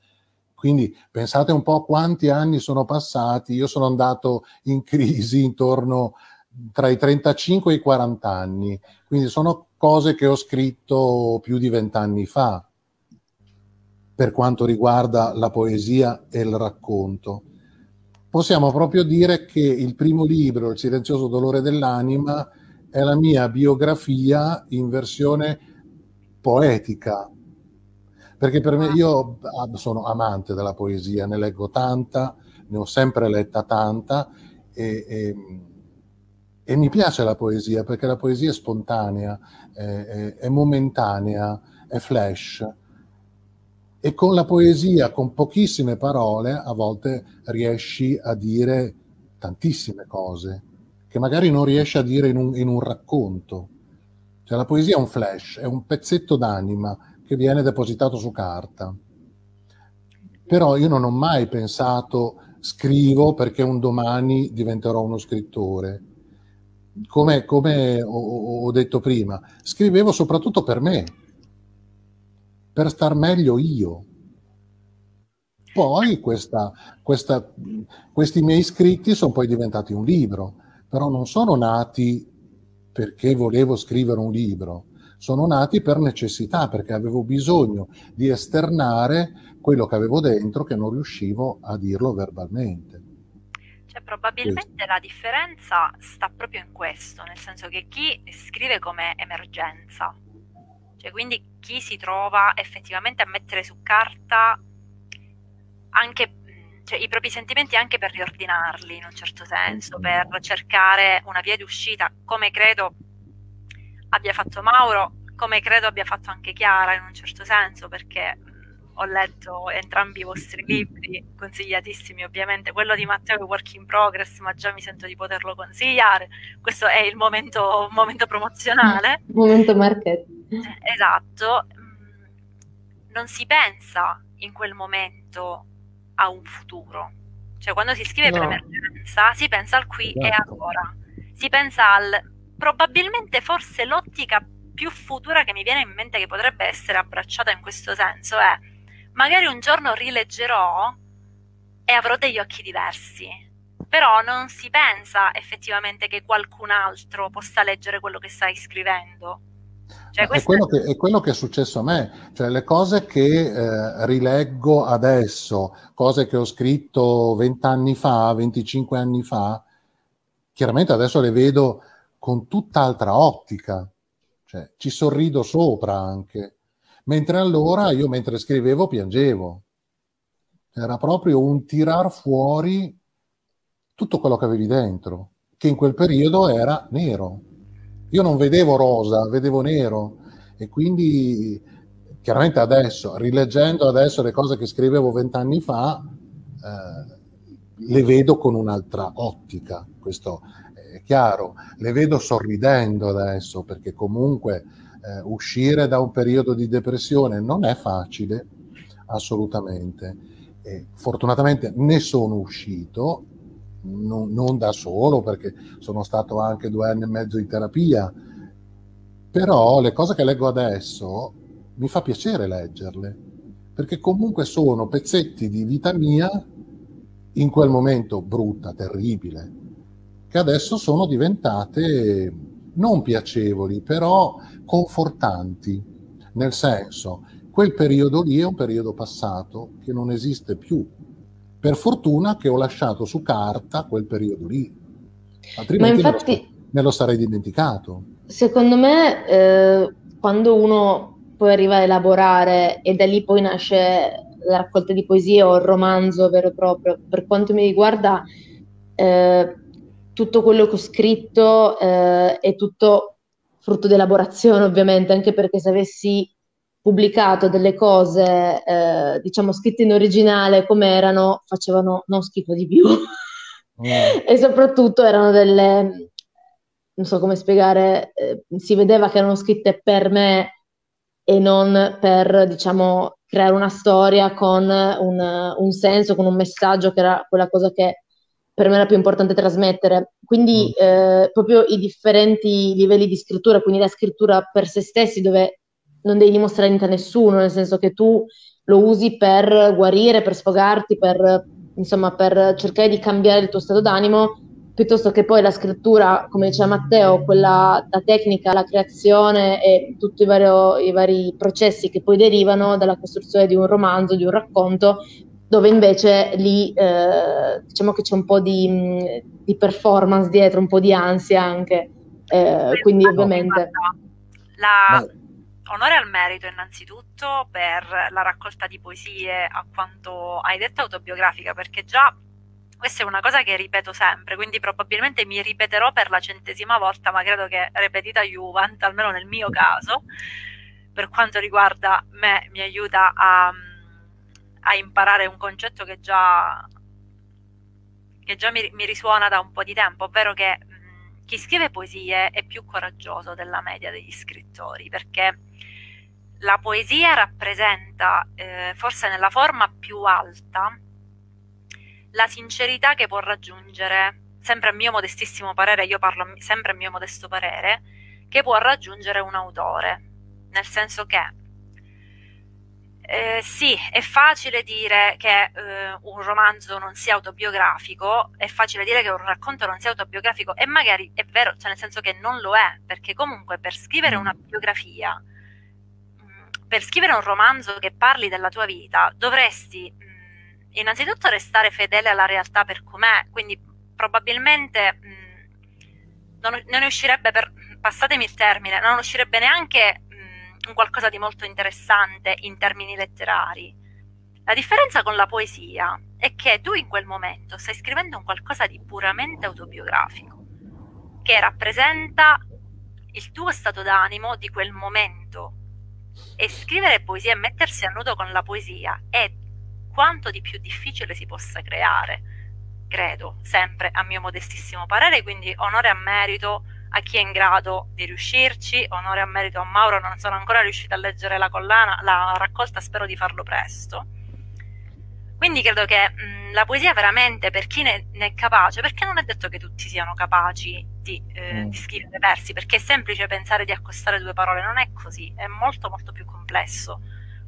quindi 0.54 0.96
pensate 1.10 1.52
un 1.52 1.64
po' 1.64 1.84
quanti 1.84 2.30
anni 2.30 2.60
sono 2.60 2.86
passati, 2.86 3.54
io 3.54 3.66
sono 3.66 3.86
andato 3.86 4.44
in 4.64 4.84
crisi 4.84 5.42
intorno 5.44 6.16
tra 6.72 6.90
i 6.90 6.98
35 6.98 7.74
e 7.74 7.76
i 7.78 7.80
40 7.80 8.30
anni, 8.30 8.80
quindi 9.08 9.28
sono 9.30 9.69
cose 9.80 10.14
che 10.14 10.28
ho 10.28 10.36
scritto 10.36 11.40
più 11.42 11.58
di 11.58 11.70
vent'anni 11.70 12.26
fa 12.26 12.70
per 14.14 14.34
quanto 14.34 14.66
riguarda 14.66 15.34
la 15.34 15.50
poesia 15.50 16.26
e 16.30 16.42
il 16.42 16.54
racconto. 16.54 17.44
Possiamo 18.30 18.74
proprio 18.74 19.04
dire 19.04 19.46
che 19.46 19.62
il 19.62 19.96
primo 19.96 20.26
libro, 20.26 20.72
Il 20.72 20.78
silenzioso 20.78 21.30
dolore 21.30 21.62
dell'anima, 21.62 22.46
è 22.90 23.00
la 23.00 23.16
mia 23.16 23.48
biografia 23.48 24.66
in 24.72 24.90
versione 24.90 25.58
poetica, 26.42 27.32
perché 28.38 28.60
per 28.60 28.76
me 28.76 28.88
io 28.88 29.40
sono 29.76 30.04
amante 30.04 30.54
della 30.54 30.74
poesia, 30.74 31.26
ne 31.26 31.38
leggo 31.38 31.70
tanta, 31.70 32.36
ne 32.68 32.78
ho 32.78 32.86
sempre 32.86 33.30
letta 33.30 33.64
tanta 33.64 34.30
e, 34.74 35.06
e 35.08 35.36
e 36.70 36.76
mi 36.76 36.90
piace 36.90 37.24
la 37.24 37.34
poesia 37.34 37.84
perché 37.84 38.06
la 38.06 38.16
poesia 38.16 38.52
è 38.52 38.54
spontanea, 38.54 39.40
è, 39.74 39.82
è, 39.82 40.36
è 40.36 40.50
momentanea, 40.50 41.60
è 41.88 41.98
flash. 41.98 42.64
E 44.00 44.14
con 44.14 44.36
la 44.36 44.46
poesia, 44.46 45.10
con 45.10 45.34
pochissime 45.34 45.98
parole, 45.98 46.52
a 46.52 46.72
volte 46.74 47.26
riesci 47.46 48.20
a 48.22 48.36
dire 48.36 48.94
tantissime 49.40 50.06
cose 50.06 50.62
che 51.08 51.18
magari 51.18 51.50
non 51.50 51.66
riesci 51.66 51.98
a 51.98 52.04
dire 52.04 52.28
in 52.28 52.38
un, 52.38 52.56
in 52.56 52.68
un 52.68 52.82
racconto. 52.82 53.70
Cioè 54.44 54.56
la 54.56 54.66
poesia 54.66 54.96
è 54.96 55.00
un 55.00 55.08
flash, 55.08 55.58
è 55.58 55.66
un 55.66 55.88
pezzetto 55.88 56.38
d'anima 56.38 56.96
che 57.26 57.36
viene 57.36 57.64
depositato 57.64 58.16
su 58.16 58.30
carta. 58.30 58.96
Però 60.46 60.78
io 60.78 60.88
non 60.88 61.04
ho 61.04 61.10
mai 61.10 61.48
pensato 61.48 62.36
scrivo 62.60 63.34
perché 63.34 63.64
un 63.64 63.80
domani 63.80 64.52
diventerò 64.54 65.02
uno 65.02 65.18
scrittore 65.18 66.04
come, 67.08 67.46
come 67.46 68.02
ho, 68.02 68.66
ho, 68.66 68.72
detto 68.72 69.00
prima, 69.00 69.40
scrivevo 69.62 70.12
soprattutto 70.12 70.64
per 70.64 70.82
me, 70.82 71.06
per 72.74 72.90
star 72.90 73.16
meglio 73.16 73.58
io. 73.58 74.06
Poi 75.72 76.20
questa, 76.20 76.72
questa, 77.02 77.54
questi 78.12 78.42
miei 78.42 78.64
scritti 78.64 79.14
sono 79.14 79.32
poi 79.32 79.48
diventati 79.48 79.94
un 79.94 80.04
libro, 80.04 80.56
però 80.90 81.10
non 81.10 81.28
sono 81.28 81.56
nati 81.56 82.28
perché 82.92 83.36
volevo 83.36 83.76
scrivere 83.76 84.20
un 84.20 84.32
libro, 84.32 84.86
sono 85.18 85.46
nati 85.46 85.82
per 85.82 86.00
necessità, 86.00 86.68
perché 86.68 86.94
avevo 86.94 87.24
bisogno 87.24 87.88
di 88.16 88.30
esternare 88.30 89.58
quello 89.62 89.86
che 89.86 89.96
avevo 89.96 90.20
dentro 90.20 90.64
che 90.64 90.76
non 90.76 90.92
riuscivo 90.92 91.60
a 91.62 91.78
dirlo 91.78 92.14
verbalmente. 92.14 93.09
Cioè, 93.90 94.02
probabilmente 94.02 94.86
la 94.86 95.00
differenza 95.00 95.92
sta 95.98 96.30
proprio 96.30 96.62
in 96.62 96.72
questo, 96.72 97.24
nel 97.24 97.40
senso 97.40 97.68
che 97.70 97.88
chi 97.90 98.22
scrive 98.32 98.78
come 98.78 99.14
emergenza, 99.16 100.16
cioè 100.96 101.10
quindi 101.10 101.58
chi 101.60 101.82
si 101.82 101.98
trova 101.98 102.52
effettivamente 102.56 103.24
a 103.24 103.26
mettere 103.26 103.64
su 103.64 103.82
carta 103.82 104.60
anche 105.92 106.34
cioè, 106.84 107.00
i 107.00 107.08
propri 107.08 107.32
sentimenti 107.32 107.76
anche 107.76 107.98
per 107.98 108.12
riordinarli 108.12 108.96
in 108.96 109.06
un 109.06 109.16
certo 109.16 109.44
senso, 109.44 110.00
per 110.00 110.28
cercare 110.40 111.24
una 111.26 111.42
via 111.42 111.56
di 111.56 111.64
uscita, 111.64 112.12
come 112.26 112.52
credo 112.52 112.94
abbia 114.10 114.34
fatto 114.34 114.62
Mauro, 114.62 115.14
come 115.36 115.62
credo 115.62 115.88
abbia 115.88 116.06
fatto 116.06 116.30
anche 116.30 116.54
Chiara 116.54 116.94
in 116.94 117.04
un 117.04 117.14
certo 117.14 117.44
senso, 117.44 117.88
perché 117.88 118.38
ho 119.02 119.06
letto 119.06 119.70
entrambi 119.70 120.20
i 120.20 120.24
vostri 120.24 120.64
libri, 120.66 121.34
consigliatissimi 121.38 122.24
ovviamente, 122.24 122.74
quello 122.74 122.96
di 122.96 123.06
Matteo 123.06 123.38
è 123.38 123.42
Work 123.42 123.74
in 123.76 123.86
Progress, 123.86 124.40
ma 124.40 124.54
già 124.54 124.74
mi 124.74 124.82
sento 124.82 125.08
di 125.08 125.16
poterlo 125.16 125.56
consigliare, 125.56 126.28
questo 126.62 126.86
è 126.86 127.02
il 127.04 127.16
momento, 127.16 127.88
momento 127.92 128.26
promozionale. 128.26 129.22
Momento 129.28 129.74
marketing. 129.74 130.66
Esatto, 130.82 131.68
mm, 131.74 133.12
non 133.14 133.28
si 133.28 133.46
pensa 133.46 134.22
in 134.40 134.52
quel 134.52 134.74
momento 134.74 135.66
a 136.16 136.30
un 136.30 136.44
futuro, 136.44 137.12
Cioè, 137.60 137.74
quando 137.74 137.94
si 137.94 138.04
scrive 138.04 138.30
no. 138.32 138.40
per 138.40 138.44
emergenza, 138.44 139.34
si 139.34 139.48
pensa 139.48 139.78
al 139.78 139.86
qui 139.86 140.14
esatto. 140.16 140.54
e 140.54 140.58
ora. 140.60 140.96
Si 141.34 141.48
pensa 141.48 141.94
al 141.94 142.22
probabilmente 142.58 143.40
forse 143.40 143.86
l'ottica 143.86 144.46
più 144.74 144.90
futura 144.90 145.44
che 145.44 145.54
mi 145.54 145.64
viene 145.64 145.82
in 145.82 145.92
mente 145.94 146.20
che 146.20 146.28
potrebbe 146.28 146.66
essere 146.66 146.98
abbracciata 146.98 147.52
in 147.52 147.62
questo 147.62 147.96
senso 147.96 148.38
è 148.38 148.58
magari 149.20 149.48
un 149.48 149.60
giorno 149.60 149.94
rileggerò 149.94 150.94
e 151.84 151.92
avrò 151.94 152.16
degli 152.16 152.40
occhi 152.40 152.62
diversi. 152.62 153.28
Però 153.90 154.22
non 154.22 154.48
si 154.48 154.70
pensa 154.70 155.34
effettivamente 155.34 156.08
che 156.08 156.24
qualcun 156.24 156.72
altro 156.72 157.30
possa 157.30 157.64
leggere 157.64 158.00
quello 158.00 158.18
che 158.18 158.30
stai 158.30 158.56
scrivendo. 158.56 159.42
Cioè, 160.12 160.28
è, 160.28 160.44
quello 160.44 160.68
che, 160.68 160.84
è, 160.84 160.96
quello 160.96 161.20
che, 161.20 161.32
è 161.32 161.34
successo 161.34 161.80
a 161.80 161.84
me, 161.84 162.32
cioè 162.34 162.48
le 162.50 162.64
cose 162.64 163.06
che 163.06 163.48
eh, 163.48 164.06
rileggo 164.06 164.86
adesso, 164.86 165.76
cose 165.94 166.28
che 166.28 166.38
ho 166.38 166.46
scritto 166.46 167.36
vent'anni 167.36 167.96
fa, 167.96 168.32
25 168.34 168.98
anni 168.98 169.24
fa, 169.24 169.62
chiaramente 170.54 170.94
adesso 170.94 171.20
le 171.20 171.32
vedo 171.32 171.84
con 172.20 172.48
tutt'altra 172.48 173.18
ottica, 173.18 173.90
cioè, 174.46 174.72
ci 174.78 174.90
sorrido 174.90 175.42
sopra 175.42 175.98
anche, 175.98 176.59
mentre 177.10 177.40
allora 177.40 177.90
io 177.92 178.08
mentre 178.08 178.38
scrivevo 178.38 178.86
piangevo, 178.86 179.64
era 180.72 180.98
proprio 180.98 181.42
un 181.42 181.66
tirar 181.66 182.12
fuori 182.12 182.96
tutto 183.96 184.20
quello 184.20 184.38
che 184.38 184.46
avevi 184.46 184.68
dentro, 184.68 185.32
che 185.58 185.68
in 185.68 185.76
quel 185.76 185.96
periodo 185.96 186.48
era 186.48 186.88
nero. 186.92 187.42
Io 188.12 188.22
non 188.22 188.38
vedevo 188.38 188.76
rosa, 188.76 189.28
vedevo 189.28 189.62
nero. 189.62 190.18
E 190.56 190.70
quindi 190.70 191.60
chiaramente 192.22 192.60
adesso, 192.60 193.18
rileggendo 193.18 193.88
adesso 193.88 194.22
le 194.22 194.32
cose 194.32 194.56
che 194.56 194.68
scrivevo 194.68 195.12
vent'anni 195.12 195.62
fa, 195.62 196.00
eh, 196.06 197.18
le 197.76 198.04
vedo 198.04 198.38
con 198.38 198.54
un'altra 198.54 199.12
ottica, 199.16 199.86
questo 199.98 200.42
è 200.94 201.02
chiaro, 201.04 201.56
le 201.78 201.92
vedo 201.92 202.20
sorridendo 202.20 203.08
adesso 203.10 203.64
perché 203.64 203.94
comunque 203.94 204.64
eh, 205.02 205.22
uscire 205.24 205.88
da 205.88 206.00
un 206.00 206.12
periodo 206.12 206.54
di 206.54 206.68
depressione 206.68 207.40
non 207.40 207.66
è 207.66 207.76
facile, 207.76 208.46
assolutamente. 209.08 210.16
E 210.62 210.88
fortunatamente 210.94 211.74
ne 211.76 212.00
sono 212.00 212.36
uscito 212.36 213.24
non, 213.82 214.32
non, 214.34 214.58
da 214.58 214.72
solo 214.72 215.22
perché 215.22 215.54
sono 215.80 216.04
stato 216.04 216.40
anche 216.40 216.70
due 216.70 216.90
anni 216.90 217.04
e 217.04 217.08
mezzo 217.08 217.38
in 217.38 217.48
terapia, 217.48 218.12
però 219.32 219.80
le 219.80 219.94
cose 219.94 220.16
che 220.16 220.24
leggo 220.24 220.48
adesso 220.48 221.34
mi 221.76 221.88
fa 221.88 222.02
piacere 222.02 222.48
leggerle, 222.48 223.16
perché 223.74 224.00
comunque 224.00 224.44
sono 224.44 224.88
pezzetti 224.88 225.50
di 225.50 225.64
vita 225.64 225.94
mia 225.94 226.30
in 227.34 227.50
quel 227.50 227.70
momento 227.70 228.22
brutta, 228.22 228.74
terribile, 228.74 229.52
che 230.28 230.38
adesso 230.38 230.78
sono 230.78 231.06
diventate 231.06 232.34
non 232.80 233.02
piacevoli, 233.02 233.82
però 233.82 234.36
confortanti, 234.66 235.84
nel 236.34 236.54
senso, 236.54 237.24
quel 237.52 237.74
periodo 237.74 238.24
lì 238.24 238.40
è 238.40 238.46
un 238.46 238.56
periodo 238.56 238.94
passato 238.94 239.72
che 239.84 239.92
non 239.92 240.12
esiste 240.12 240.56
più. 240.56 240.88
Per 241.60 241.76
fortuna 241.76 242.38
che 242.38 242.48
ho 242.48 242.58
lasciato 242.58 243.04
su 243.04 243.22
carta 243.22 243.84
quel 243.84 244.06
periodo 244.06 244.48
lì, 244.48 244.74
altrimenti 245.58 246.02
Ma 246.02 246.10
infatti, 246.10 246.32
me, 246.32 246.38
lo, 246.38 246.68
me 246.72 246.82
lo 246.82 246.92
sarei 246.92 247.18
dimenticato. 247.18 248.04
Secondo 248.26 248.78
me, 248.78 249.28
eh, 249.28 249.94
quando 250.20 250.56
uno 250.56 251.18
poi 251.36 251.52
arriva 251.52 251.78
a 251.78 251.82
elaborare 251.82 252.82
e 252.82 252.96
da 252.96 253.06
lì 253.06 253.24
poi 253.24 253.42
nasce 253.42 254.38
la 254.48 254.58
raccolta 254.58 254.94
di 254.94 255.06
poesie 255.06 255.44
o 255.44 255.56
il 255.56 255.62
romanzo 255.62 256.30
vero 256.30 256.50
e 256.50 256.54
proprio, 256.54 256.98
per 257.10 257.28
quanto 257.28 257.54
mi 257.54 257.66
riguarda, 257.66 258.24
eh, 258.96 259.56
tutto 260.20 260.44
quello 260.44 260.68
che 260.68 260.74
ho 260.74 260.78
scritto 260.78 261.80
eh, 261.80 262.40
è 262.40 262.56
tutto 262.58 263.20
frutto 263.60 263.88
di 263.88 263.94
elaborazione, 263.94 264.66
ovviamente, 264.66 265.14
anche 265.14 265.32
perché 265.32 265.62
se 265.62 265.70
avessi 265.70 266.30
pubblicato 266.82 267.48
delle 267.48 267.74
cose, 267.74 268.62
eh, 268.62 269.22
diciamo, 269.22 269.54
scritte 269.54 269.84
in 269.84 269.94
originale 269.94 270.66
come 270.66 270.90
erano, 270.90 271.44
facevano 271.46 272.04
non 272.08 272.22
schifo 272.22 272.54
di 272.54 272.68
più. 272.68 272.86
Mm. 272.86 273.86
e 274.28 274.38
soprattutto 274.38 275.04
erano 275.04 275.32
delle, 275.32 276.12
non 276.96 277.06
so 277.06 277.20
come 277.20 277.38
spiegare, 277.38 278.12
eh, 278.14 278.44
si 278.58 278.76
vedeva 278.76 279.10
che 279.10 279.20
erano 279.20 279.36
scritte 279.36 279.80
per 279.82 280.10
me 280.10 280.64
e 281.24 281.40
non 281.40 281.98
per, 282.02 282.46
diciamo, 282.46 283.20
creare 283.26 283.54
una 283.54 283.70
storia 283.70 284.34
con 284.34 284.68
un, 284.68 285.56
un 285.58 285.72
senso, 285.72 286.16
con 286.16 286.26
un 286.26 286.36
messaggio 286.36 286.92
che 286.92 287.00
era 287.00 287.26
quella 287.30 287.48
cosa 287.48 287.72
che 287.72 288.04
per 288.60 288.68
me 288.68 288.76
era 288.76 288.86
più 288.86 288.98
importante 288.98 289.34
trasmettere. 289.34 290.16
Quindi 290.26 290.74
mm. 290.74 290.86
eh, 290.86 291.30
proprio 291.32 291.64
i 291.66 291.78
differenti 291.78 292.74
livelli 292.76 293.08
di 293.08 293.16
scrittura, 293.16 293.62
quindi 293.62 293.80
la 293.80 293.88
scrittura 293.88 294.50
per 294.52 294.68
se 294.68 294.82
stessi, 294.82 295.22
dove 295.22 295.62
non 296.02 296.18
devi 296.18 296.32
dimostrare 296.32 296.68
niente 296.68 296.84
a 296.84 296.90
nessuno, 296.90 297.38
nel 297.38 297.52
senso 297.52 297.78
che 297.78 297.94
tu 297.94 298.26
lo 298.66 298.84
usi 298.84 299.16
per 299.16 299.74
guarire, 299.78 300.22
per 300.22 300.36
sfogarti, 300.36 300.98
per, 300.98 301.46
insomma, 301.76 302.14
per 302.16 302.56
cercare 302.58 302.90
di 302.90 303.00
cambiare 303.00 303.40
il 303.40 303.48
tuo 303.48 303.62
stato 303.62 303.80
d'animo, 303.80 304.42
piuttosto 304.76 305.12
che 305.12 305.24
poi 305.24 305.42
la 305.42 305.52
scrittura, 305.52 306.28
come 306.30 306.50
diceva 306.50 306.76
Matteo, 306.76 307.24
quella 307.24 307.88
la 307.90 308.02
tecnica, 308.04 308.52
la 308.52 308.66
creazione 308.66 309.64
e 309.64 309.96
tutti 309.98 310.24
i, 310.24 310.26
vario, 310.26 310.78
i 310.78 310.92
vari 310.92 311.34
processi 311.38 311.90
che 311.90 312.02
poi 312.02 312.18
derivano 312.18 312.76
dalla 312.76 312.98
costruzione 312.98 313.48
di 313.48 313.56
un 313.56 313.68
romanzo, 313.68 314.18
di 314.18 314.26
un 314.26 314.32
racconto, 314.32 314.98
dove 315.50 315.68
invece 315.68 316.34
lì 316.36 316.72
eh, 316.74 317.62
diciamo 317.66 317.92
che 317.92 318.04
c'è 318.04 318.14
un 318.14 318.24
po' 318.24 318.40
di, 318.40 319.24
di, 319.44 319.58
performance 319.58 320.30
dietro, 320.30 320.60
un 320.60 320.68
po' 320.68 320.80
di 320.80 320.94
ansia 320.94 321.42
anche. 321.42 321.90
Eh, 322.28 322.80
quindi 322.84 323.06
ovviamente... 323.08 323.72
La, 324.58 325.04
onore 325.72 325.96
al 325.96 326.08
merito 326.08 326.46
innanzitutto 326.46 327.48
per 327.50 328.10
la 328.12 328.22
raccolta 328.22 328.68
di 328.68 328.80
poesie, 328.80 329.48
a 329.50 329.66
quanto 329.74 330.38
hai 330.40 330.60
detto 330.60 330.82
autobiografica, 330.82 331.56
perché 331.56 331.84
già 331.84 332.16
questa 332.78 333.04
è 333.04 333.06
una 333.08 333.20
cosa 333.20 333.42
che 333.42 333.56
ripeto 333.56 333.92
sempre, 333.92 334.36
quindi 334.36 334.60
probabilmente 334.60 335.26
mi 335.26 335.42
ripeterò 335.42 335.92
per 335.92 336.12
la 336.12 336.20
centesima 336.20 336.78
volta, 336.78 337.12
ma 337.12 337.24
credo 337.24 337.48
che 337.48 337.70
repetita 337.74 338.22
Juvent, 338.22 338.82
almeno 338.84 339.10
nel 339.10 339.26
mio 339.26 339.50
caso, 339.50 340.04
per 340.94 341.10
quanto 341.10 341.40
riguarda 341.40 342.06
me, 342.12 342.48
mi 342.52 342.62
aiuta 342.62 343.14
a, 343.16 343.52
a 344.70 344.76
imparare 344.76 345.26
un 345.26 345.38
concetto 345.38 345.84
che 345.84 346.00
già, 346.00 346.66
che 348.24 348.36
già 348.36 348.52
mi, 348.52 348.70
mi, 348.74 348.86
risuona 348.86 349.28
da 349.28 349.40
un 349.40 349.52
po' 349.52 349.64
di 349.64 349.74
tempo, 349.74 350.06
ovvero 350.06 350.34
che 350.34 350.60
mh, 350.64 351.26
chi 351.26 351.40
scrive 351.40 351.72
poesie 351.72 352.30
è 352.30 352.44
più 352.44 352.64
coraggioso 352.66 353.34
della 353.34 353.62
media 353.62 353.90
degli 353.90 354.12
scrittori, 354.12 354.88
perché 354.90 355.40
la 356.42 356.60
poesia 356.60 357.16
rappresenta, 357.16 358.28
eh, 358.36 358.74
forse 358.76 359.10
nella 359.10 359.32
forma 359.32 359.74
più 359.78 360.04
alta, 360.04 360.80
la 362.12 362.28
sincerità 362.28 362.94
che 362.94 363.08
può 363.08 363.20
raggiungere, 363.20 364.36
sempre 364.40 364.70
a 364.70 364.74
mio 364.74 364.92
modestissimo 364.92 365.56
parere, 365.56 365.86
io 365.86 365.98
parlo 365.98 366.32
sempre 366.38 366.74
a 366.74 366.76
mio 366.76 366.92
modesto 366.92 367.28
parere, 367.28 367.82
che 368.30 368.44
può 368.44 368.56
raggiungere 368.58 369.20
un 369.20 369.34
autore, 369.34 370.04
nel 370.52 370.66
senso 370.66 371.08
che 371.08 371.39
eh, 373.12 373.42
sì, 373.42 373.76
è 373.92 374.02
facile 374.02 374.62
dire 374.62 375.16
che 375.18 375.52
eh, 375.52 375.98
un 376.02 376.22
romanzo 376.22 376.78
non 376.78 376.94
sia 376.94 377.16
autobiografico, 377.16 378.32
è 378.38 378.46
facile 378.48 378.84
dire 378.84 379.02
che 379.02 379.10
un 379.10 379.18
racconto 379.18 379.66
non 379.66 379.80
sia 379.80 379.90
autobiografico 379.90 380.56
e 380.56 380.68
magari 380.68 381.12
è 381.16 381.24
vero, 381.24 381.56
cioè 381.58 381.70
nel 381.70 381.80
senso 381.80 382.02
che 382.02 382.14
non 382.22 382.40
lo 382.40 382.56
è, 382.56 382.80
perché 382.86 383.16
comunque 383.16 383.58
per 383.58 383.74
scrivere 383.76 384.16
una 384.16 384.34
biografia 384.36 385.20
per 386.68 386.84
scrivere 386.84 387.14
un 387.14 387.22
romanzo 387.22 387.80
che 387.80 387.92
parli 387.92 388.30
della 388.30 388.50
tua 388.50 388.66
vita 388.66 389.12
dovresti 389.16 389.92
mh, 389.92 390.78
innanzitutto 390.80 391.30
restare 391.30 391.72
fedele 391.72 392.10
alla 392.10 392.28
realtà 392.28 392.64
per 392.64 392.84
com'è, 392.84 393.26
quindi 393.32 393.60
probabilmente 393.96 395.00
mh, 395.02 396.40
non, 396.42 396.64
non 396.68 396.84
uscirebbe 396.84 397.32
per, 397.32 397.52
passatemi 397.82 398.24
il 398.24 398.36
termine, 398.36 398.80
non 398.80 399.00
uscirebbe 399.00 399.40
neanche 399.40 400.02
un 400.70 400.76
qualcosa 400.76 401.10
di 401.10 401.18
molto 401.18 401.46
interessante 401.46 402.36
in 402.42 402.58
termini 402.58 402.96
letterari. 402.96 403.76
La 404.46 404.54
differenza 404.54 405.04
con 405.04 405.16
la 405.16 405.26
poesia 405.26 406.00
è 406.18 406.36
che 406.36 406.62
tu 406.62 406.74
in 406.74 406.88
quel 406.88 407.06
momento 407.06 407.58
stai 407.58 407.74
scrivendo 407.74 408.18
un 408.18 408.24
qualcosa 408.24 408.68
di 408.68 408.80
puramente 408.80 409.46
autobiografico, 409.46 410.46
che 411.24 411.40
rappresenta 411.40 412.40
il 413.12 413.32
tuo 413.32 413.52
stato 413.52 413.82
d'animo 413.82 414.36
di 414.36 414.50
quel 414.50 414.72
momento 414.72 415.54
e 416.36 416.48
scrivere 416.50 417.02
poesia 417.02 417.32
e 417.32 417.36
mettersi 417.36 417.86
a 417.86 417.90
nudo 417.90 418.16
con 418.16 418.32
la 418.32 418.44
poesia 418.44 419.02
è 419.10 419.32
quanto 419.92 420.30
di 420.30 420.42
più 420.42 420.60
difficile 420.60 421.16
si 421.16 421.26
possa 421.26 421.62
creare, 421.62 422.22
credo, 422.88 423.40
sempre 423.42 423.90
a 423.92 424.04
mio 424.04 424.22
modestissimo 424.22 424.86
parere, 424.86 425.24
quindi 425.24 425.52
onore 425.58 425.90
a 425.90 425.96
merito 425.96 426.64
a 426.90 427.02
chi 427.02 427.18
è 427.18 427.22
in 427.22 427.32
grado 427.32 427.90
di 427.94 428.06
riuscirci, 428.06 428.86
onore 428.90 429.22
a 429.22 429.26
merito 429.26 429.60
a 429.60 429.64
Mauro, 429.64 430.00
non 430.00 430.18
sono 430.18 430.36
ancora 430.36 430.62
riuscita 430.62 430.96
a 430.96 430.98
leggere 430.98 431.38
la 431.38 431.50
collana, 431.50 432.00
la 432.02 432.34
raccolta, 432.38 432.80
spero 432.80 433.06
di 433.06 433.16
farlo 433.16 433.44
presto. 433.44 434.06
Quindi 435.38 435.62
credo 435.62 435.86
che 435.86 436.10
mh, 436.10 436.54
la 436.54 436.66
poesia 436.66 436.94
veramente 436.94 437.50
per 437.50 437.68
chi 437.68 437.82
ne, 437.82 438.08
ne, 438.12 438.26
è 438.28 438.34
capace, 438.34 438.82
perché 438.82 439.06
non 439.06 439.18
è 439.18 439.24
detto 439.24 439.48
che 439.48 439.58
tutti 439.58 439.88
siano 439.88 440.14
capaci 440.14 440.86
di, 441.02 441.22
eh, 441.34 441.66
mm. 441.66 441.70
di, 441.70 441.78
scrivere 441.78 442.18
versi, 442.20 442.52
perché 442.52 442.76
è 442.76 442.80
semplice 442.80 443.26
pensare 443.28 443.64
di 443.64 443.72
accostare 443.72 444.20
due 444.20 444.34
parole, 444.34 444.62
non 444.62 444.78
è 444.78 444.90
così, 444.92 445.32
è 445.36 445.48
molto 445.48 445.90
molto 445.90 446.12
più 446.12 446.26
complesso. 446.26 447.02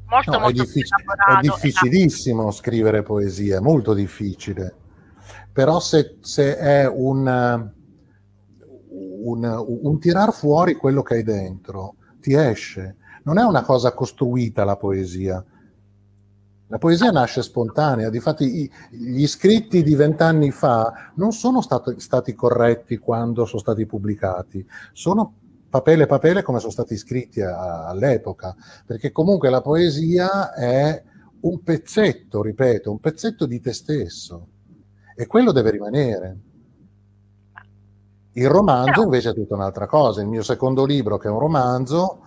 Molto, 0.06 0.30
no, 0.30 0.38
molto 0.38 0.62
è, 0.62 0.64
diffic- 0.64 0.94
è 0.94 1.40
difficilissimo 1.40 2.48
esatto. 2.48 2.56
scrivere 2.56 3.02
poesia, 3.02 3.60
molto 3.60 3.92
difficile. 3.92 4.74
Però 5.52 5.78
se, 5.80 6.16
se 6.20 6.56
è 6.56 6.88
un, 6.88 7.72
un, 9.24 9.64
un 9.66 9.98
tirar 9.98 10.32
fuori 10.32 10.74
quello 10.74 11.02
che 11.02 11.14
hai 11.14 11.22
dentro, 11.22 11.96
ti 12.20 12.34
esce. 12.34 12.96
Non 13.24 13.38
è 13.38 13.42
una 13.42 13.62
cosa 13.62 13.92
costruita 13.92 14.64
la 14.64 14.76
poesia, 14.76 15.44
la 16.72 16.78
poesia 16.78 17.10
nasce 17.10 17.42
spontanea, 17.42 18.08
difatti 18.08 18.70
gli 18.90 19.26
scritti 19.26 19.82
di 19.82 19.94
vent'anni 19.94 20.50
fa 20.50 21.12
non 21.16 21.32
sono 21.32 21.60
stato, 21.60 21.98
stati 22.00 22.34
corretti 22.34 22.96
quando 22.96 23.44
sono 23.44 23.60
stati 23.60 23.84
pubblicati, 23.84 24.66
sono 24.94 25.34
papele 25.68 26.06
papele 26.06 26.40
come 26.40 26.60
sono 26.60 26.72
stati 26.72 26.96
scritti 26.96 27.42
a, 27.42 27.88
all'epoca, 27.88 28.56
perché 28.86 29.12
comunque 29.12 29.50
la 29.50 29.60
poesia 29.60 30.54
è 30.54 31.02
un 31.40 31.62
pezzetto, 31.62 32.40
ripeto, 32.40 32.90
un 32.90 33.00
pezzetto 33.00 33.44
di 33.44 33.60
te 33.60 33.74
stesso 33.74 34.46
e 35.14 35.26
quello 35.26 35.52
deve 35.52 35.72
rimanere. 35.72 36.38
Il 38.34 38.48
romanzo 38.48 39.02
invece 39.02 39.30
è 39.30 39.34
tutta 39.34 39.54
un'altra 39.54 39.86
cosa, 39.86 40.22
il 40.22 40.26
mio 40.26 40.42
secondo 40.42 40.86
libro 40.86 41.18
che 41.18 41.28
è 41.28 41.30
un 41.30 41.38
romanzo, 41.38 42.20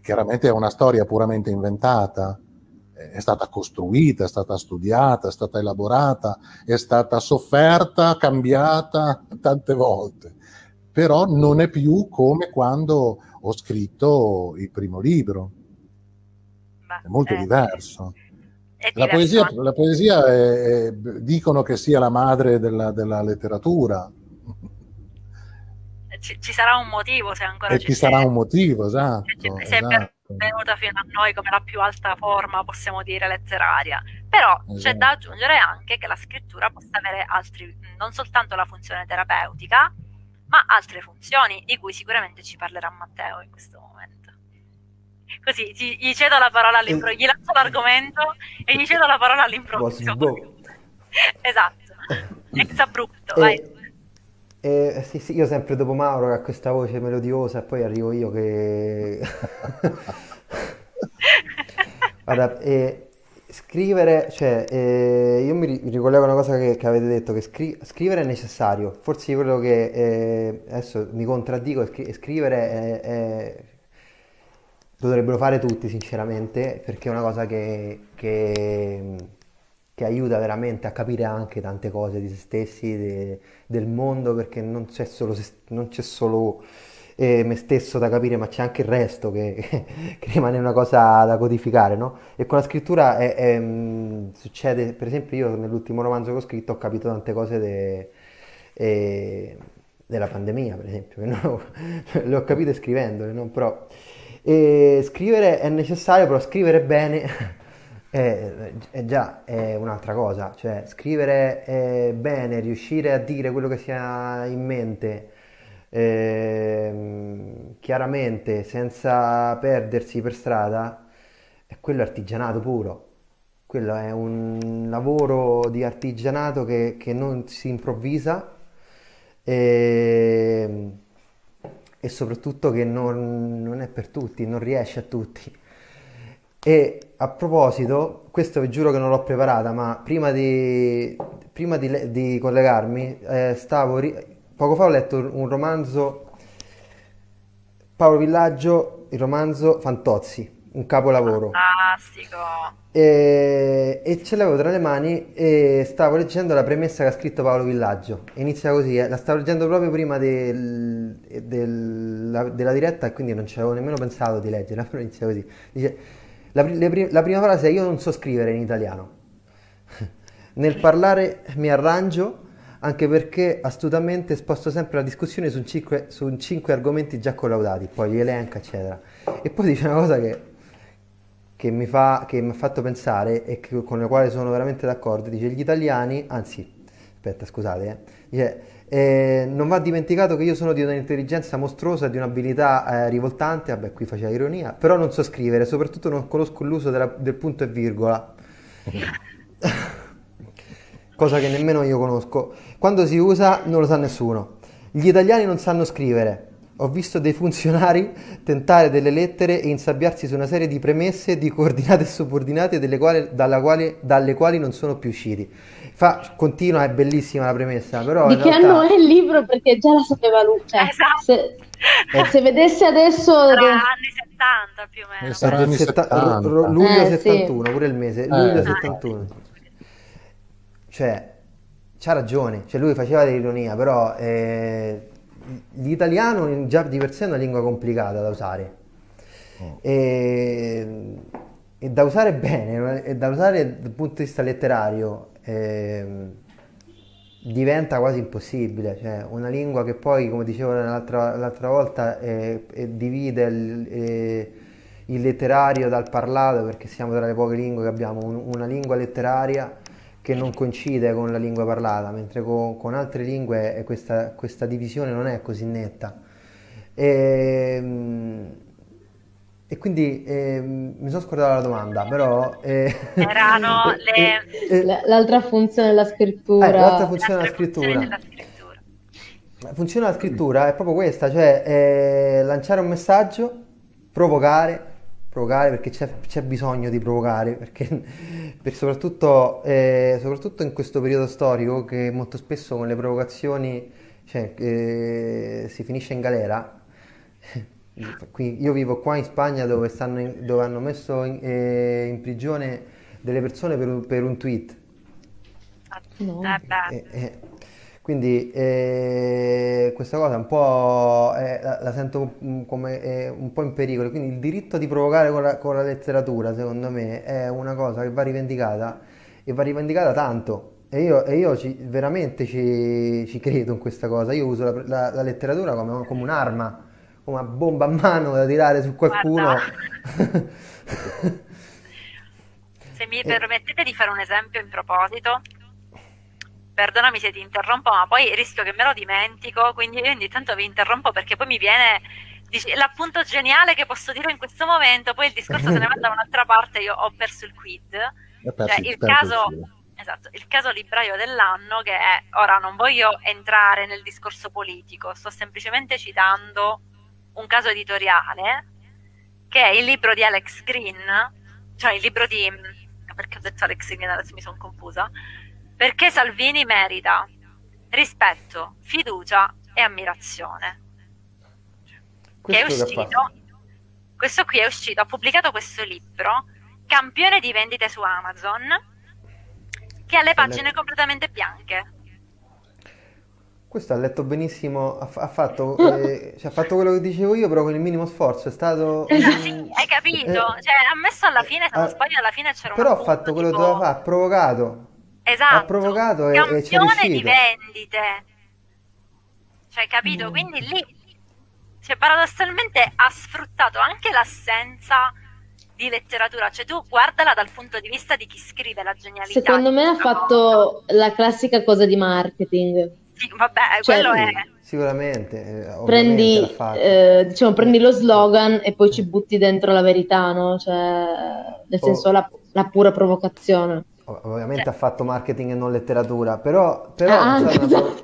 chiaramente 0.00 0.48
è 0.48 0.50
una 0.50 0.70
storia 0.70 1.04
puramente 1.04 1.50
inventata, 1.50 2.40
è 2.94 3.20
stata 3.20 3.46
costruita, 3.48 4.24
è 4.24 4.28
stata 4.28 4.56
studiata, 4.56 5.28
è 5.28 5.30
stata 5.30 5.58
elaborata, 5.58 6.38
è 6.64 6.76
stata 6.76 7.20
sofferta, 7.20 8.16
cambiata 8.16 9.22
tante 9.40 9.74
volte, 9.74 10.34
però 10.90 11.26
non 11.26 11.60
è 11.60 11.68
più 11.68 12.08
come 12.08 12.50
quando 12.50 13.18
ho 13.40 13.52
scritto 13.52 14.54
il 14.56 14.70
primo 14.70 14.98
libro. 14.98 15.50
è 17.04 17.08
molto 17.08 17.34
eh, 17.34 17.38
diverso. 17.38 18.14
È 18.76 18.92
la 18.94 19.08
poesia, 19.08 19.48
la 19.54 19.72
poesia 19.72 20.24
è, 20.24 20.86
è, 20.86 20.92
dicono 20.92 21.62
che 21.62 21.76
sia 21.76 21.98
la 21.98 22.08
madre 22.08 22.58
della, 22.58 22.92
della 22.92 23.22
letteratura. 23.22 24.10
Ci, 26.20 26.40
ci, 26.40 26.52
sarà 26.52 26.76
un 26.76 26.88
motivo 26.88 27.34
se 27.34 27.44
ancora 27.44 27.74
e 27.74 27.78
ci 27.78 27.92
sarà 27.92 28.18
un 28.18 28.32
motivo, 28.32 28.86
esatto. 28.86 29.24
Se, 29.38 29.66
se 29.66 29.76
esatto. 29.76 29.88
Per 29.88 30.12
venuta 30.36 30.76
fino 30.76 30.98
a 30.98 31.04
noi 31.12 31.32
come 31.32 31.50
la 31.50 31.60
più 31.60 31.80
alta 31.80 32.14
forma, 32.16 32.62
possiamo 32.64 33.02
dire, 33.02 33.26
letteraria. 33.28 34.02
Però 34.28 34.60
esatto. 34.68 34.78
c'è 34.78 34.94
da 34.94 35.10
aggiungere 35.10 35.56
anche 35.56 35.96
che 35.96 36.06
la 36.06 36.16
scrittura 36.16 36.70
possa 36.70 36.98
avere 36.98 37.24
altri, 37.26 37.74
non 37.96 38.12
soltanto 38.12 38.54
la 38.54 38.66
funzione 38.66 39.06
terapeutica, 39.06 39.92
ma 40.48 40.64
altre 40.66 41.00
funzioni 41.00 41.62
di 41.64 41.76
cui 41.78 41.92
sicuramente 41.92 42.42
ci 42.42 42.56
parlerà 42.56 42.90
Matteo 42.90 43.40
in 43.40 43.50
questo 43.50 43.78
momento. 43.78 44.32
Così 45.44 45.72
gli, 45.74 45.96
gli 45.98 46.14
cedo 46.14 46.38
la 46.38 46.50
parola 46.50 46.78
all'improvviso, 46.78 47.22
gli 47.22 47.26
lancio 47.26 47.52
l'argomento 47.52 48.36
e 48.64 48.76
gli 48.76 48.86
cedo 48.86 49.06
la 49.06 49.18
parola 49.18 49.44
all'improvviso. 49.44 50.16
esatto, 51.40 51.94
ex 52.52 52.78
abrupto, 52.78 53.34
e, 53.34 53.40
vai. 53.40 53.76
Eh, 54.60 55.04
sì, 55.06 55.18
sì, 55.20 55.34
io 55.36 55.46
sempre 55.46 55.76
dopo 55.76 55.94
Mauro 55.94 56.26
che 56.26 56.32
ha 56.32 56.40
questa 56.40 56.72
voce 56.72 56.98
melodiosa 56.98 57.60
e 57.60 57.62
poi 57.62 57.82
arrivo 57.84 58.10
io 58.12 58.30
che... 58.30 59.20
Guarda, 62.24 62.58
eh, 62.58 63.08
scrivere, 63.48 64.28
cioè, 64.30 64.64
eh, 64.68 65.44
io 65.46 65.54
mi, 65.54 65.66
ricollego 65.90 66.24
a 66.24 66.26
una 66.26 66.34
cosa 66.34 66.58
che, 66.58 66.76
che 66.76 66.86
avete 66.86 67.06
detto, 67.06 67.32
che 67.32 67.40
scri- 67.40 67.78
scrivere 67.84 68.20
è 68.22 68.24
necessario, 68.24 68.92
forse 69.00 69.34
quello 69.34 69.58
che 69.58 70.62
adesso 70.68 71.08
mi 71.12 71.24
contraddico, 71.24 71.86
scri- 71.86 72.12
scrivere 72.12 72.70
è, 72.70 73.00
è... 73.00 73.64
lo 74.98 75.08
dovrebbero 75.08 75.38
fare 75.38 75.58
tutti 75.58 75.88
sinceramente, 75.88 76.82
perché 76.84 77.08
è 77.08 77.12
una 77.12 77.22
cosa 77.22 77.46
che, 77.46 78.00
che 78.14 79.16
che 79.98 80.04
aiuta 80.04 80.38
veramente 80.38 80.86
a 80.86 80.92
capire 80.92 81.24
anche 81.24 81.60
tante 81.60 81.90
cose 81.90 82.20
di 82.20 82.28
se 82.28 82.36
stessi, 82.36 82.96
de, 82.96 83.40
del 83.66 83.88
mondo, 83.88 84.32
perché 84.32 84.62
non 84.62 84.86
c'è 84.86 85.04
solo, 85.04 85.36
non 85.70 85.88
c'è 85.88 86.02
solo 86.02 86.62
eh, 87.16 87.42
me 87.42 87.56
stesso 87.56 87.98
da 87.98 88.08
capire, 88.08 88.36
ma 88.36 88.46
c'è 88.46 88.62
anche 88.62 88.82
il 88.82 88.86
resto 88.86 89.32
che, 89.32 89.56
che, 90.20 90.30
rimane 90.32 90.56
una 90.56 90.72
cosa 90.72 91.24
da 91.24 91.36
codificare, 91.36 91.96
no? 91.96 92.16
E 92.36 92.46
con 92.46 92.58
la 92.58 92.64
scrittura 92.64 93.18
è, 93.18 93.34
è, 93.34 93.58
mm, 93.58 94.28
succede, 94.34 94.92
per 94.92 95.08
esempio 95.08 95.36
io 95.36 95.56
nell'ultimo 95.56 96.00
romanzo 96.02 96.30
che 96.30 96.36
ho 96.36 96.40
scritto 96.40 96.72
ho 96.74 96.78
capito 96.78 97.08
tante 97.08 97.32
cose 97.32 97.58
de, 97.58 98.10
eh, 98.74 99.56
della 100.06 100.28
pandemia, 100.28 100.76
per 100.76 100.86
esempio, 100.86 101.26
no, 101.26 101.60
le 102.22 102.36
ho 102.36 102.44
capite 102.44 102.72
scrivendole, 102.72 103.32
no? 103.32 103.46
Però, 103.48 103.84
eh, 104.42 105.00
scrivere 105.04 105.58
è 105.58 105.68
necessario, 105.68 106.26
però 106.26 106.38
scrivere 106.38 106.82
bene 106.82 107.56
è, 108.10 108.72
è 108.90 109.04
già 109.04 109.44
è 109.44 109.74
un'altra 109.74 110.14
cosa, 110.14 110.54
cioè 110.54 110.84
scrivere 110.86 111.62
è 111.64 112.12
bene, 112.14 112.60
riuscire 112.60 113.12
a 113.12 113.18
dire 113.18 113.50
quello 113.50 113.68
che 113.68 113.76
si 113.76 113.90
ha 113.90 114.46
in 114.46 114.64
mente 114.64 115.30
eh, 115.90 117.74
chiaramente 117.80 118.62
senza 118.62 119.56
perdersi 119.56 120.20
per 120.20 120.34
strada, 120.34 121.06
è 121.66 121.76
quello 121.80 122.02
artigianato 122.02 122.60
puro. 122.60 123.06
Quello 123.66 123.94
è 123.94 124.10
un 124.10 124.86
lavoro 124.88 125.68
di 125.68 125.84
artigianato 125.84 126.64
che, 126.64 126.96
che 126.98 127.12
non 127.12 127.46
si 127.48 127.68
improvvisa 127.68 128.56
e, 129.44 130.90
e 132.00 132.08
soprattutto 132.08 132.70
che 132.70 132.84
non, 132.84 133.62
non 133.62 133.80
è 133.82 133.88
per 133.88 134.08
tutti, 134.08 134.46
non 134.46 134.58
riesce 134.60 135.00
a 135.00 135.02
tutti. 135.02 135.52
E 136.68 137.14
a 137.16 137.28
proposito, 137.30 138.26
questo 138.30 138.60
vi 138.60 138.68
giuro 138.68 138.90
che 138.90 138.98
non 138.98 139.08
l'ho 139.08 139.22
preparata, 139.22 139.72
ma 139.72 139.98
prima 140.04 140.32
di, 140.32 141.16
prima 141.50 141.78
di, 141.78 142.10
di 142.10 142.38
collegarmi, 142.38 143.20
eh, 143.20 143.54
stavo 143.56 143.96
ri... 143.96 144.14
poco 144.54 144.74
fa 144.74 144.84
ho 144.84 144.88
letto 144.90 145.16
un 145.16 145.48
romanzo, 145.48 146.30
Paolo 147.96 148.18
Villaggio, 148.18 149.06
il 149.08 149.18
romanzo 149.18 149.80
Fantozzi, 149.80 150.66
un 150.72 150.84
capolavoro. 150.84 151.52
Fantastico! 151.52 152.36
E, 152.92 154.02
e 154.04 154.22
ce 154.22 154.36
l'avevo 154.36 154.58
tra 154.58 154.70
le 154.70 154.78
mani 154.78 155.32
e 155.32 155.86
stavo 155.88 156.16
leggendo 156.16 156.52
la 156.52 156.64
premessa 156.64 157.02
che 157.02 157.08
ha 157.08 157.12
scritto 157.12 157.42
Paolo 157.42 157.64
Villaggio. 157.64 158.24
Inizia 158.34 158.72
così, 158.72 158.98
eh. 158.98 159.08
la 159.08 159.16
stavo 159.16 159.38
leggendo 159.38 159.66
proprio 159.66 159.90
prima 159.90 160.18
del, 160.18 161.16
del, 161.44 162.30
la, 162.30 162.42
della 162.50 162.72
diretta 162.72 163.06
e 163.06 163.14
quindi 163.14 163.32
non 163.32 163.46
ci 163.46 163.58
avevo 163.58 163.72
nemmeno 163.72 163.96
pensato 163.96 164.38
di 164.38 164.50
leggerla, 164.50 164.84
però 164.90 165.00
inizia 165.00 165.26
così. 165.26 165.50
Dice 165.72 166.26
la, 166.52 166.62
le, 166.62 167.10
la 167.10 167.22
prima 167.22 167.40
frase 167.40 167.68
è 167.68 167.70
io 167.70 167.84
non 167.84 167.98
so 167.98 168.12
scrivere 168.12 168.52
in 168.52 168.62
italiano. 168.62 169.10
Nel 170.54 170.78
parlare 170.78 171.44
mi 171.56 171.70
arrangio 171.70 172.46
anche 172.80 173.08
perché 173.08 173.58
astutamente 173.60 174.36
sposto 174.36 174.70
sempre 174.70 174.98
la 174.98 175.04
discussione 175.04 175.50
su 175.50 175.62
cinque, 175.64 176.06
su 176.08 176.34
cinque 176.36 176.72
argomenti 176.72 177.20
già 177.20 177.34
collaudati, 177.34 177.88
poi 177.92 178.10
li 178.10 178.20
elenca, 178.20 178.58
eccetera. 178.58 179.00
E 179.42 179.50
poi 179.50 179.66
dice 179.66 179.86
una 179.86 179.96
cosa 179.96 180.20
che, 180.20 180.42
che, 181.56 181.70
mi, 181.70 181.86
fa, 181.86 182.24
che 182.26 182.40
mi 182.40 182.50
ha 182.50 182.54
fatto 182.54 182.82
pensare 182.82 183.44
e 183.44 183.60
che, 183.60 183.82
con 183.82 184.00
la 184.00 184.06
quale 184.06 184.30
sono 184.30 184.50
veramente 184.50 184.86
d'accordo. 184.86 185.28
Dice 185.28 185.48
gli 185.48 185.60
italiani, 185.60 186.24
anzi, 186.28 186.84
aspetta, 187.14 187.44
scusate, 187.44 187.86
eh, 187.86 187.98
dice 188.28 188.62
eh, 188.88 189.46
non 189.50 189.68
va 189.68 189.78
dimenticato 189.78 190.36
che 190.36 190.44
io 190.44 190.54
sono 190.54 190.72
di 190.72 190.82
un'intelligenza 190.82 191.56
mostruosa, 191.56 192.08
di 192.08 192.16
un'abilità 192.16 193.06
eh, 193.06 193.10
rivoltante, 193.10 193.72
vabbè 193.72 193.92
qui 193.92 194.06
faceva 194.06 194.30
ironia, 194.30 194.72
però 194.72 194.96
non 194.96 195.12
so 195.12 195.22
scrivere, 195.22 195.64
soprattutto 195.66 196.08
non 196.08 196.26
conosco 196.26 196.64
l'uso 196.64 196.90
della, 196.90 197.14
del 197.16 197.34
punto 197.34 197.64
e 197.64 197.66
virgola. 197.66 198.34
Cosa 201.14 201.38
che 201.40 201.48
nemmeno 201.48 201.82
io 201.82 201.98
conosco. 201.98 202.54
Quando 202.78 203.04
si 203.04 203.18
usa 203.18 203.62
non 203.64 203.80
lo 203.80 203.86
sa 203.86 203.96
nessuno. 203.96 204.58
Gli 204.90 205.08
italiani 205.08 205.44
non 205.44 205.58
sanno 205.58 205.84
scrivere. 205.84 206.46
Ho 206.76 206.88
visto 206.88 207.18
dei 207.18 207.32
funzionari 207.32 208.12
tentare 208.44 208.88
delle 208.88 209.10
lettere 209.10 209.60
e 209.60 209.68
insabbiarsi 209.68 210.28
su 210.28 210.34
una 210.36 210.46
serie 210.46 210.68
di 210.68 210.78
premesse, 210.78 211.36
di 211.36 211.50
coordinate 211.50 212.04
e 212.04 212.06
subordinate 212.06 212.78
quali, 212.98 213.28
quali, 213.60 213.96
dalle 214.00 214.34
quali 214.34 214.58
non 214.58 214.72
sono 214.72 214.96
più 214.96 215.10
usciti. 215.10 215.50
Fa, 215.98 216.32
continua, 216.36 216.84
è 216.84 216.90
bellissima 216.90 217.46
la 217.46 217.52
premessa, 217.52 218.04
però... 218.04 218.28
Di 218.28 218.36
che 218.36 218.44
realtà... 218.44 218.68
anno 218.68 218.82
è 218.82 218.92
il 218.94 219.04
libro? 219.04 219.44
Perché 219.44 219.78
già 219.78 219.94
la 219.94 220.02
sapeva 220.02 220.44
lui. 220.44 220.62
Cioè, 220.64 220.82
esatto. 220.82 221.22
se, 221.24 221.56
eh. 222.12 222.24
se 222.26 222.40
vedesse 222.40 222.84
adesso... 222.84 223.32
Sarà 223.32 223.62
anni 223.62 224.08
70 224.14 224.88
più 224.90 225.02
o 225.02 225.08
meno. 225.20 225.34
Sarà 225.34 225.56
anni 225.56 225.74
70. 225.74 226.38
luglio 226.68 227.00
eh, 227.00 227.08
71, 227.08 227.64
sì. 227.64 227.72
pure 227.72 227.86
il 227.86 227.94
mese. 227.94 228.22
Eh. 228.22 228.28
Luglio 228.28 228.62
71. 228.62 229.26
Cioè, 230.88 231.34
c'ha 231.98 232.12
ragione. 232.12 232.62
Cioè, 232.68 232.80
lui 232.80 232.94
faceva 232.94 233.24
dell'ironia, 233.24 233.74
però... 233.74 234.14
Eh, 234.14 235.08
l'italiano 235.72 236.68
già 236.68 236.84
di 236.84 236.98
per 236.98 237.12
sé 237.12 237.24
è 237.24 237.26
una 237.26 237.36
lingua 237.38 237.60
complicata 237.60 238.20
da 238.20 238.28
usare. 238.28 238.76
Oh. 239.58 239.78
E 239.80 241.16
è 241.78 241.88
da 241.90 242.02
usare 242.02 242.34
bene, 242.34 243.02
è 243.02 243.14
da 243.14 243.28
usare 243.28 243.80
dal 243.80 243.92
punto 243.92 244.14
di 244.14 244.24
vista 244.24 244.42
letterario. 244.42 245.30
Eh, 245.48 246.04
diventa 247.40 247.98
quasi 248.00 248.18
impossibile, 248.18 248.98
cioè 249.00 249.24
una 249.26 249.48
lingua 249.48 249.82
che 249.82 249.94
poi, 249.94 250.28
come 250.28 250.44
dicevo 250.44 250.74
l'altra, 250.74 251.36
l'altra 251.36 251.68
volta, 251.68 252.18
eh, 252.20 252.66
eh, 252.70 252.96
divide 252.98 253.44
il, 253.44 254.48
il, 255.06 255.20
letterario 255.22 255.88
dal 255.88 256.10
parlato, 256.10 256.64
perché 256.64 256.86
siamo 256.86 257.14
tra 257.14 257.24
le 257.24 257.32
poche 257.32 257.56
lingue 257.56 257.84
che 257.84 257.88
abbiamo 257.88 258.22
un, 258.22 258.50
una 258.54 258.66
lingua 258.66 258.94
letteraria 258.96 259.74
che 260.20 260.34
non 260.34 260.52
coincide 260.52 261.14
con 261.14 261.32
la 261.32 261.38
lingua 261.38 261.64
parlata, 261.64 262.10
mentre 262.10 262.42
con, 262.42 262.76
con 262.76 262.92
altre 262.92 263.22
lingue 263.22 263.82
questa, 263.86 264.32
questa, 264.32 264.66
divisione 264.66 265.12
non 265.12 265.26
è 265.28 265.40
così 265.40 265.64
netta. 265.64 266.20
E, 266.92 267.74
ehm, 267.78 268.50
e 269.70 269.76
quindi 269.76 270.24
eh, 270.24 270.62
mi 270.62 271.10
sono 271.10 271.20
scordato 271.20 271.54
la 271.56 271.60
domanda, 271.60 272.04
però... 272.04 272.56
Eh, 272.62 272.94
Erano 273.12 273.92
le... 274.14 274.46
Eh, 274.66 274.82
l'altra 275.04 275.42
funzione 275.42 275.88
della 275.88 276.06
scrittura. 276.06 276.68
Eh, 276.68 276.72
l'altra 276.72 277.06
funzione 277.06 277.42
della 277.42 277.54
scrittura. 277.54 277.86
scrittura. 277.90 278.18
La 279.60 279.74
funzione 279.74 280.06
della 280.06 280.18
scrittura 280.18 280.68
è 280.68 280.74
proprio 280.74 280.94
questa, 280.94 281.30
cioè 281.30 281.62
eh, 281.66 282.42
lanciare 282.44 282.80
un 282.80 282.88
messaggio, 282.88 283.52
provocare, 284.10 284.82
provocare 285.28 285.68
perché 285.68 285.90
c'è, 285.90 286.08
c'è 286.26 286.40
bisogno 286.40 286.88
di 286.88 286.98
provocare, 286.98 287.52
perché, 287.52 287.88
per 288.62 288.72
soprattutto, 288.72 289.62
eh, 289.64 290.18
soprattutto, 290.22 290.62
in 290.62 290.72
questo 290.72 291.02
periodo 291.02 291.26
storico 291.26 291.84
che 291.84 292.10
molto 292.10 292.38
spesso 292.38 292.74
con 292.74 292.86
le 292.86 292.96
provocazioni 292.96 293.92
cioè, 294.24 294.54
eh, 294.56 295.66
si 295.68 295.84
finisce 295.84 296.14
in 296.14 296.22
galera 296.22 296.80
Qui, 298.30 298.62
io 298.62 298.72
vivo 298.72 299.00
qua 299.00 299.16
in 299.16 299.24
Spagna 299.24 299.66
dove, 299.66 299.90
in, 299.98 300.34
dove 300.44 300.62
hanno 300.62 300.78
messo 300.78 301.24
in, 301.24 301.40
eh, 301.42 302.06
in, 302.06 302.20
prigione 302.20 302.82
delle 303.20 303.40
persone 303.40 303.76
per 303.76 303.88
un, 303.88 304.06
per 304.06 304.22
un 304.22 304.36
tweet. 304.36 304.76
No. 306.18 306.42
Eh, 306.90 307.04
eh, 307.10 307.38
quindi 308.02 308.50
eh, 308.52 309.92
questa 309.94 310.16
cosa 310.16 310.36
un 310.36 310.46
po' 310.46 311.32
la, 311.34 311.78
la, 311.82 311.92
sento 311.92 312.34
come 312.66 313.34
un 313.36 313.52
po' 313.52 313.62
in 313.62 313.72
pericolo. 313.72 314.10
Quindi 314.10 314.34
il 314.34 314.38
diritto 314.38 314.78
di 314.78 314.86
provocare 314.86 315.30
con 315.30 315.42
la, 315.42 315.58
con 315.58 315.74
la, 315.74 315.82
letteratura, 315.82 316.54
secondo 316.54 316.90
me, 316.90 317.24
è 317.24 317.48
una 317.48 317.74
cosa 317.74 318.02
che 318.02 318.10
va 318.10 318.22
rivendicata 318.22 319.00
e 319.42 319.52
va 319.52 319.62
rivendicata 319.62 320.12
tanto. 320.12 320.76
E 320.88 321.02
io, 321.02 321.24
e 321.24 321.36
io 321.36 321.56
ci, 321.56 321.76
veramente 321.80 322.46
ci, 322.46 323.26
ci, 323.26 323.40
credo 323.40 323.72
in 323.72 323.78
questa 323.78 324.08
cosa. 324.08 324.32
Io 324.32 324.46
uso 324.46 324.82
la, 324.86 325.10
la 325.12 325.22
letteratura 325.22 325.74
come, 325.74 326.06
come 326.06 326.22
un'arma 326.22 326.86
una 327.30 327.42
bomba 327.42 327.84
a 327.84 327.88
mano 327.88 328.32
da 328.32 328.46
tirare 328.46 328.82
su 328.82 328.94
qualcuno. 328.96 329.56
se 332.92 333.06
mi 333.06 333.22
permettete 333.22 333.82
di 333.84 333.94
fare 333.94 334.10
un 334.10 334.18
esempio 334.18 334.60
in 334.60 334.68
proposito, 334.68 335.40
perdonami 336.74 337.18
se 337.18 337.30
ti 337.30 337.40
interrompo, 337.40 337.90
ma 337.90 338.06
poi 338.06 338.34
rischio 338.34 338.62
che 338.62 338.72
me 338.72 338.84
lo 338.84 338.92
dimentico, 338.92 339.72
quindi 339.74 340.00
io 340.00 340.10
ogni 340.10 340.28
tanto 340.28 340.54
vi 340.54 340.64
interrompo 340.64 341.12
perché 341.12 341.36
poi 341.36 341.46
mi 341.46 341.58
viene 341.58 342.00
l'appunto 342.76 343.22
geniale 343.22 343.74
che 343.74 343.84
posso 343.84 344.12
dire 344.12 344.30
in 344.30 344.38
questo 344.38 344.64
momento, 344.64 345.12
poi 345.12 345.26
il 345.26 345.32
discorso 345.32 345.70
se 345.70 345.78
ne 345.78 345.86
va 345.86 345.94
da 345.98 346.10
un'altra 346.10 346.44
parte, 346.46 346.78
io 346.78 346.94
ho 346.94 347.12
perso 347.16 347.44
il 347.44 347.54
quid. 347.54 348.12
Cioè, 348.56 348.80
il, 348.80 348.96
caso, 348.96 349.46
esatto, 349.94 350.30
il 350.32 350.46
caso 350.48 350.70
libraio 350.70 351.16
dell'anno 351.16 351.82
che 351.82 351.92
è, 351.92 352.22
ora 352.38 352.56
non 352.56 352.76
voglio 352.76 353.18
entrare 353.22 353.86
nel 353.86 354.02
discorso 354.02 354.48
politico, 354.48 355.12
sto 355.14 355.28
semplicemente 355.28 355.98
citando 355.98 356.80
un 357.38 357.46
caso 357.46 357.68
editoriale 357.68 358.66
che 359.48 359.62
è 359.62 359.68
il 359.68 359.84
libro 359.84 360.14
di 360.14 360.22
Alex 360.22 360.62
Green, 360.62 360.96
cioè 361.76 361.92
il 361.94 362.02
libro 362.02 362.26
di... 362.26 362.50
perché 363.14 363.38
ho 363.38 363.40
detto 363.40 363.64
Alex 363.64 363.94
Green, 363.94 364.10
adesso 364.10 364.34
mi 364.34 364.42
sono 364.42 364.56
confusa, 364.58 365.10
perché 365.76 366.10
Salvini 366.10 366.64
merita 366.64 367.26
rispetto, 367.90 368.76
fiducia 368.82 369.54
e 369.72 369.80
ammirazione. 369.80 370.82
Che 372.42 372.60
è 372.60 372.64
uscito, 372.64 373.32
questo 374.16 374.44
qui 374.44 374.58
è 374.58 374.66
uscito, 374.66 375.00
ha 375.00 375.06
pubblicato 375.06 375.50
questo 375.50 375.84
libro, 375.84 376.46
campione 376.86 377.40
di 377.40 377.52
vendite 377.52 377.88
su 377.88 378.00
Amazon, 378.02 378.66
che 380.06 380.16
ha 380.16 380.22
le 380.22 380.34
pagine 380.34 380.72
completamente 380.72 381.28
bianche 381.28 381.97
questo 383.68 383.92
ha 383.92 383.96
letto 383.96 384.24
benissimo, 384.24 384.98
ha, 384.98 385.08
ha 385.14 385.28
fatto, 385.28 385.76
eh, 386.02 386.34
cioè, 386.38 386.50
ha 386.50 386.54
fatto 386.54 386.74
quello 386.74 386.92
che 386.92 387.00
dicevo 387.00 387.34
io, 387.34 387.48
però 387.48 387.62
con 387.62 387.74
il 387.74 387.80
minimo 387.80 388.06
sforzo. 388.06 388.48
È 388.48 388.50
stato. 388.50 389.06
Sì, 389.08 389.70
hai 389.74 389.86
capito? 389.86 390.30
Eh, 390.30 390.62
cioè, 390.62 390.74
ha 390.90 390.96
messo 391.00 391.26
alla 391.26 391.42
fine, 391.42 391.68
se 391.68 391.76
non 391.76 391.84
ah, 391.84 391.88
sbaglio, 391.88 392.18
alla 392.18 392.30
fine 392.30 392.52
c'era 392.54 392.74
Però 392.74 392.92
ha 392.92 393.04
fatto 393.04 393.32
quello 393.32 393.50
tipo... 393.50 393.60
che 393.60 393.66
doveva 393.66 393.84
fare, 393.84 393.98
ha 393.98 394.02
provocato. 394.02 394.86
Esatto. 395.22 395.54
Ha 395.54 395.64
provocato 395.64 396.30
e, 396.30 396.38
e 396.38 396.62
c'è 396.62 396.78
riuscito. 396.78 397.06
di 397.06 397.22
vendite. 397.22 398.24
Cioè, 399.70 399.86
capito? 399.86 400.28
Mm. 400.28 400.30
Quindi 400.30 400.60
lì, 400.60 400.86
cioè, 401.82 401.96
paradossalmente 401.98 402.92
ha 402.96 403.10
sfruttato 403.10 403.78
anche 403.78 404.10
l'assenza 404.10 405.12
di 405.76 405.90
letteratura, 405.90 406.50
cioè 406.50 406.64
tu 406.64 406.82
guardala 406.88 407.34
dal 407.34 407.50
punto 407.50 407.78
di 407.78 407.88
vista 407.88 408.16
di 408.16 408.26
chi 408.26 408.38
scrive 408.38 408.82
la 408.82 408.94
genialità. 408.94 409.40
Secondo 409.40 409.70
me 409.70 409.84
ha 409.84 409.94
fatto 409.94 410.82
la 410.86 411.12
classica 411.12 411.62
cosa 411.62 411.86
di 411.86 411.94
marketing 411.94 413.06
sì, 413.18 413.28
vabbè, 413.36 413.60
cioè, 413.82 414.00
quello 414.00 414.12
è... 414.14 414.30
Sicuramente. 414.60 415.66
Eh, 415.66 415.84
prendi, 415.84 416.54
eh, 416.76 417.24
diciamo, 417.26 417.52
prendi 417.54 417.78
lo 417.78 417.90
slogan 417.90 418.60
e 418.62 418.74
poi 418.74 418.90
ci 418.90 419.02
butti 419.02 419.38
dentro 419.38 419.72
la 419.72 419.80
verità, 419.80 420.32
no? 420.32 420.58
Cioè, 420.58 420.74
nel 421.66 421.80
senso, 421.80 422.08
oh. 422.08 422.12
la, 422.12 422.30
la, 422.52 422.64
pura 422.64 422.92
provocazione. 422.92 423.82
Ovviamente 424.04 424.64
cioè. 424.64 424.72
ha 424.74 424.76
fatto 424.76 425.04
marketing 425.04 425.52
e 425.52 425.54
non 425.54 425.72
letteratura, 425.72 426.38
però, 426.38 426.92
però, 426.94 427.18
ah, 427.18 427.40
una, 427.40 427.50
esatto. 427.50 428.02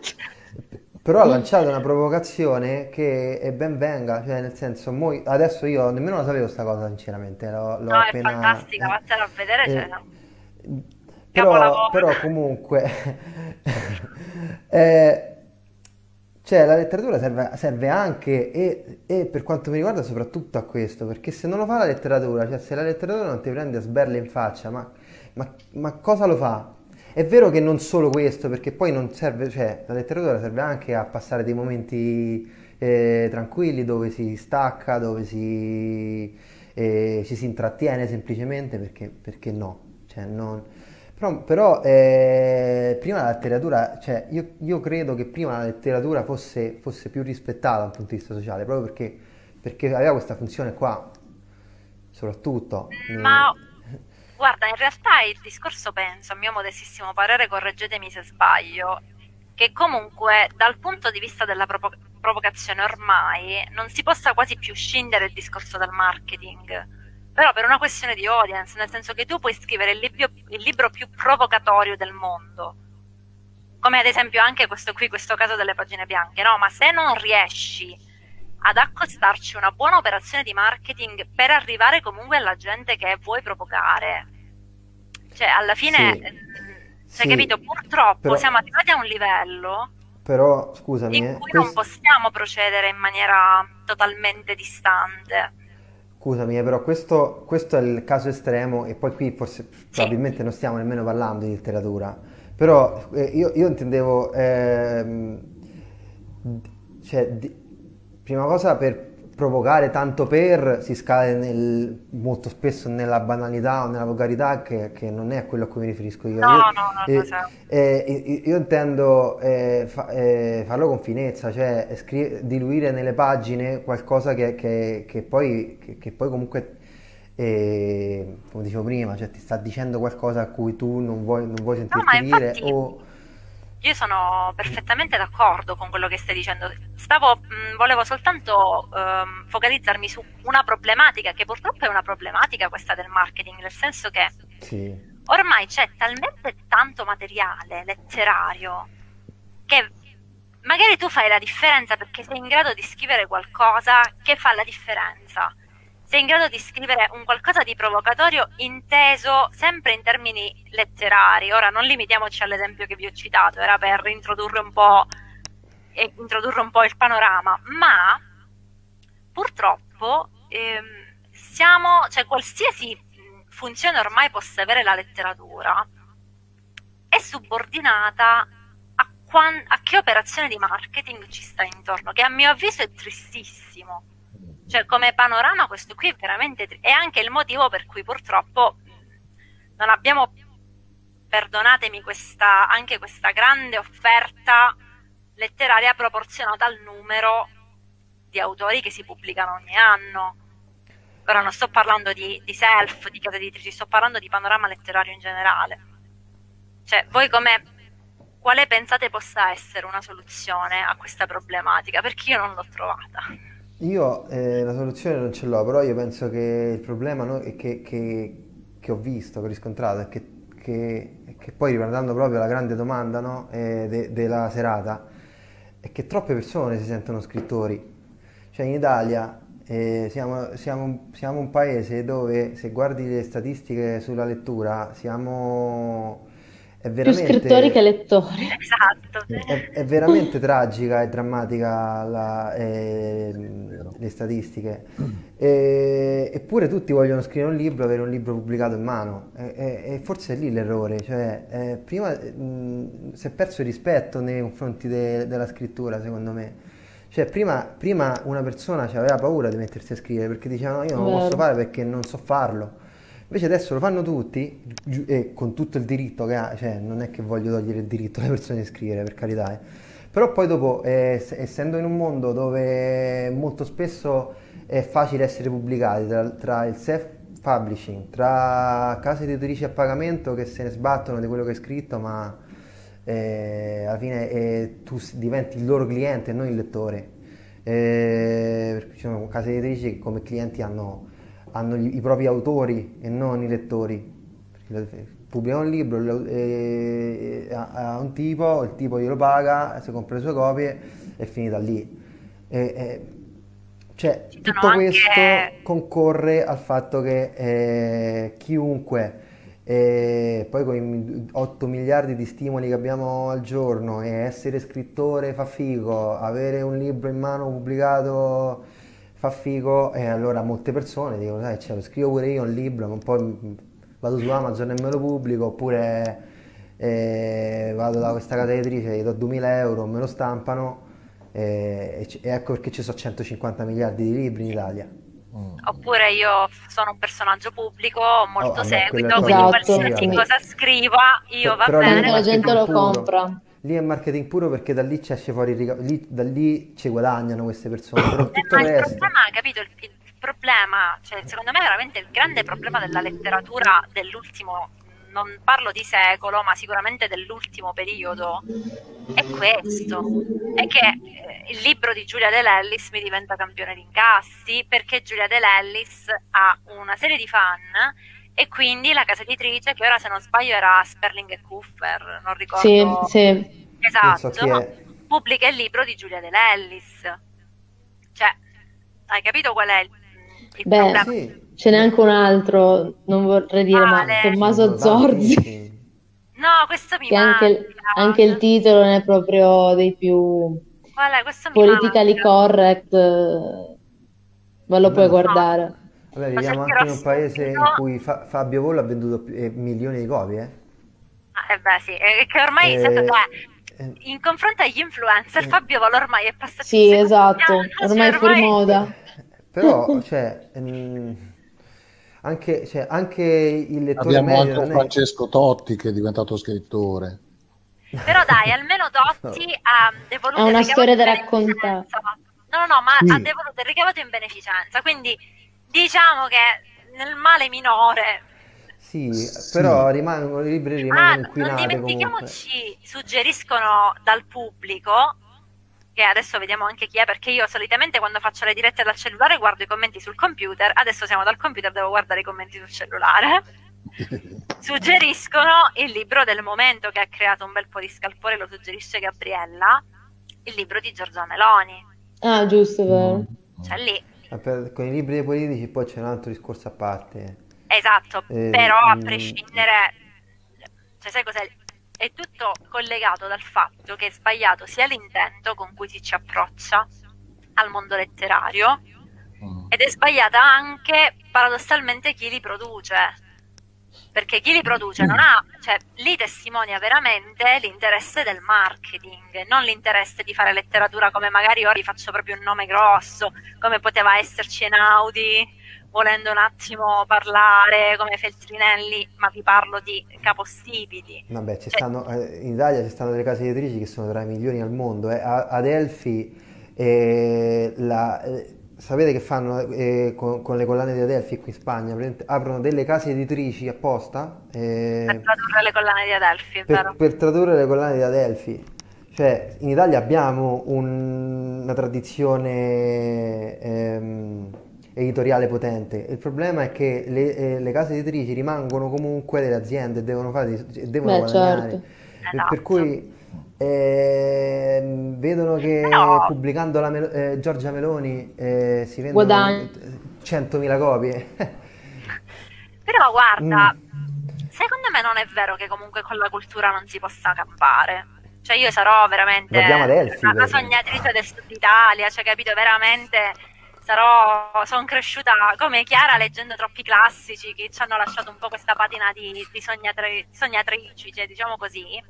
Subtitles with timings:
[1.03, 5.91] però ha lanciato una provocazione che è ben venga, cioè nel senso, mo, adesso io
[5.91, 7.51] nemmeno la sapevo questa cosa, sinceramente.
[7.51, 9.65] L'ho, l'ho no, appena, è fantastica, eh, vattela a vedere.
[9.71, 10.83] Cioè, no.
[11.43, 12.91] Però, però comunque
[14.71, 15.35] eh,
[16.43, 21.07] cioè, la letteratura serve, serve anche e, e, per quanto mi riguarda soprattutto a questo,
[21.07, 23.81] perché se non lo fa la letteratura, cioè se la letteratura non ti prende a
[23.81, 24.89] sberle in faccia, ma,
[25.33, 26.75] ma, ma cosa lo fa?
[27.15, 30.95] È vero che non solo questo, perché poi non serve, cioè la letteratura serve anche
[30.95, 36.37] a passare dei momenti eh, tranquilli dove si stacca, dove si,
[36.75, 39.81] eh, ci si intrattiene semplicemente, perché, perché no?
[40.09, 40.63] Cioè, non,
[41.25, 46.79] però, però eh, prima la letteratura, cioè io, io, credo che prima la letteratura fosse,
[46.83, 49.19] fosse, più rispettata dal punto di vista sociale, proprio perché,
[49.61, 51.11] perché aveva questa funzione qua,
[52.11, 52.89] soprattutto.
[53.19, 53.53] Ma
[54.37, 59.01] guarda, in realtà il discorso penso, a mio modestissimo parere, correggetemi se sbaglio,
[59.55, 64.75] che comunque dal punto di vista della provo- provocazione ormai non si possa quasi più
[64.75, 67.03] scindere il discorso del marketing
[67.35, 70.63] però per una questione di audience, nel senso che tu puoi scrivere il libro, il
[70.63, 72.77] libro più provocatorio del mondo,
[73.81, 76.57] come ad esempio anche questo qui, questo caso delle pagine bianche, no?
[76.59, 77.95] Ma se non riesci
[78.67, 84.29] ad accostarci una buona operazione di marketing per arrivare comunque alla gente che vuoi provocare,
[85.35, 86.21] cioè alla fine, sì.
[86.21, 86.31] Eh,
[87.11, 87.29] cioè, sì.
[87.29, 87.59] capito?
[87.59, 89.91] Purtroppo però, siamo arrivati a un livello
[90.23, 95.53] però, scusami, in cui eh, non possiamo procedere in maniera totalmente distante.
[96.25, 100.53] Scusami, eh, però questo, questo, è il caso estremo e poi qui forse probabilmente non
[100.53, 102.19] stiamo nemmeno parlando di letteratura,
[102.57, 105.39] però eh, io, io, intendevo, ehm,
[107.03, 107.55] cioè, di,
[108.23, 114.05] prima cosa per, provocare tanto per si scade nel, molto spesso nella banalità o nella
[114.05, 116.41] volgarità che, che, non è quello a cui mi riferisco io.
[116.41, 121.51] No, io, no, no, eh, no eh, io intendo eh, fa, eh, farlo con finezza,
[121.53, 125.79] cioè scri- diluire nelle pagine qualcosa che, che, che poi,
[126.17, 126.77] poi, comunque,
[127.35, 131.57] eh, come dicevo prima, cioè ti sta dicendo qualcosa a cui tu non vuoi, non
[131.61, 132.73] vuoi sentirti no, dire infatti...
[132.73, 132.99] o
[133.85, 136.73] io sono perfettamente d'accordo con quello che stai dicendo.
[136.97, 142.95] Stavo, mh, volevo soltanto um, focalizzarmi su una problematica che purtroppo è una problematica questa
[142.95, 144.31] del marketing, nel senso che
[144.61, 144.91] sì.
[145.27, 148.89] ormai c'è talmente tanto materiale letterario
[149.67, 149.91] che
[150.63, 154.65] magari tu fai la differenza perché sei in grado di scrivere qualcosa che fa la
[154.65, 155.55] differenza
[156.05, 161.53] sei in grado di scrivere un qualcosa di provocatorio inteso sempre in termini letterari.
[161.53, 165.07] Ora non limitiamoci all'esempio che vi ho citato, era per introdurre un po',
[165.93, 168.21] eh, introdurre un po il panorama, ma
[169.33, 172.97] purtroppo ehm, siamo, cioè qualsiasi
[173.49, 175.87] funzione ormai possa avere la letteratura
[177.09, 178.47] è subordinata
[178.97, 182.91] a, quan- a che operazione di marketing ci sta intorno, che a mio avviso è
[182.91, 184.14] tristissimo
[184.75, 186.67] cioè, come panorama questo qui è veramente...
[186.81, 188.79] è anche il motivo per cui purtroppo
[189.77, 190.33] non abbiamo,
[191.29, 194.75] perdonatemi, questa, anche questa grande offerta
[195.37, 197.49] letteraria proporzionata al numero
[198.29, 200.39] di autori che si pubblicano ogni anno.
[201.25, 205.13] Ora non sto parlando di, di self, di case editrici, sto parlando di panorama letterario
[205.13, 205.81] in generale.
[206.85, 207.63] Cioè, voi come
[208.41, 212.01] quale pensate possa essere una soluzione a questa problematica?
[212.01, 213.53] Perché io non l'ho trovata.
[213.79, 217.83] Io eh, la soluzione non ce l'ho, però io penso che il problema no, che,
[217.83, 218.45] che,
[218.79, 223.19] che, ho visto, che ho riscontrato, è che, che poi riguardando proprio la grande domanda
[223.19, 225.07] no, eh, de, della serata,
[225.81, 227.93] è che troppe persone si sentono scrittori.
[228.51, 234.25] Cioè in Italia eh, siamo, siamo, siamo un paese dove se guardi le statistiche sulla
[234.25, 236.29] lettura siamo
[236.85, 238.47] è veramente, Più scrittori che lettori.
[238.61, 239.25] Esatto.
[239.27, 243.33] È, è veramente tragica e drammatica la, eh,
[243.97, 244.85] le statistiche.
[245.39, 249.31] E, eppure tutti vogliono scrivere un libro, avere un libro pubblicato in mano.
[249.35, 251.01] E, e forse è lì l'errore.
[251.01, 256.33] Cioè, eh, prima mh, si è perso il rispetto nei confronti de, della scrittura, secondo
[256.33, 256.55] me.
[257.09, 260.97] Cioè, prima, prima una persona aveva paura di mettersi a scrivere perché diceva no, io
[260.97, 262.83] non lo posso fare perché non so farlo.
[263.27, 264.63] Invece adesso lo fanno tutti
[265.07, 268.21] e con tutto il diritto che ha, cioè non è che voglio togliere il diritto
[268.21, 269.53] alle persone di scrivere, per carità.
[269.53, 269.59] Eh.
[270.11, 274.35] Però poi dopo, eh, essendo in un mondo dove molto spesso
[274.67, 280.63] è facile essere pubblicati tra, tra il self-publishing, tra case editrici a pagamento che se
[280.63, 282.37] ne sbattono di quello che hai scritto, ma
[283.05, 287.09] eh, alla fine eh, tu diventi il loro cliente e non il lettore.
[287.65, 291.13] Eh, perché ci sono case editrici che come clienti hanno
[291.57, 294.13] hanno i, propri autori e non i lettori.
[295.29, 300.23] Pubblica un libro e, e, a, un tipo, il tipo glielo paga, si compra le
[300.23, 300.79] sue copie
[301.17, 302.03] e finita lì.
[302.49, 303.07] E,
[303.95, 304.85] cioè, tutto anche...
[304.85, 305.11] questo
[305.63, 309.21] concorre al fatto che eh, chiunque,
[309.63, 315.35] eh, poi con i 8 miliardi di stimoli che abbiamo al giorno, e essere scrittore
[315.35, 318.74] fa figo, avere un libro in mano pubblicato
[319.25, 322.99] fa figo e allora molte persone dicono sai cioè, scrivo pure io un libro ma
[322.99, 323.57] poi
[323.99, 326.33] vado su Amazon e me lo pubblico oppure
[326.77, 330.83] eh, vado da questa casa editrice gli do 2000 euro me lo stampano
[331.33, 334.89] eh, e, ecco perché ci sono 150 miliardi di libri in Italia
[335.37, 335.57] mm.
[335.65, 339.49] Oppure io sono un personaggio pubblico, molto oh, seguito, quindi esatto.
[339.49, 342.11] qualsiasi cosa scriva io va bene.
[342.11, 345.59] La gente lo compra lì è marketing puro perché da lì ci esce fuori il
[345.59, 348.97] ricavo, lì, da lì ci guadagnano queste persone, però tutto eh, il, il resto...
[348.97, 354.69] Problema, capito, il, il problema, cioè, secondo me veramente il grande problema della letteratura dell'ultimo,
[355.15, 358.43] non parlo di secolo, ma sicuramente dell'ultimo periodo,
[359.15, 360.03] è questo,
[360.57, 365.03] è che eh, il libro di Giulia De Lellis mi diventa campione di incassi perché
[365.03, 367.95] Giulia De Lellis ha una serie di fan
[368.35, 372.35] e quindi la casa editrice che ora se non sbaglio era Sperling e Cooper, non
[372.35, 373.07] ricordo.
[373.07, 373.63] Sì, sì.
[373.79, 377.03] Esatto, so pubblica il libro di Giulia De Lellis.
[378.13, 378.37] Cioè,
[379.07, 379.91] hai capito qual è il,
[380.57, 381.05] il Beh, problema?
[381.05, 381.44] Sì.
[381.55, 384.15] Ce n'è anche un altro, non vorrei dire, vale.
[384.23, 385.73] ma Tommaso Zorzi.
[386.37, 390.61] No, questo mi che anche, anche, il titolo non è proprio dei più
[390.95, 392.93] vale, politically correct,
[394.67, 395.83] ma lo puoi guardare.
[396.13, 399.51] Vabbè, viviamo anche in un paese in cui Fa- Fabio Volo ha venduto più, eh,
[399.51, 400.43] milioni di copie.
[400.43, 400.63] Eh?
[401.33, 405.81] Ah, eh beh, sì, è che ormai, eh, sento, cioè, in confronto agli influencer, Fabio
[405.81, 408.87] Volo ormai è passato Sì, esatto, ormai è fuori moda.
[409.51, 411.34] però, cioè, ehm,
[412.25, 414.73] anche, cioè, anche il lettore Abbiamo medio anche non è...
[414.73, 417.19] Francesco Totti che è diventato scrittore.
[417.91, 421.87] Però dai, almeno Totti ha devoluto Ha una storia da raccontare.
[422.51, 423.11] No, no, no, ma Sì.
[423.13, 425.17] ha devoluto il ricavato in beneficenza, quindi
[425.69, 428.23] diciamo che nel male minore
[428.79, 429.51] Sì, Sì.
[429.59, 431.77] però rimangono, i libri Ah, rimangono non inquinati comunque.
[431.77, 435.17] dimentichiamoci, suggeriscono dal pubblico,
[435.95, 439.39] che adesso vediamo anche chi è, perché io solitamente quando faccio le dirette dal cellulare
[439.39, 443.43] guardo i commenti sul computer, adesso siamo dal computer, devo guardare i commenti sul cellulare.
[444.59, 448.99] Suggeriscono il libro del momento che ha creato un bel po' di scalpore, lo suggerisce
[448.99, 449.83] Gabriella,
[450.43, 451.87] il libro di Giorgia Meloni.
[452.21, 453.25] Ah, giusto, vero.
[453.63, 454.03] Cioè lì,
[454.39, 457.37] per- Con i libri dei politici poi c'è un altro discorso a parte.
[457.67, 459.01] esatto, Eh, però a mm.
[459.01, 459.95] prescindere,
[460.99, 461.49] cioè sai cos'è?
[462.05, 466.87] È tutto collegato dal fatto che è sbagliato sia l'intento con cui si ci approccia
[467.55, 468.83] al mondo letterario
[469.43, 469.67] Mm.
[469.69, 472.97] ed è sbagliata anche paradossalmente chi li produce.
[474.13, 480.23] Perché chi li produce non ha, cioè lì testimonia veramente l'interesse del marketing, non l'interesse
[480.23, 485.47] di fare letteratura come magari ora faccio proprio un nome grosso, come poteva esserci Einaudi,
[485.95, 491.25] volendo un attimo parlare come Feltrinelli, ma vi parlo di capostipiti.
[491.29, 494.23] Vabbè, ci Cioè- stanno, eh, in Italia ci stanno delle case editrici che sono tra
[494.23, 495.09] i migliori al mondo.
[495.11, 495.21] eh.
[495.23, 496.35] Adelphi,
[496.75, 501.55] eh, la- eh, sapete che fanno eh, con, con le collane di Adelphi qui in
[501.61, 501.97] Spagna?
[502.27, 506.95] Aprono delle case editrici apposta eh, Per tradurre le collane di Adelphi, per, vero?
[506.97, 508.65] per tradurre le collane di Adelphi.
[509.15, 514.51] Cioè, in Italia abbiamo un- una tradizione ehm,
[514.95, 515.97] editoriale potente.
[516.09, 520.31] Il problema è che le, eh, le case editrici rimangono comunque delle aziende e devono
[520.31, 521.61] fare, e devono Beh, guadagnare.
[521.61, 521.77] certo.
[521.79, 522.49] Per, Esatto.
[522.55, 523.13] per cui
[523.59, 529.71] ehm, vedono che Però- pubblicando la Mel- eh, Giorgia Meloni eh, si vendono Guadagni.
[530.23, 531.27] 100.000 copie.
[532.85, 534.49] Però guarda, Mm.
[534.51, 538.07] secondo me non è vero che comunque con la cultura non si possa campare.
[538.43, 543.33] Cioè io sarò veramente Adelphi, una, sognatrice del sud Italia, cioè capito, veramente
[543.85, 548.75] sarò, sono cresciuta come Chiara leggendo troppi classici che ci hanno lasciato un po' questa
[548.75, 552.03] patina di, di sognatri- sognatrici, cioè, diciamo così.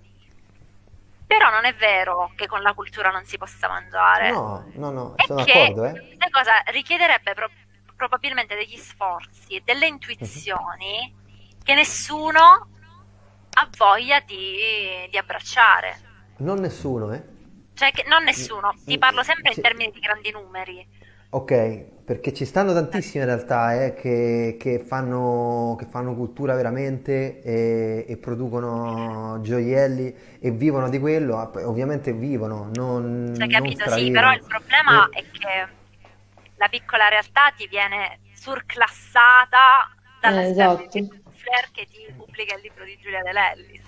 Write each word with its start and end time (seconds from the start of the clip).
Però 1.26 1.50
non 1.50 1.64
è 1.64 1.74
vero 1.74 2.32
che 2.36 2.46
con 2.46 2.62
la 2.62 2.74
cultura 2.74 3.10
non 3.10 3.24
si 3.24 3.36
possa 3.38 3.68
mangiare. 3.68 4.30
No, 4.30 4.70
no, 4.74 4.90
no, 4.90 5.14
sono 5.26 5.42
che 5.42 5.52
d'accordo, 5.52 5.84
eh. 5.86 5.92
questa 5.92 6.28
cosa 6.30 6.52
richiederebbe 6.66 7.34
pro- 7.34 7.50
probabilmente 7.96 8.54
degli 8.54 8.76
sforzi 8.76 9.56
e 9.56 9.62
delle 9.64 9.86
intuizioni 9.86 11.12
che 11.62 11.74
nessuno 11.74 12.68
ha 13.56 13.68
voglia 13.76 14.20
di, 14.20 15.08
di 15.10 15.18
abbracciare. 15.18 16.00
Non 16.38 16.60
nessuno, 16.60 17.12
eh. 17.12 17.32
Cioè, 17.74 17.90
che 17.90 18.04
non 18.06 18.22
nessuno, 18.22 18.72
ti 18.84 18.98
parlo 18.98 19.24
sempre 19.24 19.52
in 19.54 19.60
termini 19.60 19.90
di 19.90 19.98
grandi 19.98 20.30
numeri. 20.30 20.86
Ok, 21.34 22.04
perché 22.04 22.32
ci 22.32 22.44
stanno 22.44 22.72
tantissime 22.72 23.24
in 23.24 23.28
realtà 23.30 23.74
eh, 23.86 23.94
che, 23.94 24.56
che 24.56 24.78
fanno, 24.78 25.74
che 25.76 25.84
fanno 25.86 26.14
cultura 26.14 26.54
veramente 26.54 27.42
e, 27.42 28.04
e 28.06 28.16
producono 28.18 29.40
gioielli 29.42 30.14
e 30.38 30.50
vivono 30.52 30.88
di 30.88 31.00
quello, 31.00 31.38
ah, 31.38 31.50
ovviamente 31.66 32.12
vivono, 32.12 32.70
non, 32.72 33.32
Cioè, 33.32 33.48
non 33.48 33.48
capito? 33.48 33.88
Sì, 33.90 34.10
però 34.10 34.32
il 34.32 34.44
problema 34.46 35.08
E- 35.08 35.10
è 35.10 35.22
che 35.30 35.68
la 36.56 36.68
piccola 36.68 37.08
realtà 37.08 37.50
ti 37.56 37.66
viene 37.66 38.20
surclassata 38.32 39.90
dall'esterno 40.20 40.50
esatto. 40.50 40.98
di 40.98 41.08
Flair 41.32 41.70
che 41.72 41.86
ti 41.86 42.12
pubblica 42.16 42.54
il 42.54 42.62
libro 42.62 42.84
di 42.84 42.96
Giulia 43.00 43.22
De 43.22 43.32
Lellis. 43.32 43.83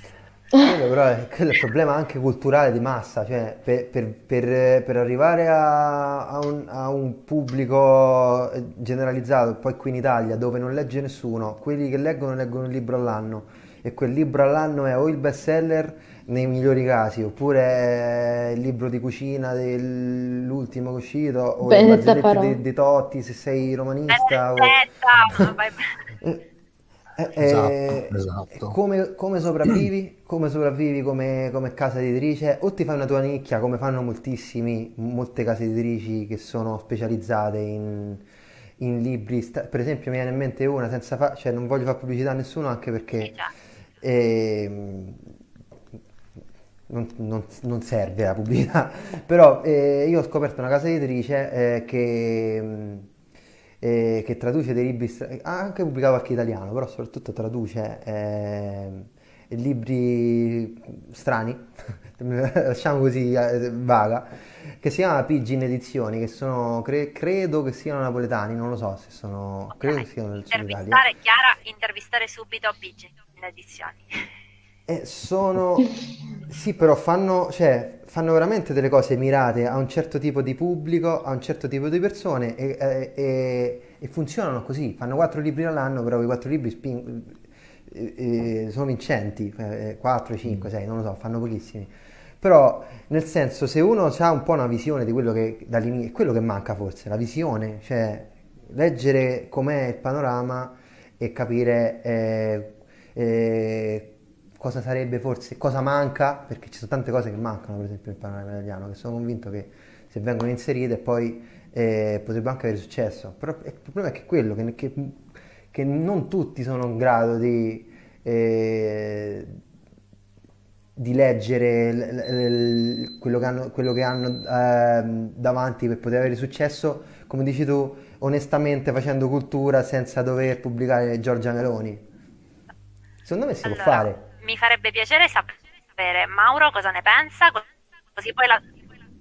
Quello 0.49 0.89
però 0.89 1.05
è, 1.07 1.27
quello 1.29 1.51
è 1.51 1.55
il 1.55 1.59
problema 1.61 1.95
anche 1.95 2.19
culturale 2.19 2.71
di 2.73 2.79
massa, 2.81 3.25
cioè 3.27 3.57
per, 3.63 3.89
per- 3.89 4.13
per- 4.27 4.85
per 4.85 4.97
arrivare 4.97 5.49
a, 5.49 6.29
a 6.29 6.39
un, 6.39 6.65
a 6.69 6.89
un 6.89 7.25
pubblico 7.25 8.51
eh, 8.53 8.63
generalizzato, 8.77 9.57
poi 9.57 9.77
qui 9.77 9.91
in 9.91 9.97
Italia 9.97 10.37
dove 10.37 10.59
non 10.59 10.73
legge 10.73 11.01
nessuno, 11.01 11.57
quelli 11.57 11.89
che 11.91 11.97
leggono 11.97 12.35
leggono 12.35 12.65
un 12.67 12.71
libro 12.71 12.97
all'anno 12.97 13.45
e 13.83 13.93
quel 13.95 14.13
libro 14.13 14.43
all'anno 14.45 14.85
è 14.87 14.97
o 14.97 15.09
il 15.09 15.17
bestseller 15.17 15.95
nei 16.27 16.47
migliori 16.47 16.85
casi, 16.85 17.23
oppure 17.23 17.61
è 17.61 18.53
il 18.55 18.61
libro 18.61 18.89
di 18.89 18.99
cucina 19.01 19.53
dell'ultimo 19.53 20.91
che 20.91 20.95
è 20.97 20.99
uscito, 20.99 21.41
o 21.41 21.69
le 21.69 21.77
Benedetta 21.77 22.13
barzellette 22.15 22.57
di, 22.57 22.63
di 22.63 22.73
Totti 22.73 23.23
se 23.23 23.33
sei 23.33 23.75
romanista. 23.75 24.53
o- 24.53 24.55
Benedetta, 24.55 25.55
vai- 25.55 26.55
eh, 27.17 27.31
eh, 27.35 27.37
Esatto, 27.39 28.07
eh, 28.09 28.17
esatto. 28.17 28.67
Come, 28.67 29.15
come 29.15 29.41
sopravvivi? 29.41 30.19
Come 30.27 30.49
sopravvivi 30.51 31.03
come, 31.03 31.51
come 31.53 31.73
casa 31.75 32.01
editrice? 32.01 32.59
O 32.63 32.73
ti 32.75 32.85
fai 32.85 32.95
una 32.97 33.07
tua 33.07 33.21
nicchia, 33.21 33.61
come 33.61 33.79
fanno 33.79 34.03
moltissimi, 34.03 34.93
molte 34.97 35.45
case 35.45 35.65
editrici 35.65 36.27
che 36.27 36.37
sono 36.37 36.79
specializzate 36.79 37.59
in, 37.59 38.17
in 38.79 39.01
libri. 39.03 39.41
Per 39.45 39.81
esempio, 39.81 40.11
mi 40.11 40.17
viene 40.19 40.31
in 40.33 40.37
mente 40.37 40.67
una 40.67 40.89
senza 40.91 41.17
fa- 41.17 41.35
cioè 41.35 41.53
non 41.53 41.67
voglio 41.67 41.85
fare 41.85 41.99
pubblicità 41.99 42.33
a 42.33 42.35
nessuno 42.35 42.69
anche 42.69 42.91
perché 42.91 43.35
già. 43.37 43.53
ehm, 44.01 45.15
non, 46.89 47.09
non- 47.17 47.45
non 47.63 47.83
serve 47.83 48.25
la 48.25 48.35
pubblicità, 48.35 48.91
però 49.27 49.63
eh, 49.63 50.07
io 50.09 50.21
ho 50.21 50.23
scoperto 50.23 50.61
una 50.61 50.69
casa 50.69 50.89
editrice 50.89 51.51
eh, 51.77 51.85
che, 51.85 52.99
eh, 53.79 54.23
che 54.25 54.37
traduce 54.37 54.73
dei 54.73 54.85
libri, 54.85 55.09
stra- 55.09 55.29
ha 55.43 55.61
anche 55.61 55.83
pubblicato 55.83 56.15
qualche 56.15 56.33
italiano, 56.33 56.73
però 56.73 56.87
soprattutto 56.87 57.33
traduce 57.33 58.01
ehm, 58.05 59.05
libri 59.49 60.83
strani, 61.13 61.57
lasciamo 62.19 62.99
così 62.99 63.33
eh, 63.33 63.71
vaga, 63.73 64.27
che 64.81 64.91
si 64.91 64.97
chiama 64.97 65.23
Pigeon 65.25 65.63
Edizioni, 65.63 66.19
che 66.19 66.27
sono, 66.27 66.83
cre- 66.83 67.13
credo 67.13 67.63
che 67.63 67.73
siano 67.73 68.01
napoletani, 68.01 68.55
non 68.55 68.71
lo 68.71 68.77
so 68.77 68.97
se 68.97 69.11
sono, 69.11 69.75
credo 69.79 69.99
che 69.99 70.07
siano 70.07 70.31
del 70.31 70.47
sud 70.47 70.69
Italia. 70.69 71.15
Chiara, 71.21 71.57
intervistare 71.63 72.27
subito 72.27 72.75
Bigi 72.79 73.11
in 73.35 73.45
edizioni. 73.45 74.45
Eh, 74.89 75.03
sono... 75.05 75.77
Sì, 76.49 76.75
però 76.75 76.95
fanno, 76.95 77.51
cioè, 77.51 77.99
fanno 78.07 78.33
veramente 78.33 78.73
delle 78.73 78.89
cose 78.89 79.17
mirate 79.17 79.67
a 79.67 79.77
un 79.77 79.89
certo 79.89 80.19
tipo 80.19 80.43
di 80.43 80.55
pubblico, 80.55 81.23
a 81.23 81.33
un 81.33 81.41
certo 81.41 81.67
tipo 81.69 81.89
di 81.89 81.99
persone 81.99 82.55
e, 82.57 82.77
e- 83.17 83.83
e- 83.99 84.09
funzionano 84.09 84.63
così. 84.63 84.95
Fanno 84.97 85.17
quattro 85.17 85.41
libri 85.41 85.65
all'anno, 85.65 86.03
però 86.05 86.17
quei 86.17 86.29
quattro 86.29 86.49
libri 86.49 86.71
spin- 86.71 87.25
eh, 87.93 88.15
eh, 88.67 88.71
sono 88.71 88.87
vincenti, 88.87 89.53
eh, 89.59 89.97
4, 89.99 90.37
5, 90.37 90.71
6, 90.71 90.87
non 90.87 90.99
lo 90.99 91.03
so, 91.03 91.17
fanno 91.19 91.41
pochissimi. 91.41 91.87
Però, 92.39 92.85
nel 93.09 93.25
senso, 93.25 93.67
se 93.67 93.81
uno 93.81 94.05
ha 94.07 94.31
un 94.31 94.43
po' 94.45 94.53
una 94.53 94.67
visione 94.69 95.05
di 95.05 95.11
quello 95.13 95.33
che 95.33 95.59
è 95.69 96.13
quello 96.13 96.33
che 96.33 96.41
manca 96.41 96.75
forse, 96.77 97.09
la 97.09 97.17
visione, 97.17 97.79
cioè 97.83 98.25
leggere 98.69 99.49
com'è 99.49 99.89
il 99.89 99.95
panorama 99.97 100.75
e 101.17 101.33
capire 101.33 102.01
eh, 102.03 102.73
eh, 103.15 104.16
cosa 104.67 104.81
sarebbe 104.83 105.21
forse, 105.21 105.57
cosa 105.59 105.81
manca, 105.81 106.35
perché 106.35 106.69
ci 106.71 106.79
sono 106.79 106.91
tante 106.91 107.11
cose 107.13 107.31
che 107.31 107.37
mancano, 107.37 107.77
per 107.79 107.87
esempio 107.87 108.11
nel 108.11 108.21
panorama 108.21 108.51
italiano, 108.51 108.89
che 108.89 108.95
sono 108.95 109.15
convinto 109.15 109.51
che 109.51 109.69
se 110.09 110.21
vengono 110.21 110.51
inserite 110.51 110.99
poi 110.99 111.41
eh, 111.71 112.21
potrebbe 112.25 112.51
anche 112.51 112.67
avere 112.67 112.81
successo. 112.81 113.35
Però 113.39 113.57
il 113.65 113.75
problema 113.81 114.09
è 114.09 114.13
che 114.13 114.25
quello, 114.27 114.55
che, 114.55 114.75
che, 114.75 114.93
che 115.71 115.85
non 115.85 116.29
tutti 116.29 116.63
sono 116.65 116.87
in 116.87 116.97
grado 116.99 117.39
di, 117.39 117.89
eh, 118.23 119.47
di 120.99 121.13
leggere 121.13 121.93
l- 121.93 123.03
l- 123.05 123.19
quello 123.19 123.39
che 123.39 123.45
hanno, 123.45 123.71
quello 123.71 123.93
che 123.93 124.03
hanno 124.03 124.29
eh, 124.29 125.31
davanti 125.35 125.87
per 125.89 125.99
poter 125.99 126.21
avere 126.21 126.35
successo, 126.37 127.03
come 127.27 127.45
dici 127.45 127.65
tu, 127.67 127.95
onestamente 128.21 128.93
facendo 128.93 129.29
cultura 129.29 129.83
senza 129.83 130.23
dover 130.23 130.61
pubblicare 130.61 131.21
Giorgia 131.21 131.53
Meloni. 131.53 131.99
Secondo 133.23 133.47
me 133.47 133.55
si 133.55 133.63
allora, 133.63 133.75
può 133.75 133.77
fare. 133.77 134.26
Mi 134.47 134.57
farebbe 134.57 134.93
piacere 134.93 135.27
sapere 135.27 136.25
Mauro 136.27 136.71
cosa 136.71 136.93
ne 136.93 137.03
pensa, 137.03 137.51
così 138.15 138.33
poi, 138.33 138.47
la, 138.47 138.63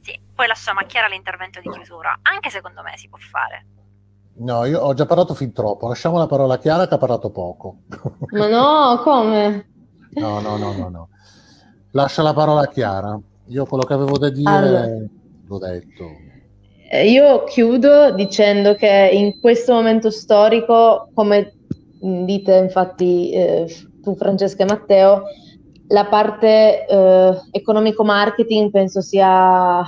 sì, 0.01 0.19
poi 0.35 0.45
lasciamo 0.45 0.81
a 0.81 0.83
Chiara 0.83 1.07
l'intervento 1.07 1.59
di 1.59 1.67
chiusura. 1.67 2.19
Anche 2.21 2.51
secondo 2.51 2.83
me 2.83 2.95
si 2.95 3.09
può 3.09 3.17
fare. 3.17 3.65
No, 4.37 4.65
io 4.65 4.81
ho 4.81 4.93
già 4.93 5.07
parlato 5.07 5.33
fin 5.33 5.51
troppo. 5.51 5.87
Lasciamo 5.87 6.19
la 6.19 6.27
parola 6.27 6.53
a 6.53 6.57
Chiara 6.59 6.87
che 6.87 6.93
ha 6.93 6.99
parlato 6.99 7.31
poco. 7.31 7.77
Ma 8.37 8.47
no, 8.47 9.01
come? 9.01 9.67
No, 10.11 10.39
no, 10.41 10.57
no, 10.57 10.73
no, 10.73 10.89
no. 10.89 11.09
Lascia 11.91 12.21
la 12.21 12.33
parola 12.33 12.61
a 12.61 12.67
Chiara. 12.67 13.19
Io 13.47 13.65
quello 13.65 13.83
che 13.83 13.93
avevo 13.93 14.19
da 14.19 14.29
dire 14.29 14.49
allora. 14.51 14.85
l'ho 15.47 15.57
detto. 15.57 16.05
Eh, 16.91 17.09
io 17.09 17.45
chiudo 17.45 18.11
dicendo 18.11 18.75
che 18.75 19.09
in 19.11 19.39
questo 19.39 19.73
momento 19.73 20.11
storico, 20.11 21.09
come 21.15 21.53
dite 21.99 22.57
infatti 22.57 23.31
eh, 23.31 23.65
tu 24.05 24.15
Francesca 24.15 24.63
e 24.63 24.67
Matteo, 24.67 25.23
la 25.87 26.05
parte 26.05 26.85
eh, 26.85 27.41
economico-marketing 27.51 28.69
penso 28.71 29.01
sia 29.01 29.83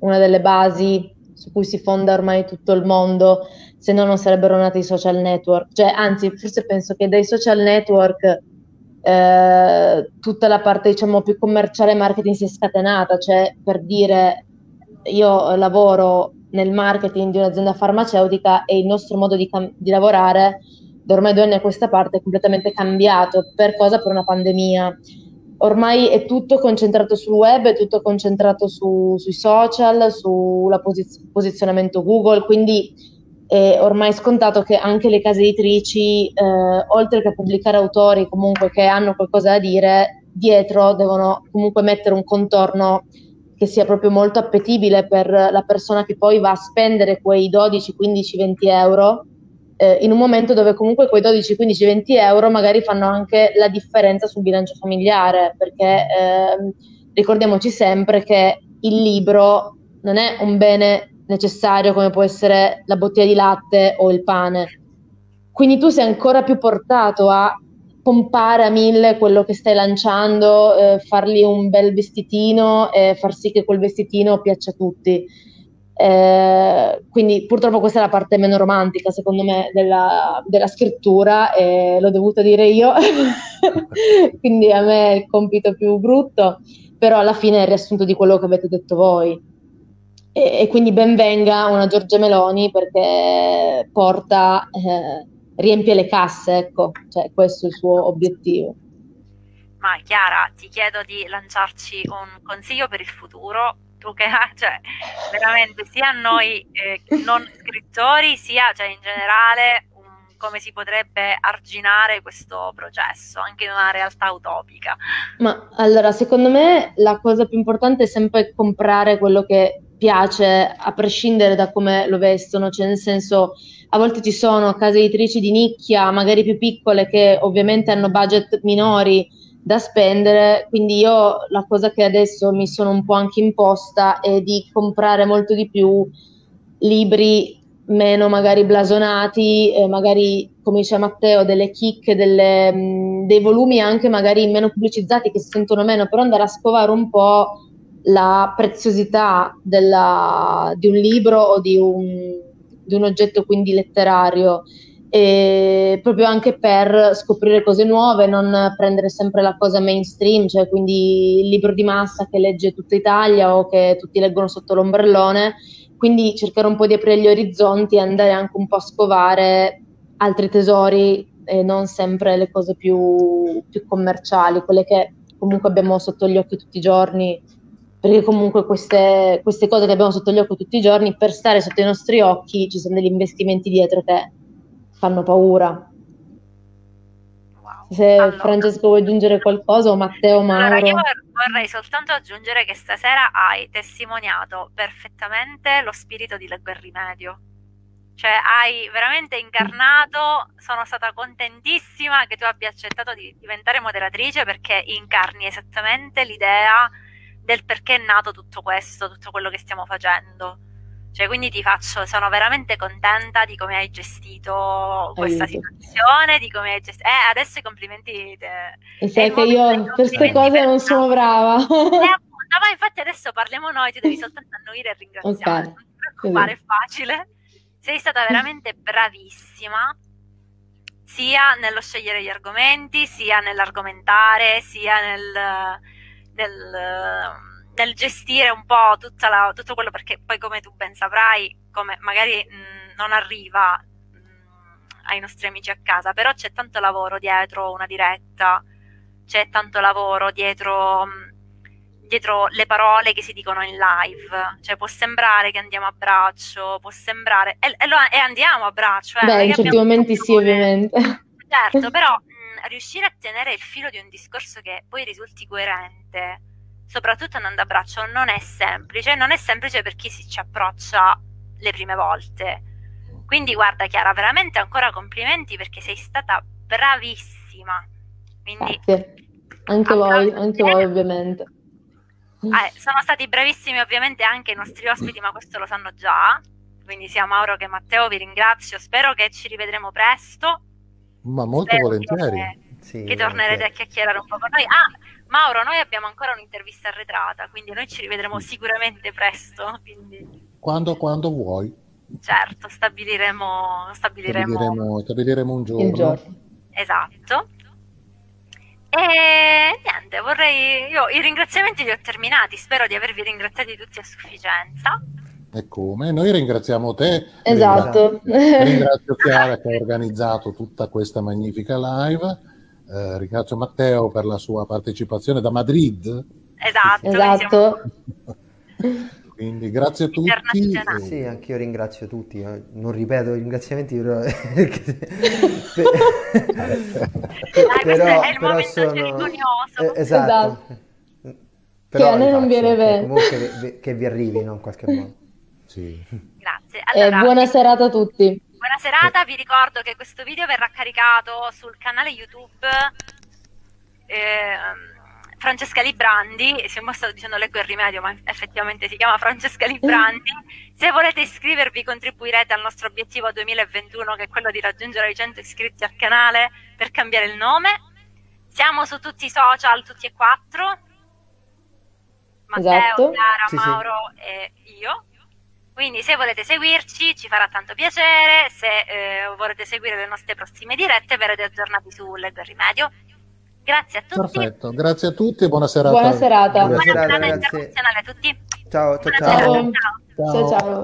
una 0.00 0.18
delle 0.18 0.40
basi 0.40 1.12
su 1.34 1.50
cui 1.50 1.64
si 1.64 1.78
fonda 1.78 2.12
ormai 2.12 2.46
tutto 2.46 2.72
il 2.72 2.84
mondo, 2.84 3.46
se 3.78 3.92
no 3.92 4.04
non 4.04 4.18
sarebbero 4.18 4.56
nati 4.56 4.78
i 4.78 4.82
social 4.82 5.16
network. 5.16 5.72
Cioè, 5.72 5.92
anzi, 5.94 6.30
forse 6.36 6.64
penso 6.64 6.94
che 6.94 7.08
dai 7.08 7.24
social 7.24 7.58
network 7.58 8.42
eh, 9.02 10.10
tutta 10.20 10.48
la 10.48 10.60
parte 10.60 10.90
diciamo 10.90 11.22
più 11.22 11.38
commerciale 11.38 11.92
e 11.92 11.96
marketing 11.96 12.34
si 12.34 12.44
è 12.44 12.48
scatenata, 12.48 13.18
cioè 13.18 13.54
per 13.62 13.82
dire 13.82 14.46
io 15.04 15.54
lavoro 15.56 16.32
nel 16.52 16.70
marketing 16.70 17.32
di 17.32 17.38
un'azienda 17.38 17.74
farmaceutica 17.74 18.64
e 18.64 18.78
il 18.78 18.86
nostro 18.86 19.18
modo 19.18 19.36
di, 19.36 19.48
cam- 19.48 19.72
di 19.76 19.90
lavorare 19.90 20.60
da 21.04 21.14
ormai 21.14 21.34
due 21.34 21.42
anni 21.42 21.54
a 21.54 21.60
questa 21.60 21.88
parte 21.88 22.16
è 22.16 22.22
completamente 22.22 22.72
cambiato. 22.72 23.52
Per 23.54 23.76
cosa? 23.76 23.98
Per 23.98 24.10
una 24.10 24.24
pandemia. 24.24 24.98
Ormai 25.58 26.08
è 26.08 26.24
tutto 26.24 26.58
concentrato 26.58 27.14
sul 27.14 27.34
web, 27.34 27.66
è 27.66 27.76
tutto 27.76 28.02
concentrato 28.02 28.68
su, 28.68 29.14
sui 29.18 29.32
social, 29.32 30.12
sul 30.12 30.80
posiz- 30.82 31.20
posizionamento 31.30 32.02
Google, 32.02 32.44
quindi 32.44 32.92
è 33.46 33.78
ormai 33.80 34.12
scontato 34.12 34.62
che 34.62 34.76
anche 34.76 35.08
le 35.08 35.20
case 35.20 35.40
editrici, 35.42 36.26
eh, 36.28 36.84
oltre 36.88 37.22
che 37.22 37.34
pubblicare 37.34 37.76
autori 37.76 38.28
comunque 38.28 38.70
che 38.70 38.82
hanno 38.82 39.14
qualcosa 39.14 39.50
da 39.50 39.58
dire, 39.58 40.24
dietro 40.32 40.94
devono 40.94 41.44
comunque 41.52 41.82
mettere 41.82 42.14
un 42.14 42.24
contorno 42.24 43.04
che 43.56 43.66
sia 43.66 43.84
proprio 43.84 44.10
molto 44.10 44.40
appetibile 44.40 45.06
per 45.06 45.28
la 45.28 45.62
persona 45.62 46.04
che 46.04 46.16
poi 46.16 46.40
va 46.40 46.50
a 46.50 46.56
spendere 46.56 47.20
quei 47.22 47.48
12, 47.48 47.94
15, 47.94 48.36
20 48.36 48.68
euro 48.68 49.26
eh, 49.76 49.98
in 50.00 50.12
un 50.12 50.18
momento 50.18 50.54
dove 50.54 50.74
comunque 50.74 51.08
quei 51.08 51.20
12, 51.20 51.56
15, 51.56 51.84
20 51.84 52.16
euro 52.16 52.50
magari 52.50 52.80
fanno 52.82 53.06
anche 53.06 53.52
la 53.56 53.68
differenza 53.68 54.26
sul 54.26 54.42
bilancio 54.42 54.74
familiare, 54.74 55.54
perché 55.58 55.84
eh, 55.84 56.74
ricordiamoci 57.12 57.70
sempre 57.70 58.22
che 58.22 58.58
il 58.80 59.02
libro 59.02 59.76
non 60.02 60.16
è 60.16 60.36
un 60.40 60.58
bene 60.58 61.14
necessario 61.26 61.92
come 61.92 62.10
può 62.10 62.22
essere 62.22 62.82
la 62.86 62.96
bottiglia 62.96 63.26
di 63.26 63.34
latte 63.34 63.94
o 63.98 64.10
il 64.12 64.22
pane. 64.22 64.80
Quindi 65.50 65.78
tu 65.78 65.88
sei 65.88 66.06
ancora 66.06 66.42
più 66.42 66.58
portato 66.58 67.28
a 67.30 67.56
pompare 68.02 68.64
a 68.64 68.70
mille 68.70 69.16
quello 69.16 69.44
che 69.44 69.54
stai 69.54 69.74
lanciando, 69.74 70.76
eh, 70.76 70.98
fargli 70.98 71.42
un 71.42 71.70
bel 71.70 71.94
vestitino 71.94 72.92
e 72.92 73.16
far 73.18 73.32
sì 73.34 73.50
che 73.50 73.64
quel 73.64 73.78
vestitino 73.78 74.40
piaccia 74.40 74.72
a 74.72 74.74
tutti. 74.74 75.24
Eh, 75.96 77.04
quindi 77.08 77.46
purtroppo 77.46 77.78
questa 77.78 78.00
è 78.00 78.02
la 78.02 78.08
parte 78.08 78.36
meno 78.36 78.56
romantica 78.56 79.12
secondo 79.12 79.44
me 79.44 79.70
della, 79.72 80.42
della 80.44 80.66
scrittura 80.66 81.52
e 81.54 81.98
l'ho 82.00 82.10
dovuto 82.10 82.42
dire 82.42 82.66
io, 82.66 82.92
quindi 84.40 84.72
a 84.72 84.82
me 84.82 85.12
è 85.12 85.14
il 85.14 85.26
compito 85.28 85.74
più 85.74 85.96
brutto, 85.98 86.58
però 86.98 87.18
alla 87.18 87.32
fine 87.32 87.58
è 87.58 87.60
il 87.62 87.68
riassunto 87.68 88.04
di 88.04 88.14
quello 88.14 88.38
che 88.38 88.44
avete 88.44 88.68
detto 88.68 88.96
voi. 88.96 89.52
E, 90.32 90.60
e 90.62 90.66
quindi 90.66 90.92
ben 90.92 91.14
venga 91.14 91.66
una 91.66 91.86
Giorgia 91.86 92.18
Meloni 92.18 92.72
perché 92.72 93.88
porta, 93.92 94.68
eh, 94.72 95.28
riempie 95.56 95.94
le 95.94 96.08
casse, 96.08 96.56
ecco, 96.56 96.90
cioè 97.08 97.30
questo 97.32 97.66
è 97.66 97.68
il 97.68 97.74
suo 97.76 98.08
obiettivo. 98.08 98.74
Ma 99.78 100.00
Chiara, 100.02 100.50
ti 100.56 100.68
chiedo 100.68 101.02
di 101.04 101.24
lanciarci 101.28 102.02
un 102.06 102.42
consiglio 102.42 102.88
per 102.88 103.00
il 103.00 103.06
futuro 103.06 103.76
tu 104.04 104.12
che 104.12 104.24
ha, 104.24 104.50
cioè 104.54 104.78
veramente 105.32 105.86
sia 105.90 106.12
noi 106.12 106.60
eh, 106.72 107.00
non 107.24 107.48
scrittori, 107.58 108.36
sia 108.36 108.64
cioè, 108.74 108.88
in 108.88 108.98
generale 109.00 109.86
um, 109.94 110.36
come 110.36 110.58
si 110.60 110.72
potrebbe 110.72 111.36
arginare 111.40 112.20
questo 112.20 112.72
processo 112.74 113.40
anche 113.40 113.64
in 113.64 113.70
una 113.70 113.90
realtà 113.90 114.30
utopica. 114.30 114.94
Ma 115.38 115.70
allora, 115.76 116.12
secondo 116.12 116.50
me 116.50 116.92
la 116.96 117.18
cosa 117.20 117.46
più 117.46 117.56
importante 117.56 118.04
è 118.04 118.06
sempre 118.06 118.52
comprare 118.54 119.16
quello 119.16 119.44
che 119.44 119.80
piace 119.96 120.74
a 120.76 120.92
prescindere 120.92 121.54
da 121.54 121.72
come 121.72 122.06
lo 122.08 122.18
vestono, 122.18 122.68
cioè 122.68 122.86
nel 122.86 122.98
senso 122.98 123.54
a 123.88 123.96
volte 123.96 124.20
ci 124.20 124.32
sono 124.32 124.74
case 124.74 124.98
editrici 124.98 125.40
di 125.40 125.52
nicchia, 125.52 126.10
magari 126.10 126.42
più 126.42 126.58
piccole, 126.58 127.08
che 127.08 127.38
ovviamente 127.40 127.92
hanno 127.92 128.10
budget 128.10 128.60
minori 128.64 129.26
da 129.66 129.78
spendere, 129.78 130.66
quindi 130.68 130.98
io 130.98 131.46
la 131.48 131.64
cosa 131.66 131.90
che 131.90 132.04
adesso 132.04 132.52
mi 132.52 132.66
sono 132.66 132.90
un 132.90 133.02
po' 133.02 133.14
anche 133.14 133.40
imposta 133.40 134.20
è 134.20 134.42
di 134.42 134.68
comprare 134.70 135.24
molto 135.24 135.54
di 135.54 135.70
più 135.70 136.06
libri 136.80 137.62
meno 137.86 138.28
magari 138.28 138.64
blasonati, 138.64 139.72
eh, 139.74 139.88
magari 139.88 140.50
come 140.62 140.80
dice 140.80 140.98
Matteo, 140.98 141.44
delle 141.44 141.70
chicche, 141.70 142.14
delle, 142.14 142.72
mh, 142.72 143.26
dei 143.26 143.40
volumi 143.40 143.80
anche 143.80 144.10
magari 144.10 144.46
meno 144.48 144.68
pubblicizzati 144.68 145.30
che 145.30 145.40
si 145.40 145.48
sentono 145.48 145.82
meno, 145.82 146.08
però 146.08 146.20
andare 146.20 146.42
a 146.42 146.46
scovare 146.46 146.90
un 146.90 147.08
po' 147.08 147.60
la 148.02 148.52
preziosità 148.54 149.58
della, 149.62 150.74
di 150.76 150.88
un 150.88 150.94
libro 150.94 151.40
o 151.40 151.60
di 151.62 151.78
un, 151.78 152.04
di 152.84 152.94
un 152.94 153.02
oggetto 153.02 153.44
quindi 153.46 153.72
letterario 153.72 154.64
e 155.14 156.00
proprio 156.02 156.26
anche 156.26 156.58
per 156.58 157.14
scoprire 157.14 157.62
cose 157.62 157.84
nuove, 157.84 158.26
non 158.26 158.74
prendere 158.76 159.08
sempre 159.08 159.42
la 159.42 159.56
cosa 159.56 159.78
mainstream, 159.78 160.48
cioè 160.48 160.68
quindi 160.68 161.38
il 161.38 161.50
libro 161.50 161.72
di 161.72 161.84
massa 161.84 162.26
che 162.28 162.40
legge 162.40 162.74
tutta 162.74 162.96
Italia 162.96 163.56
o 163.56 163.68
che 163.68 163.96
tutti 164.00 164.18
leggono 164.18 164.48
sotto 164.48 164.74
l'ombrellone, 164.74 165.54
quindi 165.96 166.34
cercare 166.34 166.66
un 166.66 166.74
po' 166.74 166.88
di 166.88 166.94
aprire 166.94 167.20
gli 167.20 167.28
orizzonti 167.28 167.94
e 167.94 168.00
andare 168.00 168.32
anche 168.32 168.56
un 168.56 168.66
po' 168.66 168.74
a 168.74 168.80
scovare 168.80 169.82
altri 170.16 170.48
tesori 170.48 171.24
e 171.44 171.62
non 171.62 171.86
sempre 171.86 172.36
le 172.36 172.50
cose 172.50 172.74
più, 172.74 173.62
più 173.70 173.86
commerciali, 173.86 174.64
quelle 174.64 174.82
che 174.82 175.14
comunque 175.38 175.68
abbiamo 175.68 175.96
sotto 176.00 176.26
gli 176.26 176.38
occhi 176.38 176.56
tutti 176.56 176.78
i 176.78 176.80
giorni, 176.80 177.40
perché 178.00 178.22
comunque 178.22 178.66
queste, 178.66 179.38
queste 179.44 179.68
cose 179.68 179.86
che 179.86 179.92
abbiamo 179.92 180.10
sotto 180.10 180.32
gli 180.32 180.40
occhi 180.40 180.56
tutti 180.56 180.78
i 180.78 180.80
giorni, 180.80 181.14
per 181.16 181.30
stare 181.30 181.60
sotto 181.60 181.80
i 181.80 181.84
nostri 181.84 182.20
occhi 182.20 182.68
ci 182.68 182.80
sono 182.80 182.96
degli 182.96 183.04
investimenti 183.04 183.70
dietro 183.70 184.02
che 184.02 184.32
fanno 184.94 185.22
paura. 185.22 185.90
Wow. 187.60 187.86
Se 187.90 188.16
allora, 188.16 188.38
Francesco 188.38 188.88
vuoi 188.88 189.02
aggiungere 189.02 189.40
qualcosa 189.40 189.90
o 189.90 189.96
Matteo 189.96 190.42
Mauro. 190.42 190.76
Allora, 190.76 190.86
io 190.86 190.94
vorrei 191.32 191.68
soltanto 191.68 192.12
aggiungere 192.12 192.64
che 192.64 192.74
stasera 192.74 193.30
hai 193.32 193.68
testimoniato 193.70 194.70
perfettamente 194.74 195.82
lo 195.82 195.92
spirito 195.92 196.36
di 196.36 196.48
Leggo 196.48 196.70
il 196.70 196.76
Rimedio. 196.76 197.38
Cioè 198.16 198.30
hai 198.30 198.88
veramente 198.92 199.36
incarnato, 199.36 200.52
sono 200.56 200.84
stata 200.84 201.12
contentissima 201.12 202.26
che 202.26 202.36
tu 202.36 202.44
abbia 202.44 202.68
accettato 202.68 203.12
di 203.12 203.34
diventare 203.40 203.80
moderatrice 203.80 204.44
perché 204.44 204.80
incarni 204.86 205.46
esattamente 205.46 206.24
l'idea 206.24 206.88
del 207.42 207.64
perché 207.64 207.96
è 207.96 208.04
nato 208.04 208.30
tutto 208.30 208.62
questo, 208.62 209.10
tutto 209.10 209.30
quello 209.32 209.50
che 209.50 209.58
stiamo 209.58 209.84
facendo. 209.84 210.58
Cioè, 211.14 211.28
quindi 211.28 211.48
ti 211.48 211.62
faccio, 211.62 212.04
sono 212.06 212.28
veramente 212.28 212.74
contenta 212.74 213.44
di 213.44 213.54
come 213.54 213.76
hai 213.76 213.88
gestito 213.88 215.12
questa 215.14 215.44
Aiuto. 215.44 215.68
situazione, 215.76 216.40
di 216.40 216.50
come 216.50 216.72
hai 216.72 216.80
gestito... 216.80 217.08
Eh, 217.08 217.30
adesso 217.30 217.60
i 217.60 217.62
complimenti... 217.62 218.36
Te... 218.36 218.48
E 218.98 219.08
sai 219.08 219.32
che 219.32 219.42
io 219.42 219.84
per 219.84 219.92
queste 219.92 220.32
cose 220.32 220.64
non 220.64 220.80
sono 220.80 221.06
brava. 221.06 221.54
Eh, 221.54 221.62
appunto, 222.10 222.58
ma 222.60 222.68
infatti 222.68 222.98
adesso 222.98 223.30
parliamo 223.30 223.70
noi, 223.70 223.92
tu 223.92 224.00
devi 224.00 224.16
soltanto 224.16 224.56
annuire 224.56 224.90
e 224.90 224.96
ringraziare. 224.98 225.68
Okay. 225.68 225.72
Non 225.72 225.84
ti 225.84 225.94
preoccupare, 225.96 226.52
è 226.52 226.58
facile. 226.66 227.28
Sei 227.78 228.00
stata 228.00 228.26
veramente 228.26 228.72
bravissima, 228.74 229.96
sia 231.04 231.54
nello 231.54 231.80
scegliere 231.80 232.24
gli 232.24 232.28
argomenti, 232.28 233.06
sia 233.06 233.38
nell'argomentare, 233.38 234.60
sia 234.62 235.00
nel... 235.00 235.78
nel 236.34 237.52
nel 237.74 237.94
gestire 237.94 238.50
un 238.50 238.64
po' 238.64 238.96
la, 239.18 239.52
tutto 239.54 239.74
quello, 239.74 239.90
perché 239.90 240.20
poi 240.24 240.38
come 240.38 240.60
tu 240.60 240.72
ben 240.74 240.94
saprai, 240.94 241.54
come 241.70 241.96
magari 242.00 242.46
mh, 242.48 242.94
non 242.96 243.12
arriva 243.12 243.76
mh, 243.76 245.08
ai 245.08 245.20
nostri 245.20 245.46
amici 245.46 245.70
a 245.70 245.78
casa, 245.82 246.12
però 246.12 246.32
c'è 246.32 246.52
tanto 246.52 246.80
lavoro 246.80 247.18
dietro 247.18 247.72
una 247.72 247.86
diretta, 247.86 248.62
c'è 249.26 249.48
tanto 249.50 249.80
lavoro 249.80 250.30
dietro, 250.30 251.08
dietro 252.06 252.46
le 252.48 252.66
parole 252.66 253.12
che 253.12 253.22
si 253.22 253.32
dicono 253.32 253.62
in 253.62 253.76
live, 253.76 254.58
cioè 254.60 254.76
può 254.76 254.86
sembrare 254.86 255.50
che 255.50 255.58
andiamo 255.58 255.86
a 255.86 255.92
braccio, 255.92 256.78
può 256.80 256.90
sembrare, 256.90 257.56
e, 257.58 257.74
e, 257.76 257.86
lo, 257.86 257.96
e 258.10 258.18
andiamo 258.18 258.64
a 258.66 258.70
braccio. 258.70 259.18
Eh, 259.18 259.26
Beh, 259.26 259.44
in 259.44 259.54
certi 259.54 259.76
momenti 259.76 260.16
sì, 260.16 260.34
ovviamente. 260.34 261.00
Certo, 261.48 261.90
però 261.90 262.14
mh, 262.14 262.68
riuscire 262.68 263.06
a 263.06 263.14
tenere 263.18 263.52
il 263.52 263.60
filo 263.60 263.90
di 263.90 263.98
un 263.98 264.08
discorso 264.08 264.60
che 264.60 264.84
poi 264.88 265.04
risulti 265.04 265.46
coerente, 265.46 266.40
soprattutto 266.94 267.38
andando 267.38 267.60
a 267.60 267.64
braccio, 267.64 268.06
non 268.06 268.28
è 268.28 268.38
semplice, 268.38 269.16
non 269.16 269.32
è 269.32 269.36
semplice 269.36 269.82
per 269.82 269.96
chi 269.96 270.08
si 270.08 270.28
ci 270.28 270.38
approccia 270.38 271.20
le 271.58 271.70
prime 271.72 271.96
volte. 271.96 272.62
Quindi 273.26 273.52
guarda 273.54 273.88
Chiara, 273.88 274.12
veramente 274.12 274.60
ancora 274.60 274.92
complimenti 274.92 275.56
perché 275.56 275.80
sei 275.80 275.96
stata 275.96 276.40
bravissima. 276.44 277.84
Quindi, 278.44 278.80
Grazie. 278.84 279.14
Anche 279.64 279.94
voi, 279.94 280.30
anche 280.30 280.62
voi 280.62 280.84
ovviamente. 280.84 281.42
Eh, 282.42 282.78
sono 282.78 283.00
stati 283.02 283.26
bravissimi 283.26 283.80
ovviamente 283.80 284.22
anche 284.22 284.52
i 284.52 284.54
nostri 284.54 284.86
ospiti, 284.86 285.18
ma 285.18 285.32
questo 285.32 285.58
lo 285.58 285.66
sanno 285.66 285.92
già. 285.94 286.40
Quindi 286.84 287.08
sia 287.08 287.26
Mauro 287.26 287.56
che 287.56 287.66
Matteo, 287.66 288.06
vi 288.06 288.18
ringrazio. 288.18 288.78
Spero 288.78 289.14
che 289.14 289.30
ci 289.30 289.48
rivedremo 289.48 289.90
presto. 289.90 290.62
Ma 291.22 291.44
molto 291.44 291.74
Spero 291.74 291.88
volentieri. 291.88 292.36
Che, 292.36 292.84
sì, 292.84 293.02
che 293.02 293.16
tornerete 293.16 293.64
a 293.64 293.70
chiacchierare 293.70 294.18
un 294.18 294.26
po' 294.26 294.38
con 294.38 294.50
noi. 294.52 294.62
Ah, 294.62 295.13
Mauro, 295.28 295.62
noi 295.64 295.78
abbiamo 295.78 296.06
ancora 296.06 296.32
un'intervista 296.32 296.88
arretrata, 296.88 297.48
quindi 297.50 297.72
noi 297.72 297.86
ci 297.86 298.02
rivedremo 298.02 298.38
sicuramente 298.40 299.12
presto. 299.12 299.80
Quindi... 299.82 300.52
Quando, 300.58 300.96
quando 300.96 301.30
vuoi. 301.30 301.74
Certo, 302.20 302.68
stabiliremo, 302.68 303.90
stabiliremo... 303.92 304.54
stabiliremo, 304.54 305.00
stabiliremo 305.00 305.52
un 305.52 305.64
giorno. 305.64 305.92
giorno. 305.92 306.34
Esatto. 306.70 307.48
E 308.90 309.80
niente, 309.82 310.20
vorrei. 310.20 310.88
Io 310.90 311.08
i 311.08 311.20
ringraziamenti 311.20 311.82
li 311.82 311.90
ho 311.90 311.98
terminati, 312.00 312.56
spero 312.56 312.86
di 312.86 312.94
avervi 312.94 313.22
ringraziati 313.22 313.76
tutti 313.76 313.98
a 313.98 314.04
sufficienza. 314.04 315.02
E 315.52 315.66
come? 315.66 316.12
Noi 316.12 316.30
ringraziamo 316.30 316.94
te. 316.94 317.26
Esatto. 317.42 318.20
Ringrazio, 318.22 318.64
ringrazio 318.64 319.14
Chiara 319.16 319.60
che 319.60 319.74
ha 319.74 319.80
organizzato 319.80 320.52
tutta 320.52 320.88
questa 320.88 321.20
magnifica 321.20 321.76
live. 321.76 322.38
Eh, 322.88 323.18
ringrazio 323.18 323.56
Matteo 323.56 324.08
per 324.10 324.24
la 324.24 324.38
sua 324.38 324.66
partecipazione 324.66 325.40
da 325.40 325.50
Madrid. 325.50 326.24
Esatto. 326.56 327.08
esatto. 327.08 327.82
Quindi 329.34 329.70
grazie 329.70 330.04
a 330.04 330.08
tutti. 330.08 330.30
Sì, 331.02 331.24
anche 331.24 331.50
io 331.52 331.58
ringrazio 331.58 332.06
tutti. 332.06 332.40
Eh. 332.40 332.62
Non 332.74 332.92
ripeto 332.92 333.34
i 333.34 333.38
ringraziamenti, 333.38 333.96
però... 333.96 334.20
però, 337.82 338.20
è 338.22 338.30
il 338.30 338.38
però 338.38 338.60
sono... 338.62 338.94
cerimonioso. 338.94 339.94
Eh, 339.94 340.00
esatto. 340.00 340.00
esatto. 340.00 340.82
Però 341.88 342.08
che 342.08 342.14
a 342.14 342.16
noi 342.16 342.30
non 342.30 342.46
viene 342.46 342.76
bene. 342.76 343.00
Comunque 343.00 343.50
che, 343.60 343.80
che, 343.80 343.94
vi 343.94 344.06
arrivi 344.06 344.38
in 344.38 344.58
qualche 344.60 344.86
modo. 344.86 345.14
Sì. 345.66 346.00
Grazie. 346.38 346.78
Eh, 346.94 347.00
allora, 347.00 347.20
eh, 347.20 347.24
buona 347.24 347.46
serata 347.46 347.84
a 347.86 347.90
tutti. 347.90 348.40
Buona 348.64 348.78
serata, 348.78 349.26
vi 349.26 349.36
ricordo 349.36 349.82
che 349.82 349.94
questo 349.94 350.24
video 350.24 350.46
verrà 350.46 350.70
caricato 350.70 351.50
sul 351.50 351.76
canale 351.76 352.08
YouTube. 352.08 352.66
Eh, 354.06 354.56
Francesca 355.36 355.82
Librandi, 355.82 356.66
siamo 356.66 356.90
stato 356.94 357.12
dicendo 357.12 357.36
leggo 357.36 357.58
il 357.58 357.66
rimedio, 357.66 358.00
ma 358.00 358.16
effettivamente 358.24 358.88
si 358.88 358.96
chiama 358.96 359.18
Francesca 359.18 359.66
Librandi. 359.66 360.30
Se 360.72 360.90
volete 360.92 361.20
iscrivervi, 361.20 361.84
contribuirete 361.84 362.54
al 362.54 362.62
nostro 362.62 362.88
obiettivo 362.88 363.30
2021, 363.32 364.14
che 364.14 364.22
è 364.22 364.28
quello 364.28 364.50
di 364.50 364.60
raggiungere 364.60 365.10
i 365.10 365.14
100 365.14 365.40
iscritti 365.40 365.84
al 365.84 365.94
canale 365.94 366.50
per 366.74 366.90
cambiare 366.90 367.26
il 367.26 367.36
nome. 367.36 367.68
Siamo 368.48 368.86
su 368.86 368.98
tutti 368.98 369.26
i 369.26 369.30
social, 369.30 369.84
tutti 369.84 370.06
e 370.06 370.12
quattro. 370.14 370.78
Matteo, 372.46 372.78
esatto. 372.78 373.10
Chiara, 373.10 373.46
sì, 373.46 373.54
Mauro 373.56 374.10
sì. 374.14 374.20
e 374.22 374.52
io. 374.80 375.04
Quindi 375.74 376.02
se 376.02 376.14
volete 376.14 376.44
seguirci 376.44 377.16
ci 377.16 377.26
farà 377.26 377.48
tanto 377.50 377.74
piacere, 377.74 378.48
se 378.48 378.66
eh, 378.66 379.34
volete 379.36 379.64
seguire 379.64 379.96
le 379.96 380.06
nostre 380.06 380.36
prossime 380.36 380.76
dirette 380.76 381.16
verrete 381.16 381.42
aggiornati 381.42 381.90
su 381.90 382.14
Leggo 382.14 382.40
il 382.40 382.46
Rimedio. 382.46 382.90
Grazie 383.64 383.98
a 383.98 384.02
tutti. 384.06 384.38
Perfetto, 384.38 384.70
grazie 384.70 385.08
a 385.08 385.10
tutti 385.10 385.42
e 385.44 385.48
buona 385.48 385.66
serata. 385.66 385.98
Buona 385.98 386.12
serata. 386.12 386.66
Buona 386.66 386.80
serata, 386.80 387.14
internazionale 387.14 387.98
a 387.98 388.02
tutti. 388.02 388.38
Ciao, 388.70 388.98
ciao, 389.00 389.12
ciao. 389.12 389.28
ciao. 389.28 389.70
ciao. 390.16 390.48
ciao. 390.48 390.82